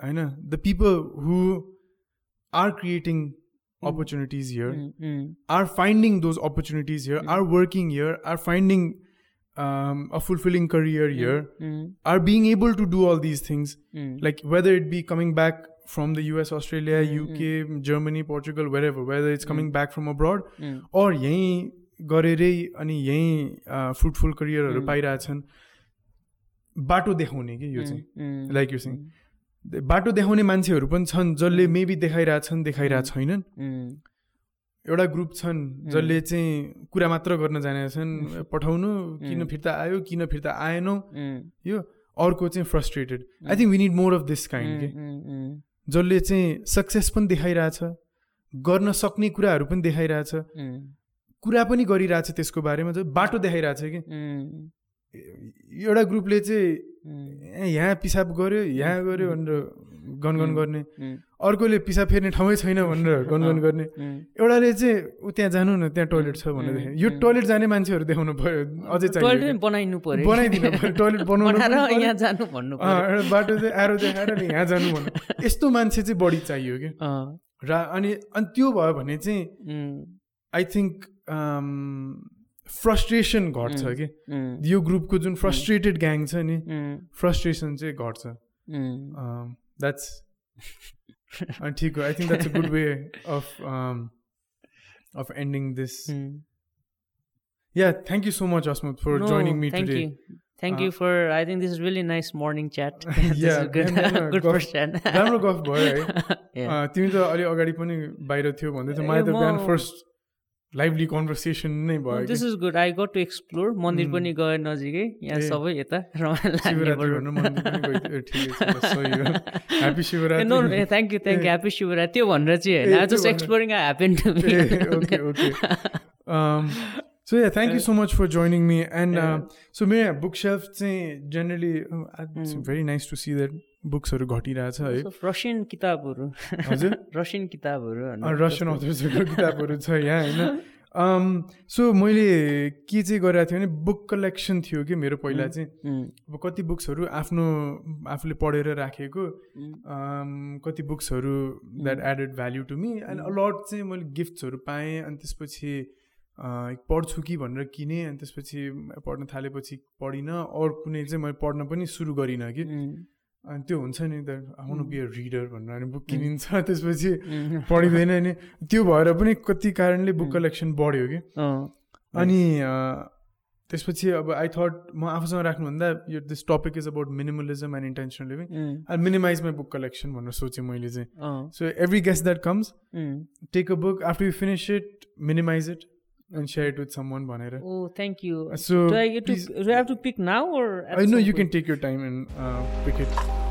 i 0.09 0.11
know 0.11 0.27
the 0.55 0.57
people 0.67 1.01
who 1.23 1.39
are 2.53 2.71
creating 2.71 3.23
opportunities 3.83 4.49
here 4.57 4.69
are 5.49 5.65
finding 5.79 6.21
those 6.21 6.37
opportunities 6.49 7.05
here 7.05 7.21
are 7.27 7.43
working 7.43 7.89
here 7.89 8.13
are 8.23 8.37
finding 8.37 8.85
um, 9.57 10.09
a 10.13 10.19
fulfilling 10.19 10.67
career 10.67 11.09
here 11.09 11.35
are 12.13 12.19
being 12.19 12.45
able 12.53 12.73
to 12.81 12.85
do 12.85 13.05
all 13.09 13.19
these 13.19 13.41
things 13.49 13.77
like 14.21 14.41
whether 14.55 14.73
it 14.79 14.89
be 14.89 15.03
coming 15.03 15.33
back 15.41 15.61
from 15.87 16.13
the 16.15 16.23
us 16.39 16.51
australia 16.51 17.01
uk 17.21 17.41
germany 17.89 18.23
portugal 18.23 18.69
wherever 18.69 19.03
whether 19.03 19.31
it's 19.31 19.45
coming 19.51 19.71
back 19.71 19.91
from 19.97 20.07
abroad 20.13 20.41
or 20.91 21.11
यहीँ 21.13 21.71
गरेरै 22.11 22.53
अनि 22.83 22.95
यहीँ 23.09 23.93
fruitful 23.99 24.33
करियरहरू 24.39 24.81
पाइरहेछन् 24.87 25.41
बाटो 26.76 27.14
देखाउने 27.14 27.56
कि 27.58 27.76
यो 27.76 27.82
चाहिँ? 27.84 28.02
Like 28.52 28.72
यो 28.72 28.78
चाहिँ 28.78 29.82
बाटो 29.84 30.12
देखाउने 30.12 30.42
मान्छेहरू 30.42 30.86
पनि 30.86 31.06
छन् 31.06 31.34
जसले 31.36 31.66
मेबी 31.66 31.96
देखाइरहेछन् 31.96 32.62
देखाइरहेको 32.64 33.06
छैनन्। 33.06 33.42
एउटा 34.86 35.04
ग्रुप 35.06 35.30
छन् 35.36 35.60
जसले 35.90 36.20
चाहिँ 36.20 36.86
कुरा 36.92 37.08
मात्र 37.08 37.36
गर्न 37.36 37.60
जानेछन् 37.60 38.12
पठाउनु 38.52 38.90
किन 39.18 39.44
फिर्ता 39.46 39.72
आयो 39.80 40.00
किन 40.08 40.26
फिर्ता 40.26 40.50
आएनौ 40.66 40.96
यो 41.66 41.78
अर्को 42.16 42.48
चाहिँ 42.48 42.64
frustrated 42.64 43.24
I 43.48 43.56
think 43.56 43.70
we 43.70 43.78
need 43.78 43.94
more 43.94 44.14
of 44.14 44.22
this 44.28 44.46
kind 44.46 44.80
के 44.80 44.88
जसले 45.88 46.20
चाहिँ 46.20 46.64
सक्सेस 46.66 47.08
पनि 47.10 47.26
देखाइरहेछ 47.26 47.78
गर्न 48.54 48.92
सक्ने 48.92 49.28
कुराहरू 49.30 49.64
पनि 49.64 49.82
देखाइरहेछ। 49.82 50.30
कुरा 51.44 51.62
पनि 51.64 51.84
गरिरहेछ 51.84 52.30
त्यसको 52.30 52.62
बारेमा 52.62 52.92
बाटो 53.14 53.38
देखाइरहेछ 53.38 53.80
कि? 53.84 54.00
एउटा 55.14 56.02
ग्रुपले 56.10 56.40
चाहिँ 56.40 57.70
यहाँ 57.74 57.94
पिसाब 58.02 58.32
गर्यो 58.38 58.62
यहाँ 58.80 59.04
गऱ्यो 59.04 59.26
भनेर 59.30 59.60
गनगन 60.22 60.54
गर्ने। 60.54 60.80
अर्कोले 61.40 61.78
पिसाब 61.86 62.08
फेर्ने 62.08 62.30
ठाउँै 62.36 62.56
छैन 62.56 62.78
भनेर 62.82 63.24
गनगन 63.32 63.58
गर्ने। 63.64 63.84
एउटाले 64.40 64.72
चाहिँ 64.72 64.96
ऊ 65.22 65.30
त्यहाँ 65.30 65.50
जानु 65.50 65.76
न 65.76 65.88
त्यहाँ 65.94 66.08
टोइलेट 66.08 66.36
छ 66.36 66.48
भनेर 66.56 66.94
यो 67.02 67.08
टोइलेट 67.20 67.44
जाने 67.50 67.66
मान्छेहरू 67.72 68.04
देखाउनु 68.04 68.34
पऱ्यो 68.40 68.62
अझै 68.94 69.08
बनाइनु 69.60 69.98
पऱ्यो 70.06 70.24
बनाइदिनु 70.30 70.70
पऱ्यो 70.78 70.92
टोइलेट 71.00 71.22
बनाउनु 71.30 71.58
यहाँ 72.04 72.14
जानु 72.22 72.44
भन्नु 72.54 72.76
एउटा 72.80 73.22
बाटो 73.30 73.58
चाहिँ 73.58 73.74
एरो 73.84 73.96
देखाएर 74.02 74.42
यहाँ 74.50 74.66
जानु 74.72 74.88
भन्नु। 74.94 75.10
यस्तो 75.46 75.70
मान्छे 75.70 76.02
चाहिँ 76.02 76.18
बढी 76.18 76.40
चाहियो 76.50 76.74
कि 76.82 76.90
र 77.68 77.72
अनि 77.96 78.10
अनि 78.36 78.46
त्यो 78.56 78.72
भयो 78.72 78.92
भने 78.98 79.16
चाहिँ 79.16 79.42
आई 80.52 80.64
थिङ्क 80.74 80.94
फ्रस्ट्रेसन 82.70 83.50
घट्छ 83.52 83.94
कि 84.00 84.06
यो 84.72 84.80
ग्रुपको 84.88 85.18
जुन 85.26 85.34
फ्रस्ट्रेटेड 85.42 85.98
ग्याङ 85.98 86.26
छ 86.32 86.42
नि 86.50 86.56
फ्रस्ट्रेसन 87.20 87.76
चाहिँ 87.76 87.94
घट्छ 87.94 88.26
द्याट्स 89.84 90.10
अनि 91.62 91.72
ठिक 91.80 91.96
हो 91.98 92.02
I 92.04 92.12
think 92.20 92.28
that's 92.32 92.46
a 92.46 92.52
good 92.56 92.68
way 92.76 92.84
of 93.38 93.56
of 95.24 95.30
ending 95.36 95.72
this 95.74 95.98
Uh, 100.72 100.84
you 100.84 100.90
for. 100.94 101.10
I 101.34 101.44
think 101.48 101.60
this 101.62 101.70
is 101.74 101.80
really 101.80 102.02
nice 102.06 102.28
morning 102.34 102.66
chat. 102.70 103.04
this 103.18 103.38
Yeah, 103.42 103.60
is 103.60 103.68
good. 103.76 103.92
no, 103.98 104.08
no, 104.16 104.22
good 104.32 104.42
गफ- 104.46 104.56
first 104.56 104.72
chat. 104.74 104.96
राम्रो 105.14 105.38
गफ 105.44 105.60
भयो 105.68 105.92
है 106.56 106.88
तिमी 106.96 107.08
त 107.10 107.22
अलि 107.28 107.46
अगाडि 107.50 107.72
पनि 107.78 107.96
बाहिर 108.32 108.50
थियो 108.62 108.72
भन्दै 108.74 108.96
थियो 108.98 109.06
मलाई 109.10 109.22
त 109.22 109.36
बिहान 109.36 109.54
म- 109.54 109.66
फर्स्ट 109.68 110.02
लाइभली 110.76 111.06
कन्भर्सेसन 111.06 111.70
नै 111.86 111.96
भयो 111.98 112.26
this 112.26 112.42
is 112.42 112.54
good 112.60 112.76
I 112.76 112.92
got 112.98 113.10
to 113.14 113.20
explore 113.20 113.72
मन्दिर 113.84 114.06
पनि 114.10 114.32
गए 114.38 114.56
नजिकै। 114.58 115.06
यहाँ। 115.22 115.40
सबै 115.48 115.72
यता 115.78 115.98
thank 120.90 121.12
you 121.12 121.18
thank 121.18 121.40
you 121.40 121.48
happy 121.50 121.70
Shivaratri. 121.70 122.12
त्यो 122.14 122.24
भनेर 122.26 122.56
चाहिँ 122.56 122.76
होइन। 122.86 123.06
Just 123.06 123.26
exploring 123.26 123.68
I 123.72 123.82
happen 123.82 124.10
to 124.22 124.28
me 127.30 127.38
yeah, 127.38 127.50
thank 127.50 127.72
you 127.72 127.80
so 127.80 127.92
much 127.94 128.14
for 128.14 128.26
joining 128.26 128.66
me. 128.66 128.76
And 129.00 129.18
uh, 129.18 129.40
so 129.72 129.86
मेरो 129.86 130.14
bookshelf 130.22 130.64
चाहिँ 130.78 131.30
generally 131.30 131.84
uh, 131.84 132.26
it's 132.36 132.54
very 132.70 132.82
nice 132.82 133.06
to 133.06 133.16
see 133.16 133.34
that 133.34 133.52
बुक्सहरू 133.86 134.26
घटिरहेछ 134.26 134.80
है 134.80 135.02
Russian 135.24 135.62
किताबहरू 135.70 136.26
हजुर 136.70 136.96
रसियन 137.16 137.46
किताबहरू? 137.54 138.08
रसियन 138.40 138.70
अथर्सहरूको 138.70 139.34
किताबहरू 139.36 139.76
छ 139.76 140.02
यहाँ 140.04 140.24
होइन 140.26 141.46
सो 141.70 141.92
मैले 141.92 142.26
के 142.90 143.02
चाहिँ 143.02 143.20
गरिरहेको 143.22 143.50
थिएँ 143.50 143.60
भने 143.60 143.66
बुक 143.86 144.08
कलेक्सन 144.10 144.60
थियो 144.66 144.84
कि 144.84 144.94
मेरो 144.94 145.16
पहिला 145.22 145.46
चाहिँ। 145.46 145.68
उम्, 145.86 146.02
अब 146.28 146.38
कति 146.44 146.62
बुक्सहरू 146.66 147.06
आफ्नो 147.22 147.46
आफूले 148.10 148.34
पढेर 148.42 148.74
राखेको 148.82 149.24
um, 149.94 150.34
कति 150.66 150.82
बुक्सहरू 150.90 151.36
that 151.86 152.04
added 152.12 152.34
value 152.36 152.62
to 152.74 152.76
me 152.76 152.92
and 153.06 153.20
a lot 153.22 153.64
चाहिँ 153.70 153.84
मैले 153.84 154.12
गिफ्ट्सहरू 154.18 154.58
पाएँ 154.66 155.00
अनि 155.06 155.16
त्यसपछि 155.16 155.72
पढ्छु 156.40 157.22
कि 157.22 157.36
भनेर 157.36 157.64
किनेँ 157.74 158.04
अनि 158.06 158.16
त्यसपछि 158.16 158.58
पढ्न 159.06 159.26
थालेपछि 159.32 159.76
पढिनँ। 160.00 160.32
अरू 160.32 160.72
कुनै 160.84 161.04
चाहिँ 161.04 161.22
मैले 161.22 161.36
पढ्न 161.36 161.66
पनि 161.68 161.86
सुरु 161.86 162.14
गरिनँ 162.14 162.52
कि। 162.52 162.64
अनि 163.44 163.62
त्यो 163.68 163.76
हुन्छ 163.80 163.98
नि 164.02 164.20
त 164.24 164.30
आउनु 164.56 164.84
बी 164.84 165.00
रिडर 165.16 165.46
भनेर 165.52 165.76
अनि 165.76 165.86
बुक 165.92 166.04
किनिन्छ। 166.08 166.44
त्यसपछि 166.64 167.10
पढिँदैन 167.68 168.12
नि। 168.24 168.32
त्यो 168.64 168.84
भएर 168.84 169.12
पनि 169.20 169.34
कति 169.44 169.70
कारणले 169.76 170.12
बुक 170.12 170.32
कलेक्सन 170.32 170.72
बढ्यो 170.80 171.06
कि। 171.12 171.18
अनि 172.14 172.40
त्यसपछि 173.70 174.10
अब 174.18 174.30
आई 174.32 174.48
थट 174.50 174.72
म 174.94 175.06
आफूसँग 175.06 175.40
राख्नुभन्दा 175.46 175.88
यो 176.10 176.20
this 176.26 176.42
topic 176.48 176.78
is 176.78 176.86
about 176.88 177.08
minimalism 177.18 177.76
and 177.76 177.86
intentional 177.86 178.28
living 178.28 178.46
I 178.90 178.96
minimize 178.98 179.42
my 179.42 179.52
book 179.60 179.70
collection 179.72 180.12
भनेर 180.14 180.32
सोचेँ 180.34 180.64
मैले 180.64 180.90
चाहिँ। 180.90 181.06
So 181.54 181.64
every 181.84 182.00
guest 182.08 182.24
that 182.24 182.42
comes. 182.44 182.72
Take 183.52 183.70
a 183.72 183.74
book 183.84 184.02
after 184.02 184.24
you 184.24 184.32
finish 184.40 184.70
it 184.70 185.06
minimize 185.30 185.70
it 185.70 185.84
and 186.32 186.48
share 186.48 186.68
it 186.68 186.78
with 186.78 186.92
someone, 186.92 187.26
Oh, 187.62 187.88
thank 187.88 188.22
you. 188.22 188.50
So 188.56 188.88
do 188.88 188.96
I 188.96 189.08
get 189.08 189.26
to? 189.26 189.36
Do 189.36 189.72
I 189.72 189.76
have 189.76 189.86
to 189.88 189.96
pick 189.96 190.18
now 190.18 190.46
or? 190.48 190.86
I 190.88 191.04
know 191.04 191.18
you 191.18 191.32
can 191.32 191.50
take 191.50 191.66
your 191.66 191.76
time 191.76 192.04
and 192.04 192.28
uh, 192.38 192.62
pick 192.84 192.98
it. 193.00 193.49